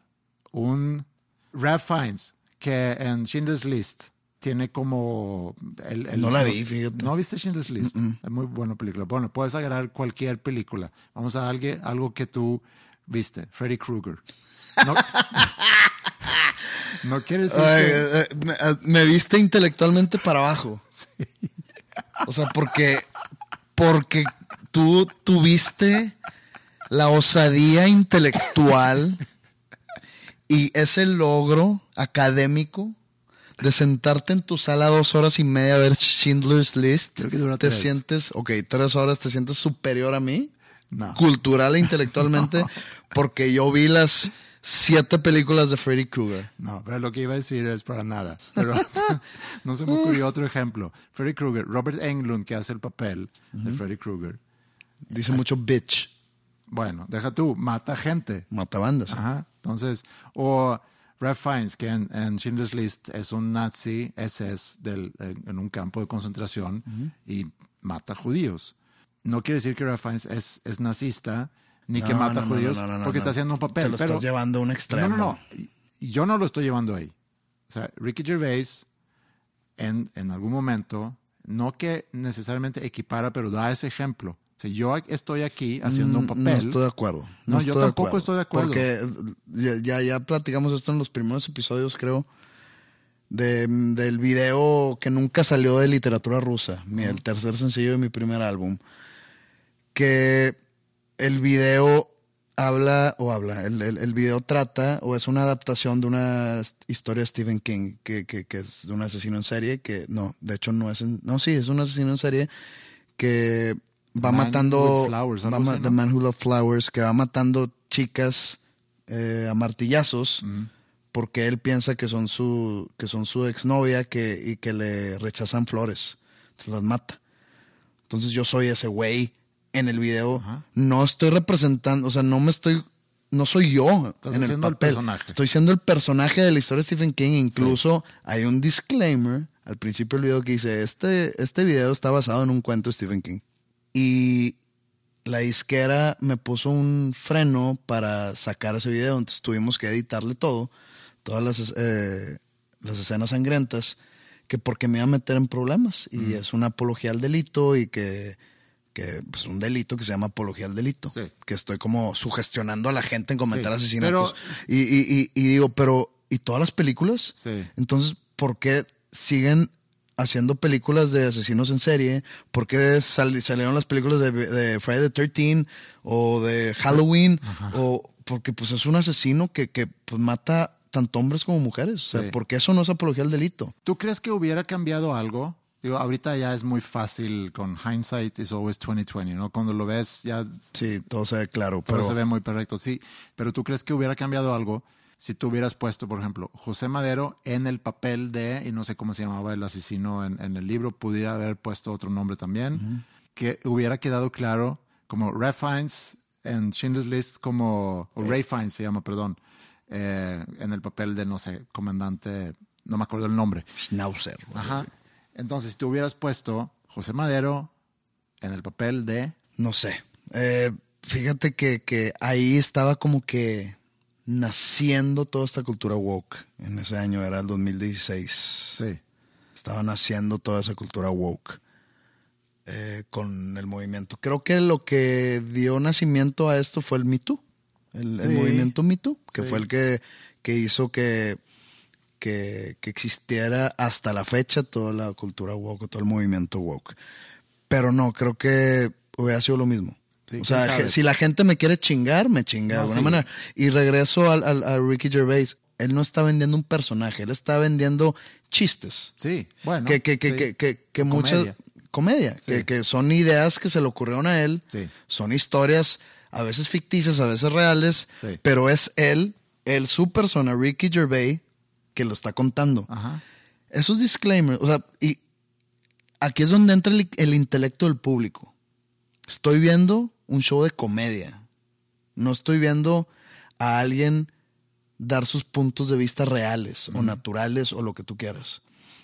un 0.51 1.05
Ralph 1.53 1.83
Fiennes 1.85 2.33
que 2.57 2.93
en 2.93 3.25
Schindler's 3.25 3.65
List 3.65 4.05
tiene 4.39 4.71
como... 4.71 5.55
El, 5.89 6.07
el- 6.07 6.21
No 6.21 6.31
la 6.31 6.43
vi, 6.43 6.63
fíjate. 6.63 7.03
¿No 7.03 7.15
viste 7.17 7.37
Schindler's 7.37 7.69
List? 7.69 7.97
Es 8.23 8.29
muy 8.31 8.45
buena 8.45 8.75
película. 8.75 9.03
Bueno, 9.03 9.31
puedes 9.33 9.53
agarrar 9.53 9.91
cualquier 9.91 10.41
película. 10.41 10.89
Vamos 11.13 11.35
a 11.35 11.49
alguien, 11.49 11.81
algo 11.83 12.13
que 12.13 12.27
tú 12.27 12.61
viste. 13.07 13.45
Freddy 13.51 13.77
Krueger. 13.77 14.17
No, 14.85 14.93
no 17.05 17.21
quiere 17.23 17.43
decir 17.43 17.59
Ay, 17.61 17.83
que... 17.83 17.91
eh, 17.91 18.21
eh, 18.21 18.27
me, 18.83 18.91
me 18.93 19.05
viste 19.05 19.37
intelectualmente 19.37 20.17
para 20.19 20.39
abajo. 20.39 20.81
O 22.27 22.33
sea, 22.33 22.47
porque, 22.53 23.03
porque 23.75 24.23
tú 24.71 25.07
tuviste 25.23 26.17
la 26.89 27.07
osadía 27.09 27.87
intelectual 27.87 29.17
y 30.47 30.71
ese 30.77 31.05
logro 31.05 31.81
académico 31.95 32.93
de 33.59 33.71
sentarte 33.71 34.33
en 34.33 34.41
tu 34.41 34.57
sala 34.57 34.87
dos 34.87 35.15
horas 35.15 35.39
y 35.39 35.43
media 35.43 35.75
a 35.75 35.79
ver 35.79 35.95
Schindler's 35.95 36.75
List. 36.75 37.13
Creo 37.15 37.29
que 37.31 37.37
dura 37.37 37.57
te 37.57 37.67
tres. 37.69 37.79
sientes, 37.81 38.29
ok, 38.33 38.51
tres 38.67 38.95
horas, 38.95 39.19
te 39.19 39.29
sientes 39.31 39.57
superior 39.57 40.13
a 40.13 40.19
mí, 40.19 40.51
No. 40.89 41.13
cultural 41.15 41.75
e 41.75 41.79
intelectualmente, 41.79 42.63
porque 43.13 43.51
yo 43.51 43.71
vi 43.71 43.87
las 43.87 44.29
siete 44.69 45.17
películas 45.17 45.69
de 45.69 45.77
Freddy 45.77 46.07
Krueger. 46.07 46.51
No, 46.57 46.83
pero 46.83 46.99
lo 46.99 47.09
que 47.13 47.21
iba 47.21 47.31
a 47.31 47.37
decir 47.37 47.65
es 47.67 47.83
para 47.83 48.03
nada. 48.03 48.37
Pero 48.53 48.73
no 49.63 49.77
se 49.77 49.85
me 49.85 49.93
ocurrió 49.93 50.27
otro 50.27 50.45
ejemplo. 50.45 50.91
Freddy 51.11 51.33
Krueger, 51.33 51.63
Robert 51.63 52.01
Englund, 52.01 52.43
que 52.43 52.53
hace 52.53 52.73
el 52.73 52.81
papel 52.81 53.29
de 53.53 53.71
Freddy 53.71 53.95
Krueger. 53.95 54.37
Dice 55.07 55.31
mucho 55.31 55.55
bitch. 55.55 56.21
Bueno, 56.65 57.05
deja 57.07 57.31
tú, 57.31 57.55
mata 57.55 57.95
gente. 57.95 58.45
Mata 58.49 58.77
bandas. 58.77 59.13
Ajá. 59.13 59.47
Entonces, 59.61 60.03
o 60.33 60.77
Ralph 61.17 61.39
Fiennes, 61.39 61.77
que 61.77 61.87
en, 61.87 62.09
en 62.13 62.35
Schindler's 62.37 62.73
List 62.73 63.07
es 63.15 63.31
un 63.31 63.53
nazi 63.53 64.11
SS 64.17 64.79
del, 64.81 65.13
en, 65.19 65.43
en 65.47 65.59
un 65.59 65.69
campo 65.69 66.01
de 66.01 66.07
concentración 66.07 66.83
y 67.25 67.45
mata 67.79 68.15
judíos. 68.15 68.75
No 69.23 69.41
quiere 69.41 69.59
decir 69.59 69.75
que 69.75 69.85
Ralph 69.85 70.01
Fiennes 70.01 70.25
es, 70.25 70.59
es 70.65 70.81
nazista 70.81 71.51
ni 71.87 72.01
que 72.01 72.13
No, 72.13 72.19
mata 72.19 72.35
no, 72.35 72.41
no, 72.41 72.47
judíos 72.47 72.75
no, 72.77 72.87
no, 72.87 72.97
no, 72.99 73.03
porque 73.05 73.17
no. 73.17 73.21
está 73.21 73.31
haciendo 73.31 73.53
un 73.53 73.59
papel. 73.59 73.85
Te 73.85 73.89
lo 73.91 73.97
pero, 73.97 74.13
estás 74.15 74.23
llevando 74.23 74.59
a 74.59 74.61
un 74.61 74.71
extremo. 74.71 75.09
No, 75.09 75.17
no, 75.17 75.25
no. 75.33 75.39
Yo 75.99 76.25
no 76.25 76.37
lo 76.37 76.45
estoy 76.45 76.63
llevando 76.65 76.95
ahí. 76.95 77.11
O 77.69 77.73
sea, 77.73 77.89
Ricky 77.95 78.23
Gervais 78.23 78.85
en, 79.77 80.09
en 80.15 80.31
algún 80.31 80.51
momento, 80.51 81.15
no 81.45 81.77
que 81.77 82.05
necesariamente 82.11 82.85
equipara, 82.85 83.31
pero 83.31 83.49
da 83.51 83.71
ese 83.71 83.87
ejemplo. 83.87 84.31
O 84.31 84.59
sea, 84.59 84.71
yo 84.71 84.95
estoy 85.07 85.43
aquí 85.43 85.79
haciendo 85.83 86.17
un 86.19 86.25
Mm, 86.25 86.27
papel. 86.27 86.43
No 86.45 86.51
estoy 86.51 86.81
de 86.81 86.87
acuerdo. 86.87 87.27
No, 87.45 87.61
yo 87.61 87.75
de 87.75 87.81
tampoco 87.81 88.17
estoy 88.17 88.35
de 88.35 88.41
acuerdo. 88.41 88.69
Porque 88.69 88.99
ya, 89.47 89.75
ya, 89.81 90.01
ya 90.01 90.19
platicamos 90.19 90.73
esto 90.73 90.91
en 90.91 90.97
los 90.97 91.09
primeros 91.09 91.47
episodios, 91.47 91.95
creo, 91.95 92.25
de, 93.29 93.67
del 93.67 94.17
video 94.17 94.97
que 94.99 95.09
nunca 95.11 95.43
salió 95.43 95.77
de 95.77 95.87
literatura 95.87 96.39
rusa, 96.39 96.81
mi- 96.87 97.03
el 97.03 97.21
tercer 97.21 97.55
sencillo 97.55 97.91
de 97.91 97.97
mi 97.99 98.09
primer 98.09 98.41
álbum. 98.41 98.77
Que 99.93 100.55
el 101.17 101.39
video 101.39 102.09
habla, 102.55 103.15
o 103.19 103.31
habla, 103.31 103.65
el, 103.65 103.81
el, 103.81 103.97
el 103.97 104.13
video 104.13 104.41
trata, 104.41 104.99
o 105.03 105.15
es 105.15 105.27
una 105.27 105.43
adaptación 105.43 106.01
de 106.01 106.07
una 106.07 106.61
historia 106.87 107.21
de 107.21 107.27
Stephen 107.27 107.59
King, 107.59 107.95
que, 108.03 108.25
que, 108.25 108.45
que 108.45 108.59
es 108.59 108.87
de 108.87 108.93
un 108.93 109.01
asesino 109.03 109.35
en 109.37 109.43
serie, 109.43 109.79
que 109.79 110.05
no, 110.09 110.35
de 110.41 110.55
hecho 110.55 110.71
no 110.71 110.89
es, 110.89 111.01
no, 111.01 111.37
sí, 111.39 111.51
es 111.51 111.67
un 111.67 111.79
asesino 111.79 112.09
en 112.11 112.17
serie 112.17 112.49
que 113.15 113.75
va 114.15 114.31
Man 114.31 114.47
matando, 114.47 115.05
Flowers, 115.07 115.45
va 115.45 115.59
ma- 115.59 115.79
The. 115.79 115.89
Man 115.91 116.11
Who 116.13 116.21
Loved 116.21 116.39
Flowers, 116.39 116.89
que 116.91 117.01
va 117.01 117.13
matando 117.13 117.71
chicas 117.89 118.59
eh, 119.07 119.47
a 119.49 119.53
martillazos 119.53 120.43
porque 121.11 121.47
él 121.47 121.57
piensa 121.57 121.95
que 121.95 122.07
son 122.07 122.27
su, 122.27 122.89
que 122.97 123.07
son 123.07 123.25
su 123.25 123.45
exnovia 123.47 124.03
que, 124.03 124.39
y 124.45 124.55
que 124.57 124.73
le 124.73 125.17
rechazan 125.19 125.65
flores. 125.65 126.17
Entonces 126.51 126.73
las 126.73 126.83
mata. 126.83 127.19
Entonces 128.03 128.31
yo 128.31 128.45
soy 128.45 128.67
ese 128.67 128.87
güey 128.87 129.31
en 129.73 129.89
el 129.89 129.99
video. 129.99 130.41
No 130.73 131.03
estoy 131.03 131.29
representando, 131.29 132.07
o 132.07 132.11
sea, 132.11 132.23
no 132.23 132.39
me 132.39 132.51
estoy, 132.51 132.81
no 133.31 133.45
soy 133.45 133.71
yo 133.71 134.07
Estás 134.07 134.35
en 134.35 134.43
el 134.43 134.59
papel. 134.59 134.77
personaje. 134.77 135.23
Estoy 135.27 135.47
siendo 135.47 135.71
el 135.71 135.79
personaje 135.79 136.41
de 136.41 136.51
la 136.51 136.59
historia 136.59 136.79
de 136.79 136.83
Stephen 136.83 137.13
King. 137.13 137.31
Incluso 137.31 138.03
hay 138.23 138.45
un 138.45 138.61
disclaimer 138.61 139.47
al 139.65 139.77
principio 139.77 140.17
del 140.17 140.29
video 140.29 140.41
que 140.41 140.53
dice, 140.53 140.81
este, 140.81 141.41
este 141.41 141.65
video 141.65 141.91
está 141.91 142.09
basado 142.09 142.43
en 142.43 142.49
un 142.49 142.61
cuento 142.61 142.89
de 142.89 142.93
Stephen 142.93 143.21
King. 143.21 143.39
Y 143.93 144.55
la 145.25 145.39
disquera 145.39 146.17
me 146.21 146.37
puso 146.37 146.69
un 146.69 147.13
freno 147.13 147.77
para 147.85 148.33
sacar 148.35 148.75
ese 148.75 148.89
video, 148.89 149.17
entonces 149.17 149.41
tuvimos 149.41 149.77
que 149.77 149.87
editarle 149.87 150.35
todo, 150.35 150.71
todas 151.23 151.43
las, 151.43 151.73
eh, 151.75 152.37
las 152.79 152.97
escenas 152.97 153.31
sangrientas, 153.31 153.97
que 154.47 154.57
porque 154.57 154.87
me 154.87 154.99
iba 154.99 155.03
a 155.03 155.07
meter 155.07 155.35
en 155.35 155.49
problemas 155.49 156.07
y 156.13 156.33
es 156.33 156.53
una 156.53 156.67
apología 156.67 157.11
al 157.11 157.19
delito 157.19 157.75
y 157.75 157.87
que, 157.87 158.37
que 158.97 159.21
pues 159.29 159.45
un 159.45 159.59
delito 159.59 159.95
que 159.95 160.03
se 160.03 160.09
llama 160.11 160.25
apología 160.27 160.65
al 160.65 160.73
delito, 160.73 161.11
Sí. 161.11 161.21
que 161.45 161.53
estoy 161.53 161.77
como 161.77 162.15
sugestionando 162.15 162.89
a 162.89 162.91
la 162.93 163.03
gente 163.03 163.33
en 163.33 163.37
cometer 163.37 163.67
Sí, 163.67 163.73
asesinatos. 163.73 164.33
Y, 164.67 164.77
y- 164.77 165.05
y- 165.07 165.31
y 165.39 165.43
digo, 165.49 165.69
pero 165.69 166.11
¿y 166.31 166.39
todas 166.39 166.59
las 166.59 166.71
películas? 166.71 167.31
Sí. 167.35 167.63
Entonces, 167.77 168.15
¿por 168.35 168.57
qué 168.57 168.85
siguen 169.11 169.69
haciendo 170.17 170.55
películas 170.55 171.11
de 171.11 171.27
asesinos 171.27 171.69
en 171.69 171.77
serie? 171.77 172.23
¿Por 172.49 172.65
qué 172.65 172.99
sal- 173.01 173.39
salieron 173.43 173.75
las 173.75 173.85
películas 173.85 174.19
de, 174.19 174.31
de 174.31 174.79
Friday 174.79 175.03
the 175.11 175.27
13 175.27 175.67
o 176.01 176.41
de 176.41 176.73
Halloween? 176.73 177.39
O 177.75 178.01
porque 178.23 178.51
pues 178.51 178.71
es 178.71 178.87
un 178.87 178.95
asesino 178.95 179.51
que, 179.53 179.69
que 179.69 179.85
pues, 179.85 180.19
mata 180.19 180.73
tanto 180.89 181.19
hombres 181.19 181.43
como 181.45 181.59
mujeres. 181.59 181.95
O 181.97 182.09
sea, 182.19 182.31
porque 182.31 182.55
eso 182.55 182.73
no 182.73 182.81
es 182.81 182.89
apología 182.89 183.23
al 183.23 183.29
delito. 183.29 183.75
¿Tú 183.83 183.95
crees 183.99 184.19
que 184.19 184.31
hubiera 184.31 184.63
cambiado 184.63 185.15
algo? 185.15 185.55
Digo, 185.81 185.97
ahorita 185.97 186.35
ya 186.37 186.53
es 186.53 186.63
muy 186.63 186.81
fácil 186.81 187.51
con 187.51 187.77
hindsight 187.77 188.39
is 188.39 188.51
always 188.51 188.79
2020, 188.79 189.35
¿no? 189.35 189.49
Cuando 189.49 189.73
lo 189.73 189.85
ves 189.85 190.23
ya 190.23 190.45
Sí, 190.73 191.01
todo 191.01 191.25
se 191.25 191.37
ve 191.37 191.47
claro. 191.47 191.81
todo 191.85 191.97
Pero 191.97 192.07
se 192.07 192.13
ve 192.13 192.25
muy 192.25 192.41
perfecto, 192.41 192.79
sí. 192.79 192.99
Pero 193.35 193.53
¿tú 193.53 193.63
crees 193.63 193.83
que 193.83 193.93
hubiera 193.93 194.15
cambiado 194.15 194.55
algo 194.55 194.83
si 195.17 195.33
tú 195.33 195.47
hubieras 195.47 195.73
puesto, 195.73 196.07
por 196.07 196.19
ejemplo, 196.19 196.51
José 196.53 196.87
Madero 196.87 197.35
en 197.43 197.65
el 197.65 197.79
papel 197.79 198.31
de, 198.31 198.63
y 198.65 198.71
no 198.71 198.83
sé 198.83 198.95
cómo 198.95 199.13
se 199.15 199.23
llamaba 199.23 199.53
el 199.53 199.63
asesino 199.63 200.23
en, 200.23 200.39
en 200.41 200.57
el 200.57 200.67
libro, 200.67 200.91
pudiera 200.91 201.33
haber 201.33 201.57
puesto 201.57 201.91
otro 201.91 202.09
nombre 202.11 202.37
también, 202.37 203.03
que 203.33 203.59
hubiera 203.63 203.97
quedado 203.97 204.31
claro 204.31 204.79
como 205.07 205.31
Ray 205.31 205.53
Fiennes 205.53 206.17
en 206.43 206.71
Schindler's 206.71 207.07
List 207.07 207.37
como, 207.39 208.09
o 208.13 208.23
Ray 208.23 208.43
Fiennes 208.43 208.73
se 208.73 208.83
llama, 208.83 209.03
perdón, 209.03 209.37
eh, 209.89 210.43
en 210.59 210.71
el 210.71 210.81
papel 210.81 211.15
de, 211.15 211.25
no 211.25 211.39
sé, 211.39 211.65
comandante, 211.71 212.53
no 212.85 212.97
me 212.97 213.03
acuerdo 213.03 213.25
el 213.25 213.35
nombre. 213.35 213.65
Schnauzer. 213.75 214.37
Ajá. 214.53 214.85
Entonces, 215.37 215.71
si 215.71 215.77
tú 215.77 215.89
hubieras 215.89 216.13
puesto 216.15 216.71
José 216.87 217.13
Madero 217.13 217.71
en 218.41 218.53
el 218.53 218.61
papel 218.63 219.05
de... 219.05 219.31
No 219.55 219.73
sé. 219.73 220.03
Eh, 220.33 220.71
fíjate 221.03 221.53
que, 221.53 221.79
que 221.79 222.13
ahí 222.19 222.57
estaba 222.57 222.95
como 222.95 223.21
que 223.21 223.75
naciendo 224.25 225.25
toda 225.25 225.45
esta 225.45 225.63
cultura 225.63 225.95
woke. 225.95 226.45
En 226.59 226.77
ese 226.79 226.97
año 226.97 227.23
era 227.23 227.39
el 227.39 227.47
2016. 227.47 228.31
Sí. 228.77 228.99
Estaba 229.53 229.81
naciendo 229.83 230.37
toda 230.37 230.59
esa 230.59 230.75
cultura 230.75 231.09
woke 231.09 231.59
eh, 232.65 233.03
con 233.09 233.57
el 233.57 233.65
movimiento. 233.65 234.17
Creo 234.17 234.43
que 234.43 234.59
lo 234.59 234.83
que 234.83 235.41
dio 235.53 235.79
nacimiento 235.79 236.49
a 236.49 236.57
esto 236.57 236.81
fue 236.81 236.97
el 236.97 237.05
Me 237.05 237.17
Too. 237.19 237.41
El, 237.93 238.29
movimiento 238.29 238.83
Me 238.83 238.97
Too, 238.97 239.17
que 239.33 239.41
Sí. 239.43 239.47
fue 239.47 239.57
el 239.57 239.67
que, 239.67 240.01
que 240.41 240.53
hizo 240.55 240.89
que, 240.89 241.37
que, 242.19 242.77
que 242.81 242.89
existiera 242.89 243.73
hasta 243.77 244.13
la 244.13 244.25
fecha 244.25 244.63
toda 244.63 244.93
la 244.93 245.13
cultura 245.13 245.55
woke, 245.55 245.87
todo 245.89 245.99
el 245.99 246.05
movimiento 246.09 246.59
woke. 246.59 246.95
Pero 247.67 247.91
no, 247.91 248.13
creo 248.13 248.33
que 248.35 248.89
hubiera 249.17 249.41
sido 249.41 249.57
lo 249.57 249.65
mismo. 249.65 249.97
Sí, 250.29 250.39
o 250.41 250.45
sea, 250.45 250.89
si 250.89 251.03
la 251.03 251.13
gente 251.13 251.43
me 251.45 251.55
quiere 251.57 251.77
chingar, 251.77 252.27
me 252.29 252.43
chinga 252.43 252.75
de 252.75 252.81
alguna 252.81 252.99
sí. 252.99 253.03
manera. 253.03 253.25
Y 253.55 253.69
regreso 253.69 254.29
al, 254.29 254.43
al- 254.43 254.63
a 254.63 254.77
Ricky 254.79 255.09
Gervais. 255.09 255.57
Él 255.77 255.93
no 255.93 256.01
está 256.01 256.23
vendiendo 256.23 256.57
un 256.57 256.63
personaje, 256.63 257.21
él 257.23 257.29
está 257.29 257.59
vendiendo 257.59 258.15
chistes. 258.49 259.13
Sí, 259.15 259.47
bueno. 259.63 259.85
que, 259.85 260.01
que, 260.01 260.17
que, 260.17 260.29
sí. 260.31 260.35
que, 260.55 260.55
que, 260.55 261.03
Comedia. 261.03 261.13
muchas. 261.15 261.55
Comedia. 261.91 262.35
Sí. 262.41 262.51
Que, 262.51 262.65
que 262.65 262.83
son 262.83 263.11
ideas 263.11 263.59
que 263.59 263.69
se 263.69 263.79
le 263.79 263.85
ocurrieron 263.87 264.25
a 264.27 264.41
él. 264.41 264.61
Sí. 264.67 264.89
Son 265.05 265.31
historias 265.31 265.99
a 266.31 266.41
veces 266.43 266.67
ficticias, 266.67 267.19
a 267.19 267.27
veces 267.27 267.51
reales. 267.53 268.07
Sí. 268.11 268.39
Pero 268.41 268.69
es 268.71 268.91
él, 268.95 269.35
él, 269.65 269.87
su 269.87 270.11
persona, 270.11 270.55
Ricky 270.55 270.89
Gervais, 270.91 271.39
que 271.97 272.05
lo 272.05 272.13
está 272.13 272.31
contando. 272.31 272.85
Ajá. 272.89 273.23
Esos 273.71 273.97
disclaimers, 273.97 274.61
o 274.61 274.67
sea, 274.67 274.85
y 274.99 275.17
aquí 276.19 276.43
es 276.43 276.51
donde 276.51 276.73
entra 276.73 276.93
el, 276.93 277.09
el 277.17 277.33
intelecto 277.33 277.87
del 277.87 277.97
público. 277.97 278.53
Estoy 279.27 279.59
viendo 279.59 280.11
un 280.27 280.43
show 280.43 280.63
de 280.63 280.69
comedia. 280.69 281.41
No 282.13 282.31
estoy 282.31 282.59
viendo 282.59 283.07
a 283.57 283.79
alguien 283.79 284.31
dar 284.99 285.25
sus 285.25 285.43
puntos 285.43 285.89
de 285.89 285.97
vista 285.97 286.23
reales 286.23 286.89
o 286.89 287.01
naturales 287.01 287.73
o 287.73 287.81
lo 287.81 287.95
que 287.95 288.03
tú 288.03 288.15
quieras. 288.15 288.61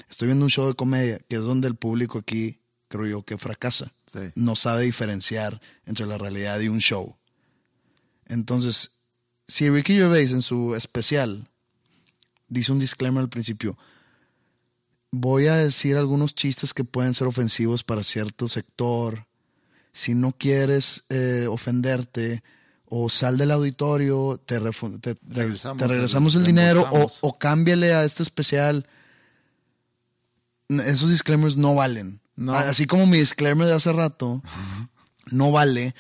Estoy 0.08 0.28
viendo 0.28 0.46
un 0.46 0.52
show 0.52 0.68
de 0.68 0.76
comedia, 0.76 1.18
que 1.28 1.38
es 1.38 1.46
donde 1.46 1.68
el 1.68 1.76
público 1.76 2.20
aquí, 2.20 2.60
creo 2.90 3.08
yo, 3.08 3.24
que 3.24 3.40
fracasa. 3.40 3.92
Sí. 4.06 4.20
No 4.36 4.56
sabe 4.56 4.84
diferenciar 4.84 5.60
entre 5.88 6.06
la 6.06 6.20
realidad 6.20 6.60
y 6.60 6.68
un 6.68 6.80
show. 6.80 7.16
Entonces, 8.28 8.92
si 9.48 9.68
Ricky 9.72 9.96
Gervais 9.96 10.32
en 10.32 10.44
su 10.44 10.76
especial 10.76 11.50
dice 12.48 12.72
un 12.72 12.80
disclaimer 12.80 13.22
al 13.22 13.30
principio, 13.30 13.78
voy 15.12 15.48
a 15.48 15.56
decir 15.56 15.98
algunos 15.98 16.34
chistes 16.36 16.74
que 16.74 16.84
pueden 16.84 17.14
ser 17.14 17.28
ofensivos 17.28 17.84
para 17.84 18.04
cierto 18.04 18.48
sector. 18.48 19.28
Si 19.92 20.16
no 20.16 20.32
quieres 20.32 21.04
eh, 21.10 21.46
ofenderte, 21.50 22.44
o 22.86 23.10
sal 23.10 23.38
del 23.38 23.52
auditorio, 23.52 24.40
te, 24.44 24.60
refu- 24.60 25.00
te- 25.00 25.16
te- 25.16 25.22
Regresamos 25.34 25.78
te 25.78 25.84
el- 25.86 25.90
regresamos 25.92 26.36
el, 26.36 26.44
dinero, 26.46 26.88
o, 27.22 27.38
cámbiale 27.38 27.94
a 27.94 28.04
este 28.06 28.24
especial. 28.24 28.88
Esos 30.70 31.10
disclaimers 31.12 31.58
no 31.58 31.76
valen. 31.76 32.22
No. 32.36 32.54
Así 32.56 32.86
como 32.88 33.06
mi 33.06 33.18
disclaimer 33.20 33.68
de 33.68 33.74
hace 33.74 33.92
rato, 33.94 34.42
no 35.32 35.52
vale 35.52 35.94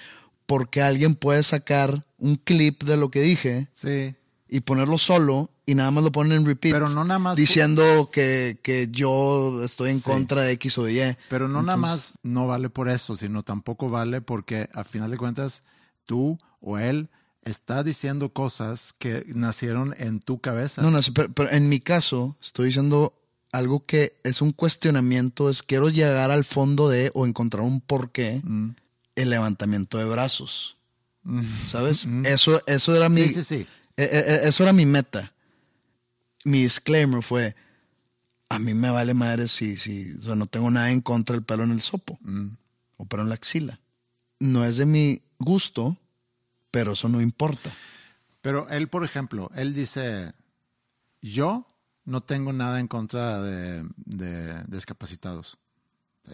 porque 0.45 0.81
alguien 0.81 1.15
puede 1.15 1.43
sacar 1.43 2.05
un 2.17 2.35
clip 2.35 2.83
de 2.83 2.97
lo 2.97 3.09
que 3.11 3.21
dije 3.21 3.69
Sí. 3.71 4.15
y 4.49 4.61
ponerlo 4.61 4.97
solo 4.97 5.49
y 5.66 5.76
nada 5.76 5.91
más 5.91 6.03
lo 6.03 6.11
ponen 6.11 6.34
en 6.39 6.45
repeat. 6.45 6.74
Pero 6.74 6.89
no 6.89 7.03
nada 7.05 7.20
más- 7.20 7.36
Diciendo 7.38 8.09
que, 8.11 8.59
que 8.64 8.89
yo 8.91 9.64
estoy 9.64 9.91
en 9.91 9.97
Sí. 9.99 10.03
contra 10.03 10.41
de 10.43 10.51
X 10.53 10.78
o 10.78 10.89
Y. 10.89 11.16
Pero 11.30 11.47
no 11.47 11.61
nada 11.61 11.78
más 11.78 12.14
no 12.24 12.47
vale 12.47 12.70
por 12.70 12.89
eso, 12.89 13.16
sino 13.16 13.43
tampoco 13.43 13.89
vale 13.89 14.22
porque 14.22 14.70
a 14.74 14.84
final 14.84 15.11
de 15.11 15.18
cuentas 15.18 15.64
tú 16.05 16.38
o 16.59 16.78
él 16.78 17.09
está 17.43 17.84
diciendo 17.84 18.30
cosas 18.30 18.93
que 18.97 19.26
nacieron 19.36 19.93
en 19.97 20.20
tu 20.20 20.39
cabeza. 20.39 20.82
No, 20.82 20.91
no, 20.91 20.99
pero, 21.14 21.32
pero 21.34 21.51
en 21.51 21.68
mi 21.70 21.80
caso 21.80 22.38
estoy 22.41 22.68
diciendo 22.68 23.14
algo 23.51 23.86
que 23.86 24.18
es 24.24 24.41
un 24.41 24.51
cuestionamiento, 24.51 25.49
es 25.49 25.61
quiero 25.61 25.89
llegar 25.89 26.32
al 26.32 26.43
fondo 26.43 26.89
de 26.89 27.11
o 27.14 27.26
encontrar 27.28 27.64
un 27.64 27.82
porqué, 27.82 28.41
Mm. 28.43 28.70
el 29.16 29.30
levantamiento 29.30 29.97
de 29.97 30.05
brazos. 30.05 30.78
¿Sabes? 31.68 32.05
Eso, 32.26 32.61
eso 32.68 32.95
era 32.95 33.07
mi. 33.09 33.24
Sí, 33.24 33.34
sí, 33.36 33.43
sí. 33.43 33.68
e- 33.95 34.03
e- 34.03 34.34
e- 34.45 34.47
Eso 34.49 34.64
era 34.64 34.74
mi 34.74 34.86
meta. 34.86 35.32
Mi 36.45 36.63
disclaimer 36.63 37.21
fue: 37.21 37.55
a 38.49 38.59
mí 38.59 38.73
me 38.73 38.89
vale 38.89 39.13
madre 39.13 39.47
si, 39.47 39.77
si 39.77 40.11
o 40.13 40.21
sea, 40.21 40.35
no 40.35 40.45
tengo 40.47 40.69
nada 40.69 40.91
en 40.91 41.01
contra 41.01 41.35
del 41.35 41.45
pelo 41.45 41.63
en 41.63 41.71
el 41.71 41.81
sopo 41.81 42.19
o 42.97 43.05
pelo 43.05 43.23
en 43.23 43.29
la 43.29 43.35
axila. 43.35 43.79
No 44.39 44.65
es 44.65 44.77
de 44.77 44.85
mi 44.85 45.21
gusto, 45.39 45.97
pero 46.69 46.93
eso 46.93 47.09
no 47.09 47.21
importa. 47.21 47.71
Pero 48.41 48.67
él, 48.69 48.89
por 48.89 49.05
ejemplo, 49.05 49.49
él 49.55 49.73
dice, 49.73 50.33
yo 51.21 51.65
no 52.03 52.21
tengo 52.21 52.51
nada 52.51 52.79
en 52.79 52.87
contra 52.87 53.41
de, 53.41 53.83
de 53.95 54.63
discapacitados. 54.65 55.57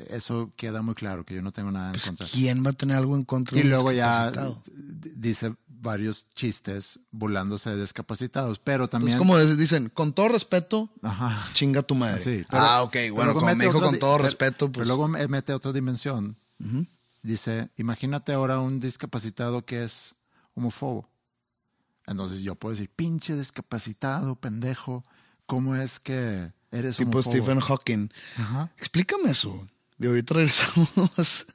Eso 0.10 0.52
queda 0.56 0.82
muy 0.82 0.94
claro, 0.94 1.26
que 1.26 1.34
yo 1.36 1.42
no 1.42 1.52
tengo 1.52 1.72
nada 1.72 1.92
en 1.94 2.00
contra. 2.00 2.28
¿Quién 2.28 2.64
va 2.66 2.70
a 2.70 2.74
tener 2.74 2.96
algo 2.98 3.16
en 3.16 3.24
contra 3.26 3.58
Y 3.58 3.64
de 3.64 3.70
luego 3.70 3.92
ya 3.92 4.32
dice 5.16 5.56
varios 5.68 6.30
chistes 6.36 7.00
burlándose 7.12 7.70
de 7.72 7.82
discapacitados, 7.82 8.60
pero 8.60 8.88
también... 8.90 9.18
Entonces, 9.18 9.46
como 9.48 9.56
dicen, 9.58 9.90
con 9.90 10.14
todo 10.14 10.28
respeto, 10.28 10.90
Ajá. 11.02 11.36
chinga 11.54 11.82
tu 11.84 11.96
madre. 11.96 12.22
Sí, 12.24 12.46
pero- 12.50 12.62
ah, 12.62 12.84
ok, 12.84 12.92
pero 12.92 13.14
bueno, 13.16 13.26
luego 13.32 13.40
como 13.40 13.56
me 13.56 13.64
dijo 13.66 13.82
con 13.82 13.98
todo 13.98 14.18
pero- 14.18 14.24
respeto, 14.26 14.66
Pero 14.68 14.72
pues. 14.74 14.88
luego 14.88 15.08
me- 15.08 15.28
mete 15.28 15.54
otra 15.54 15.72
dimensión. 15.72 16.38
Dice, 17.24 17.70
imagínate 17.78 18.34
ahora 18.34 18.60
un 18.60 18.80
discapacitado 18.80 19.66
que 19.66 19.84
es 19.84 20.16
homofobo. 20.54 21.10
Entonces 22.06 22.42
yo 22.42 22.56
puedo 22.56 22.74
decir, 22.76 22.90
pinche 22.96 23.36
discapacitado, 23.36 24.36
pendejo, 24.36 25.04
¿cómo 25.46 25.76
es 25.76 26.00
que 26.00 26.52
eres 26.72 26.98
tipo 26.98 27.12
homófobo? 27.12 27.32
Stephen 27.32 27.60
Hawking. 27.60 28.10
Ajá. 28.38 28.72
Explícame 28.78 29.32
eso. 29.32 29.66
De 30.00 30.08
ahorita 30.08 30.34
regresamos. 30.36 31.46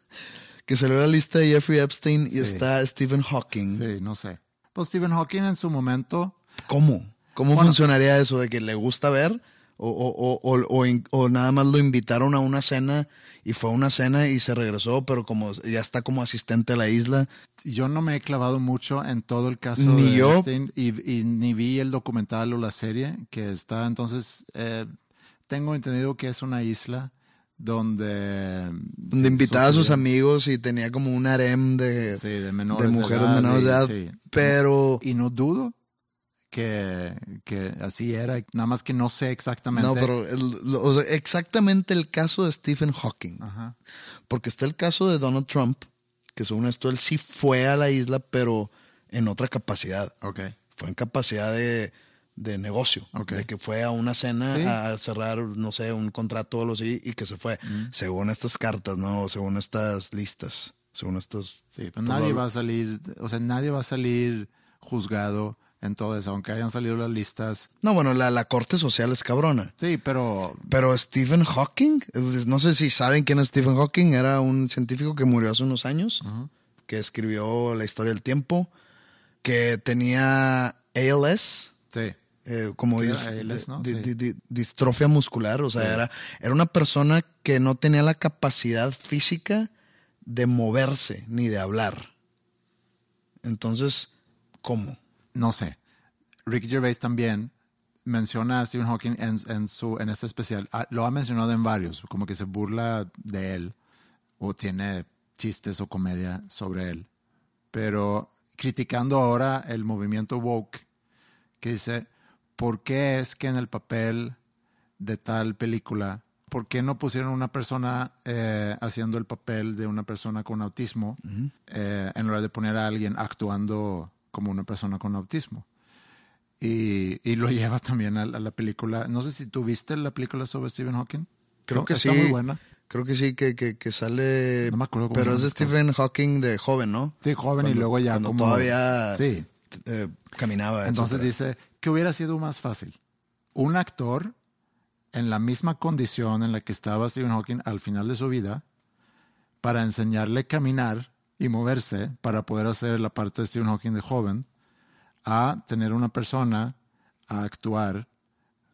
que 0.67 0.77
salió 0.77 0.97
la 0.99 1.07
lista 1.07 1.39
de 1.41 1.49
Jeffrey 1.49 1.79
Epstein 1.81 2.27
y 2.27 2.31
Sí. 2.31 2.39
está 2.41 2.85
Stephen 2.87 3.23
Hawking. 3.23 3.77
Sí, 3.77 3.99
no 4.01 4.15
sé. 4.15 4.39
Pues 4.73 4.89
Stephen 4.89 5.11
Hawking 5.11 5.43
en 5.43 5.57
su 5.57 5.69
momento, 5.71 6.37
¿Cómo? 6.69 7.05
¿Cómo 7.35 7.55
Bueno. 7.55 7.65
funcionaría 7.67 8.19
eso? 8.21 8.39
¿De 8.39 8.49
que 8.49 8.61
le 8.61 8.75
gusta 8.77 9.11
ver? 9.11 9.43
O, 9.77 9.89
o- 9.91 10.39
o- 10.41 10.99
o- 11.11 11.29
nada 11.29 11.51
más 11.51 11.67
lo 11.67 11.79
invitaron 11.79 12.33
a 12.35 12.39
una 12.39 12.63
cena 12.63 13.09
y 13.43 13.55
fue 13.55 13.71
a 13.71 13.73
una 13.73 13.91
cena 13.91 14.29
y 14.29 14.39
se 14.39 14.55
regresó, 14.55 15.05
pero 15.05 15.27
como 15.27 15.51
ya 15.53 15.81
está 15.81 16.01
como 16.03 16.23
asistente 16.23 16.75
a 16.75 16.77
la 16.77 16.89
isla. 16.89 17.27
yo 17.65 17.89
no 17.89 18.01
me 18.03 18.15
he 18.15 18.21
clavado 18.21 18.61
mucho 18.61 19.05
en 19.05 19.21
todo 19.23 19.49
el 19.49 19.59
caso 19.59 19.83
Ni 19.83 20.13
de 20.13 20.17
yo. 20.17 20.33
Epstein 20.37 20.71
y, 20.77 20.89
y 21.11 21.25
ni 21.25 21.55
vi 21.55 21.81
el 21.81 21.91
documental 21.91 22.53
o 22.53 22.59
la 22.59 22.71
serie 22.71 23.17
que 23.31 23.51
está. 23.51 23.87
Entonces, 23.87 24.45
eh, 24.55 24.87
tengo 25.49 25.75
entendido 25.75 26.17
que 26.17 26.29
es 26.29 26.41
una 26.43 26.63
isla 26.63 27.13
donde... 27.57 28.65
Donde 28.97 29.29
sí, 29.29 29.33
invitaba 29.33 29.69
a 29.69 29.73
sus 29.73 29.91
amigos 29.91 30.49
y 30.49 30.59
tenía 30.59 30.91
como 30.91 31.15
un 31.15 31.27
harem 31.27 31.77
de, 31.77 32.19
Sí, 32.19 32.29
de 32.29 32.53
menores 32.53 32.83
de 32.87 32.93
de 32.93 33.01
mujeres 33.01 33.23
edad, 33.23 33.35
menores 33.35 33.65
de 33.65 33.71
edad. 33.71 33.87
sí. 33.89 34.11
Pero 34.31 34.99
Y 35.03 35.15
no 35.15 35.31
dudo 35.31 35.73
que, 36.51 37.13
que 37.45 37.73
así 37.81 38.15
era, 38.15 38.37
nada 38.53 38.67
más 38.67 38.83
que 38.83 38.93
no 38.93 39.09
sé 39.09 39.31
exactamente. 39.33 39.89
no, 39.89 39.95
pero 39.95 40.27
el- 40.27 40.51
lo- 40.73 40.83
o 40.83 40.95
sea, 40.95 41.03
exactamente 41.15 41.95
el 41.95 42.11
caso 42.11 42.45
de 42.45 42.53
Stephen 42.53 42.93
Hawking. 42.93 43.39
Ajá. 43.43 43.77
Porque 44.29 44.49
está 44.51 44.65
el 44.65 44.77
caso 44.77 45.09
de 45.09 45.19
Donald 45.19 45.47
Trump, 45.47 45.85
que 46.35 46.45
según 46.45 46.67
esto 46.67 46.91
él 46.91 46.99
sí 46.99 47.19
fue 47.19 47.67
a 47.69 47.77
la 47.77 47.91
isla, 47.91 48.19
pero 48.21 48.71
en 49.09 49.27
otra 49.29 49.49
capacidad. 49.49 50.13
Ok. 50.23 50.41
Fue 50.77 50.89
en 50.89 50.95
capacidad 50.95 51.53
de, 51.53 51.93
de 52.37 52.59
negocio. 52.59 53.07
De 53.29 53.45
que 53.45 53.59
fue 53.59 53.83
a 53.85 53.91
una 53.91 54.13
cena 54.15 54.55
Sí. 54.57 54.63
a 54.63 54.97
cerrar, 54.99 55.39
no 55.39 55.71
sé, 55.73 55.93
un 55.93 56.11
contrato 56.11 56.59
o 56.59 56.63
algo 56.63 56.73
así 56.75 57.01
y 57.05 57.13
que 57.13 57.27
se 57.27 57.37
fue. 57.37 57.59
Según 57.93 58.31
estas 58.31 58.59
cartas, 58.59 58.99
¿no? 58.99 59.29
Según 59.29 59.57
estas 59.57 60.13
listas. 60.13 60.75
Según 60.93 61.17
estos. 61.17 61.63
Sí, 61.69 61.91
pero 61.93 62.03
nadie 62.07 62.33
va 62.33 62.45
a 62.47 62.51
salir, 62.51 63.01
o 63.21 63.29
sea, 63.29 63.39
nadie 63.41 63.71
va 63.71 63.81
a 63.81 63.85
salir 63.85 64.49
juzgado 64.81 65.59
en 65.81 65.95
todo 65.95 66.17
eso, 66.17 66.31
aunque 66.31 66.51
hayan 66.53 66.71
salido 66.71 66.97
las 66.97 67.11
listas. 67.11 67.69
No, 67.83 67.93
bueno, 67.95 68.15
la, 68.15 68.31
la 68.31 68.47
corte 68.47 68.79
social 68.79 69.13
es 69.13 69.23
cabrona. 69.23 69.75
Sí, 69.77 69.99
pero 69.99 70.57
Pero 70.71 70.97
Stephen 70.97 71.45
Hawking, 71.45 72.01
no 72.47 72.59
sé 72.59 72.75
si 72.75 72.89
saben 72.91 73.25
quién 73.25 73.39
es 73.39 73.49
Stephen 73.49 73.77
Hawking, 73.77 74.13
era 74.15 74.41
un 74.41 74.69
científico 74.69 75.15
que 75.15 75.25
murió 75.27 75.51
hace 75.51 75.63
unos 75.63 75.85
años, 75.85 76.23
que 76.87 76.99
escribió 76.99 77.75
la 77.75 77.85
historia 77.85 78.13
del 78.15 78.23
tiempo, 78.23 78.69
que 79.43 79.77
tenía 79.79 80.75
ALS, 80.95 81.73
sí. 81.93 82.13
Eh, 82.47 82.73
como 82.77 83.03
dis- 83.03 83.27
ALS, 83.27 83.69
¿no? 83.69 83.81
di- 83.81 83.93
Sí. 83.95 84.01
di- 84.01 84.15
di- 84.15 84.35
distrofia 84.49 85.09
muscular, 85.09 85.63
o 85.63 85.71
sea, 85.71 85.83
Sí. 85.83 85.89
era, 85.89 86.11
era 86.41 86.53
una 86.53 86.67
persona 86.67 87.25
que 87.43 87.59
no 87.61 87.75
tenía 87.75 88.03
la 88.03 88.15
capacidad 88.15 88.93
física 88.93 89.71
de 90.27 90.47
moverse 90.47 91.25
ni 91.29 91.49
de 91.49 91.59
hablar. 91.59 92.15
Entonces, 93.43 94.09
¿cómo? 94.63 94.99
no 95.33 95.53
sé. 95.53 95.77
Ricky 96.47 96.69
Gervais 96.69 96.99
también 96.99 97.51
menciona 98.05 98.61
a 98.61 98.67
Stephen 98.67 98.87
Hawking 98.87 99.17
en, 99.19 99.39
en 99.49 99.69
su, 99.69 99.99
en 99.99 100.09
este 100.11 100.27
especial. 100.27 100.69
Ah, 100.73 100.87
Lo 100.91 101.07
ha 101.07 101.11
mencionado 101.11 101.53
en 101.53 101.63
varios, 101.63 102.03
como 102.03 102.27
que 102.27 102.35
se 102.37 102.45
burla 102.45 103.11
de 103.17 103.55
él 103.55 103.75
o 104.39 104.55
tiene 104.55 105.05
chistes 105.37 105.81
o 105.81 105.87
comedia 105.89 106.43
sobre 106.49 106.91
él. 106.91 107.07
Pero 107.71 108.31
criticando 108.57 109.19
ahora 109.19 109.65
el 109.69 109.85
movimiento 109.85 110.37
woke, 110.39 110.87
que 111.61 111.73
dice, 111.73 112.07
¿por 112.57 112.83
qué 112.83 113.19
es 113.19 113.35
que 113.37 113.49
en 113.49 113.57
el 113.57 113.69
papel 113.69 114.35
de 114.99 115.17
tal 115.17 115.55
película, 115.55 116.23
¿por 116.49 116.67
qué 116.67 116.83
no 116.83 116.99
pusieron 116.99 117.31
una 117.33 117.49
persona 117.49 118.13
eh, 118.25 118.77
haciendo 118.81 119.19
el 119.19 119.25
papel 119.25 119.77
de 119.77 119.87
una 119.87 120.03
persona 120.05 120.43
con 120.45 120.63
autismo 120.63 121.17
eh, 121.73 122.11
en 122.15 122.27
lugar 122.27 122.43
de 122.43 122.49
poner 122.49 122.77
a 122.77 122.87
alguien 122.87 123.15
actuando 123.19 124.11
como 124.31 124.51
una 124.51 124.65
persona 124.65 124.99
con 124.99 125.15
autismo? 125.17 125.67
Y, 126.61 127.21
y 127.29 127.37
lo 127.37 127.49
lleva 127.51 127.79
también 127.79 128.17
a, 128.17 128.23
a 128.23 128.27
la 128.27 128.51
película. 128.51 129.07
No 129.09 129.23
sé 129.23 129.33
si 129.33 129.47
tú 129.47 129.65
viste 129.65 129.97
la 129.97 130.13
película 130.13 130.47
sobre 130.47 130.71
Stephen 130.71 130.95
Hawking. 130.95 131.27
Creo 131.67 131.81
No, 131.83 131.85
que 131.85 131.95
está 131.95 132.13
sí. 132.13 132.19
muy 132.19 132.31
buena. 132.31 132.59
Creo 132.87 133.05
que 133.05 133.15
sí, 133.15 133.35
que, 133.35 133.55
que, 133.57 133.77
que 133.77 133.91
sale. 133.91 134.69
No 134.71 134.77
me 134.77 134.85
acuerdo 134.85 135.09
cómo 135.09 135.19
Pero 135.19 135.35
es 135.35 135.43
de 135.43 135.51
Stephen 135.51 135.93
Hawking 135.93 136.41
de 136.41 136.59
joven, 136.59 136.93
¿no? 136.93 137.15
Sí, 137.21 137.33
joven 137.35 137.67
y 137.67 137.69
Cuando- 137.71 137.81
luego 137.81 137.99
ya 137.99 138.13
cuando 138.13 138.29
como... 138.29 138.45
todavía 138.45 139.17
Sí. 139.17 139.45
eh, 139.87 140.09
caminaba. 140.37 140.87
Entonces 140.87 141.19
etcétera. 141.19 141.49
dice 141.51 141.69
que 141.85 141.91
hubiera 141.91 142.15
sido 142.15 142.39
más 142.39 142.61
fácil. 142.61 142.99
Un 143.53 143.77
actor 143.77 144.35
en 145.13 145.29
la 145.29 145.39
misma 145.39 145.75
condición 145.75 146.43
en 146.43 146.51
la 146.51 146.63
que 146.63 146.73
estaba 146.73 147.11
Stephen 147.11 147.33
Hawking 147.33 147.61
al 147.67 147.79
final 147.79 148.09
de 148.09 148.17
su 148.17 148.27
vida 148.31 148.65
para 149.61 149.83
enseñarle 149.83 150.41
a 150.41 150.49
caminar 150.49 151.13
y 151.39 151.51
moverse 151.51 152.17
para 152.23 152.47
poder 152.47 152.69
hacer 152.69 152.99
la 153.01 153.11
parte 153.11 153.43
de 153.43 153.49
Stephen 153.49 153.69
Hawking 153.69 153.93
de 153.93 154.01
joven 154.01 154.47
a 155.27 155.63
tener 155.67 155.93
una 155.93 156.09
persona 156.09 156.75
a 157.29 157.43
actuar 157.43 158.09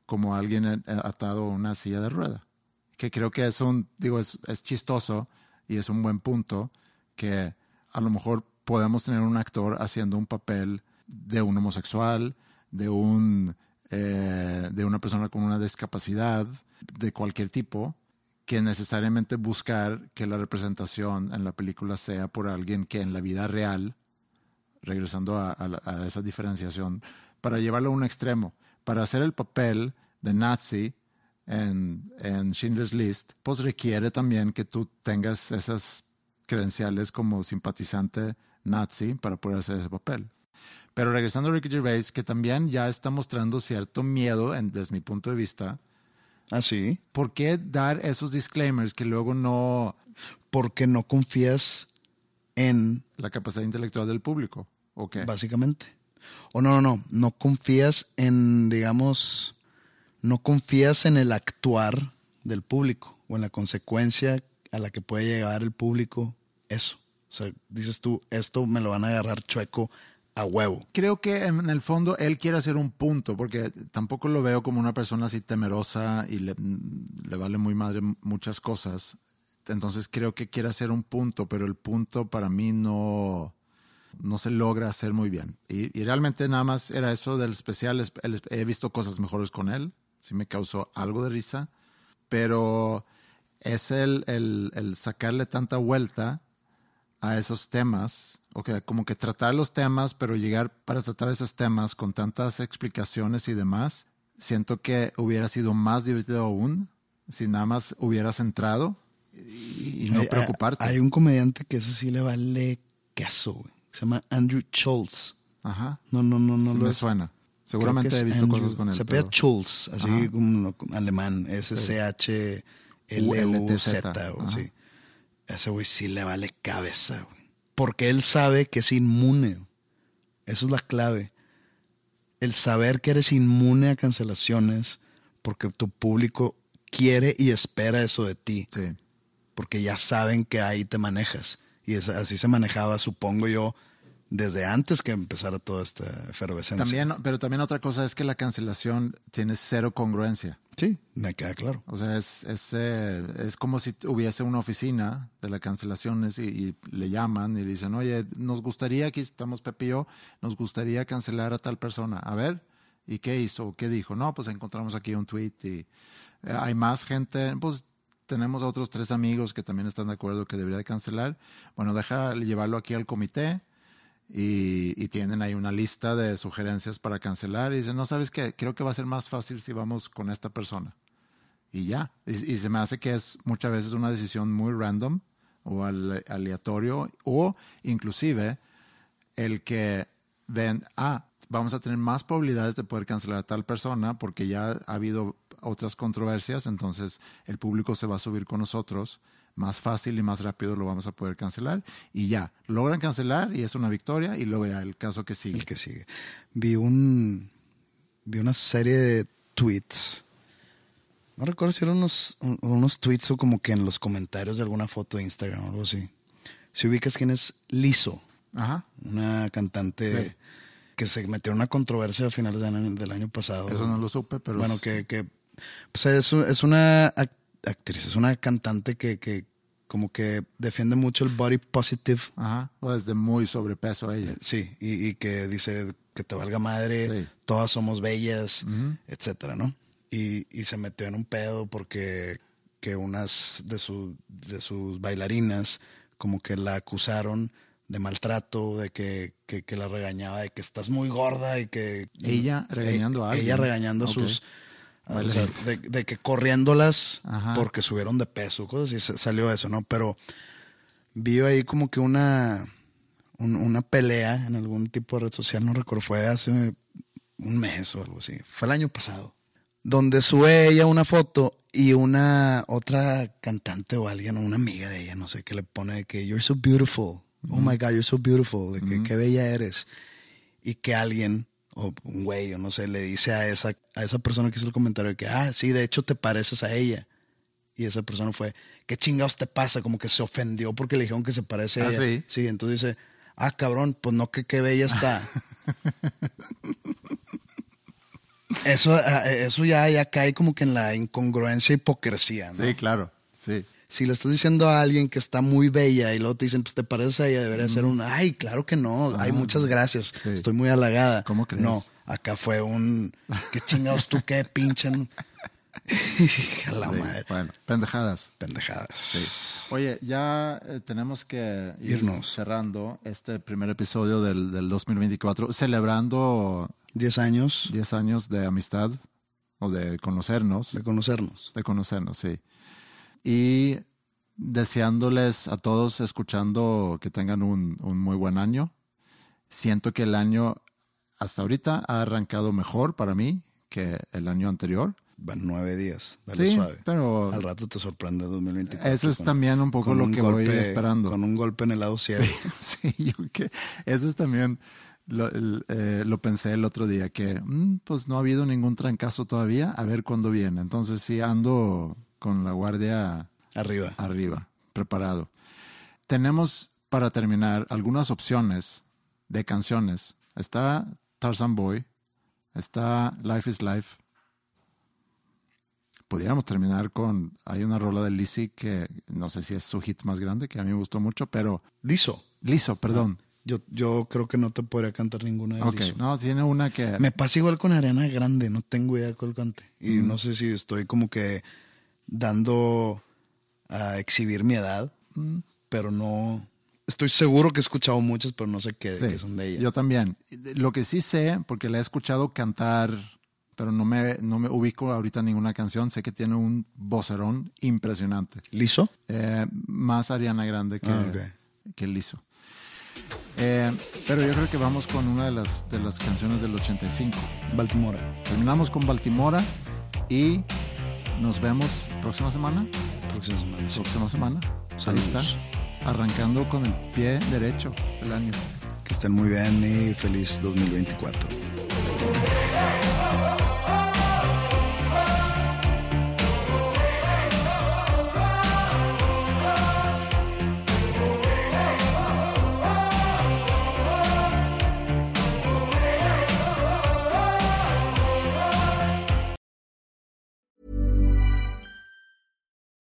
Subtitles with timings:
[0.07, 2.47] como alguien eh, atado a una silla de rueda.
[2.97, 5.29] Que creo que es un, digo, es, es chistoso
[5.67, 6.71] y es un buen punto
[7.17, 7.57] que
[7.93, 12.37] a lo mejor podemos tener un actor haciendo un papel de un homosexual,
[12.71, 13.55] de un
[13.91, 16.47] eh, de una persona con una discapacidad
[16.99, 17.97] de cualquier tipo,
[18.47, 23.21] que necesariamente buscar que la representación en la película sea por alguien que en la
[23.21, 23.97] vida real,
[24.83, 27.03] regresando a, a a esa diferenciación,
[27.41, 28.55] para llevarlo a un extremo,
[28.85, 30.95] para hacer el papel de nazi
[31.47, 36.05] en, en Schindler's List, pues requiere también que tú tengas esas
[36.47, 40.31] credenciales como simpatizante nazi para poder hacer ese papel.
[41.01, 45.01] Pero regresando a Ricky Gervais, que también ya está mostrando cierto miedo, en- desde mi
[45.01, 45.79] punto de vista,
[46.51, 47.01] Ah, sí.
[47.13, 49.97] ¿por qué dar esos disclaimers que luego no
[50.51, 51.89] Porque no confías
[52.55, 54.67] en, la capacidad intelectual del público?
[54.93, 55.25] ¿O qué?
[55.25, 55.87] básicamente.
[56.53, 57.05] O no, no, no.
[57.09, 59.55] No confías en, digamos,
[60.21, 62.13] no confías en el actuar
[62.45, 66.35] del público o en la consecuencia a la que puede llegar el público.
[66.69, 66.99] Eso.
[67.31, 69.91] O sea, dices tú, esto me lo van a agarrar chueco
[70.41, 70.87] a huevo.
[70.93, 74.81] Creo que en el fondo él quiere hacer un punto, porque tampoco lo veo como
[74.81, 79.19] una persona así temerosa y le, le vale muy madre muchas cosas.
[79.69, 83.55] Entonces creo que quiere hacer un punto, pero el punto para mí no,
[84.19, 85.59] no se logra hacer muy bien.
[85.69, 88.05] Y, y realmente nada más era eso del especial.
[88.51, 89.93] He visto cosas mejores con él.
[90.21, 91.69] Sí me causó algo de risa.
[92.29, 93.05] Pero
[93.61, 96.43] es el, el, el sacarle tanta vuelta
[97.21, 101.55] a esos temas, o que como que tratar los temas, pero llegar para tratar esos
[101.55, 104.07] temas con tantas explicaciones y demás,
[104.39, 106.89] siento que hubiera sido más divertido aún
[107.29, 108.97] si nada más hubieras entrado
[109.35, 110.83] y, y no Hay- preocuparte.
[110.85, 112.79] Hay, un comediante que ese sí le vale
[113.15, 113.71] queso, güey.
[113.93, 115.35] Se llama Andrew Schultz.
[115.63, 116.01] Ajá.
[116.11, 116.97] No, no, no, no Sí lo me es.
[116.97, 117.31] suena.
[117.65, 118.61] Seguramente he visto Andrew.
[118.63, 118.95] cosas con él.
[118.95, 120.31] Se pero- apellida Schultz, así Ajá.
[120.31, 121.47] como alemán.
[123.11, 124.13] S-C-H-L-U-Z,
[124.49, 124.73] sí.
[125.55, 127.41] Ese güey sí le vale cabeza, güey.
[127.75, 129.55] Porque él sabe que es inmune.
[129.55, 129.67] güey.
[130.47, 131.31] Eso es la clave.
[132.41, 135.01] El saber que eres inmune a cancelaciones
[135.43, 136.57] porque tu público
[136.91, 138.97] quiere y espera eso de ti Sí.
[139.55, 141.59] porque ya saben que ahí te manejas.
[141.85, 143.75] Y es- así se manejaba, supongo yo,
[144.31, 146.85] desde antes que empezara toda esta efervescencia.
[146.85, 150.60] También, pero también otra cosa es que la cancelación tiene cero congruencia.
[150.77, 151.83] Sí, me queda claro.
[151.87, 156.75] O sea, es, es, eh, es como si hubiese una oficina de las cancelaciones y,
[156.91, 160.07] le llaman y le dicen, oye, nos gustaría, aquí estamos yo,
[160.41, 162.19] nos gustaría cancelar a tal persona.
[162.19, 162.65] A ver,
[163.07, 163.73] ¿y qué hizo?
[163.73, 164.17] ¿Qué dijo?
[164.17, 165.87] No, pues encontramos aquí un tweet y eh,
[166.59, 167.85] hay más gente, pues
[168.27, 171.37] tenemos a otros tres amigos que también están de acuerdo que debería de cancelar.
[171.77, 173.61] Bueno, deja llevarlo aquí al comité
[174.33, 178.55] y, y tienen ahí una lista de sugerencias para cancelar y dicen, no sabes qué,
[178.55, 180.95] creo que va a ser más fácil si vamos con esta persona.
[181.73, 185.21] Y ya, y, y se me hace que es muchas veces una decisión muy random
[185.65, 188.59] o ale- aleatorio o inclusive
[189.37, 190.07] el que
[190.47, 194.79] ven, ah, vamos a tener más probabilidades de poder cancelar a tal persona porque ya
[194.87, 199.21] ha habido otras controversias, entonces el público se va a subir con nosotros,
[199.57, 201.83] más fácil y más rápido lo vamos a poder cancelar
[202.13, 205.59] y ya, logran cancelar y es una victoria y luego ya el caso que sigue.
[205.59, 206.07] El que sigue.
[206.55, 207.51] Vi un.
[208.25, 210.25] Vi una serie de tweets.
[211.37, 214.63] No recuerdo si eran unos, un- unos tweets o como que en los comentarios de
[214.63, 216.09] alguna foto de Instagram o algo así.
[216.73, 218.23] Si ubicas quién es Lizo,
[218.57, 220.33] Ajá, una cantante Sí.
[220.97, 223.69] que se metió en una controversia a finales del año, del año pasado.
[223.69, 225.25] eso no lo supe, pero bueno, es- que, que
[225.93, 227.13] pues es, es una
[227.65, 229.45] actriz, es una cantante que, que
[229.87, 234.35] como que defiende mucho el body positive, Ajá, o desde muy sobrepeso ella.
[234.41, 237.29] sí, y, y que dice que te valga madre, Sí.
[237.45, 238.65] todas somos bellas,
[239.09, 239.75] etcétera, ¿no?
[240.11, 242.39] Y, y se metió en un pedo porque
[242.81, 245.81] que unas de, su, de sus bailarinas
[246.19, 247.51] como que la acusaron
[247.89, 252.09] de maltrato, de que, que, que la regañaba, de que estás muy gorda y que...
[252.23, 253.47] Ella regañando a alguien.
[253.47, 254.43] Ella regañando a sus...
[255.13, 257.55] o sea, de, de que corriéndolas Ajá.
[257.55, 259.83] porque subieron de peso, cosas sa- salió eso, ¿no?
[259.83, 260.17] Pero
[261.15, 262.65] vi ahí como que una,
[263.39, 266.73] un- una pelea en algún tipo de red social, no recuerdo, fue hace
[267.39, 269.35] un mes o algo así, fue el año pasado,
[269.83, 275.03] donde sube ella una foto y una otra cantante o alguien, o una amiga de
[275.03, 278.03] ella, no sé, que le pone de que you're so beautiful, oh my God, you're
[278.03, 279.87] so beautiful, de que qué bella eres.
[280.63, 281.47] Y que alguien,
[281.83, 284.67] o un güey, o no sé, le dice a esa, a esa persona que hizo
[284.67, 287.07] el comentario que, ah, sí, de hecho te pareces a ella.
[287.77, 288.55] Y esa persona fue,
[288.87, 289.81] ¿qué chingados te pasa?
[289.81, 291.99] Como que se ofendió porque le dijeron que se parece a Ah, ella.
[291.99, 292.25] ¿sí?
[292.27, 292.97] Sí, entonces dice,
[293.37, 295.23] ah, cabrón, pues no, que qué bella está.
[298.67, 302.67] eso, ah, eso ya, ya cae como que en la incongruencia, hipocresía, ¿no?
[302.67, 303.65] Sí, claro, sí.
[303.91, 306.75] Si le estás diciendo a alguien que está muy bella y luego te dicen, pues
[306.75, 310.29] te pareces a ella, debería ser un, ay, claro que no, ay, muchas gracias, Sí.
[310.31, 311.25] estoy muy halagada.
[311.25, 311.63] ¿Cómo crees?
[311.65, 313.13] No, acá fue un,
[313.53, 315.09] qué chingados tú qué pinchan.
[315.89, 317.25] Hija la Sí, madre.
[317.29, 318.33] Bueno, pendejadas.
[318.39, 319.67] Pendejadas.
[319.71, 322.27] Oye, ya eh, tenemos que ir Irnos.
[322.33, 328.91] cerrando este primer episodio del, del 2024, celebrando 10 años 10 años de amistad
[329.59, 331.53] o de conocernos, de conocernos.
[331.55, 332.39] de conocernos, sí.
[333.25, 333.77] Y
[334.37, 338.73] deseándoles a todos escuchando que tengan un, un muy buen año.
[339.49, 340.55] Siento que el año
[341.19, 344.95] hasta ahorita ha arrancado mejor para mí que el año anterior.
[345.23, 346.79] Van nueve días, dale Sí, suave.
[346.83, 348.91] pero Al rato te sorprende 2024.
[348.91, 351.11] eso es con- también un poco lo un que voy golpe- esperando.
[351.11, 352.25] Con un golpe en el lado ciego.
[352.25, 353.51] Sí, sí, yo que
[353.85, 354.59] eso es también
[355.07, 358.77] lo, el, eh, lo pensé el otro día que mm, pues no ha habido ningún
[358.77, 360.63] trancazo todavía, a ver cuándo viene.
[360.63, 363.93] Entonces sí ando con la guardia Arriba.
[363.97, 365.29] arriba, preparado.
[366.07, 368.85] Tenemos para terminar algunas opciones
[369.29, 370.15] de canciones.
[370.37, 370.87] Está
[371.19, 371.85] Tarzan Boy,
[372.55, 373.97] está Life is Life.
[376.09, 380.03] Pudiéramos terminar con, hay una rola de Lizzy que no sé si es su hit
[380.03, 382.25] más grande, que a mí me gustó mucho, pero Liso.
[382.41, 383.19] Liso, perdón.
[383.45, 385.95] Yo, yo creo que no te podría cantar ninguna de Ok, Lizzo.
[385.99, 386.99] no, tiene una que...
[386.99, 389.63] Me pasa igual con Ariana Grande, no tengo idea cuál cante.
[389.79, 390.09] Y Mm.
[390.09, 391.45] no sé si estoy como que
[392.11, 393.01] dando
[393.69, 395.39] a exhibir mi edad, Mm.
[395.69, 396.47] pero no.
[396.87, 399.61] Estoy seguro que he escuchado muchas, pero no sé qué, Sí, qué son de ella.
[399.61, 400.17] Yo también.
[400.57, 402.91] Lo que sí sé, porque la he escuchado cantar,
[403.55, 408.41] pero no me, no me ubico ahorita ninguna canción, sé que tiene un vocerón impresionante.
[408.51, 408.89] ¿Liso?
[409.09, 411.13] Eh, más Ariana Grande que, Ah,
[411.77, 412.21] que Lizzo.
[413.37, 413.71] Eh,
[414.09, 417.17] pero yo creo que vamos con una de las, de las canciones del 85.
[417.57, 418.21] Baltimora.
[418.23, 419.45] Terminamos con Baltimora
[420.09, 420.43] y
[421.21, 422.67] nos vemos próxima semana.
[423.09, 423.69] Próxima semana.
[423.69, 423.81] sí.
[423.81, 424.41] Próxima semana.
[424.77, 425.11] Saludos.
[425.15, 425.91] Ahí está.
[425.91, 428.33] Arrancando con el pie derecho el año.
[428.85, 431.29] Que estén muy bien y feliz 2024.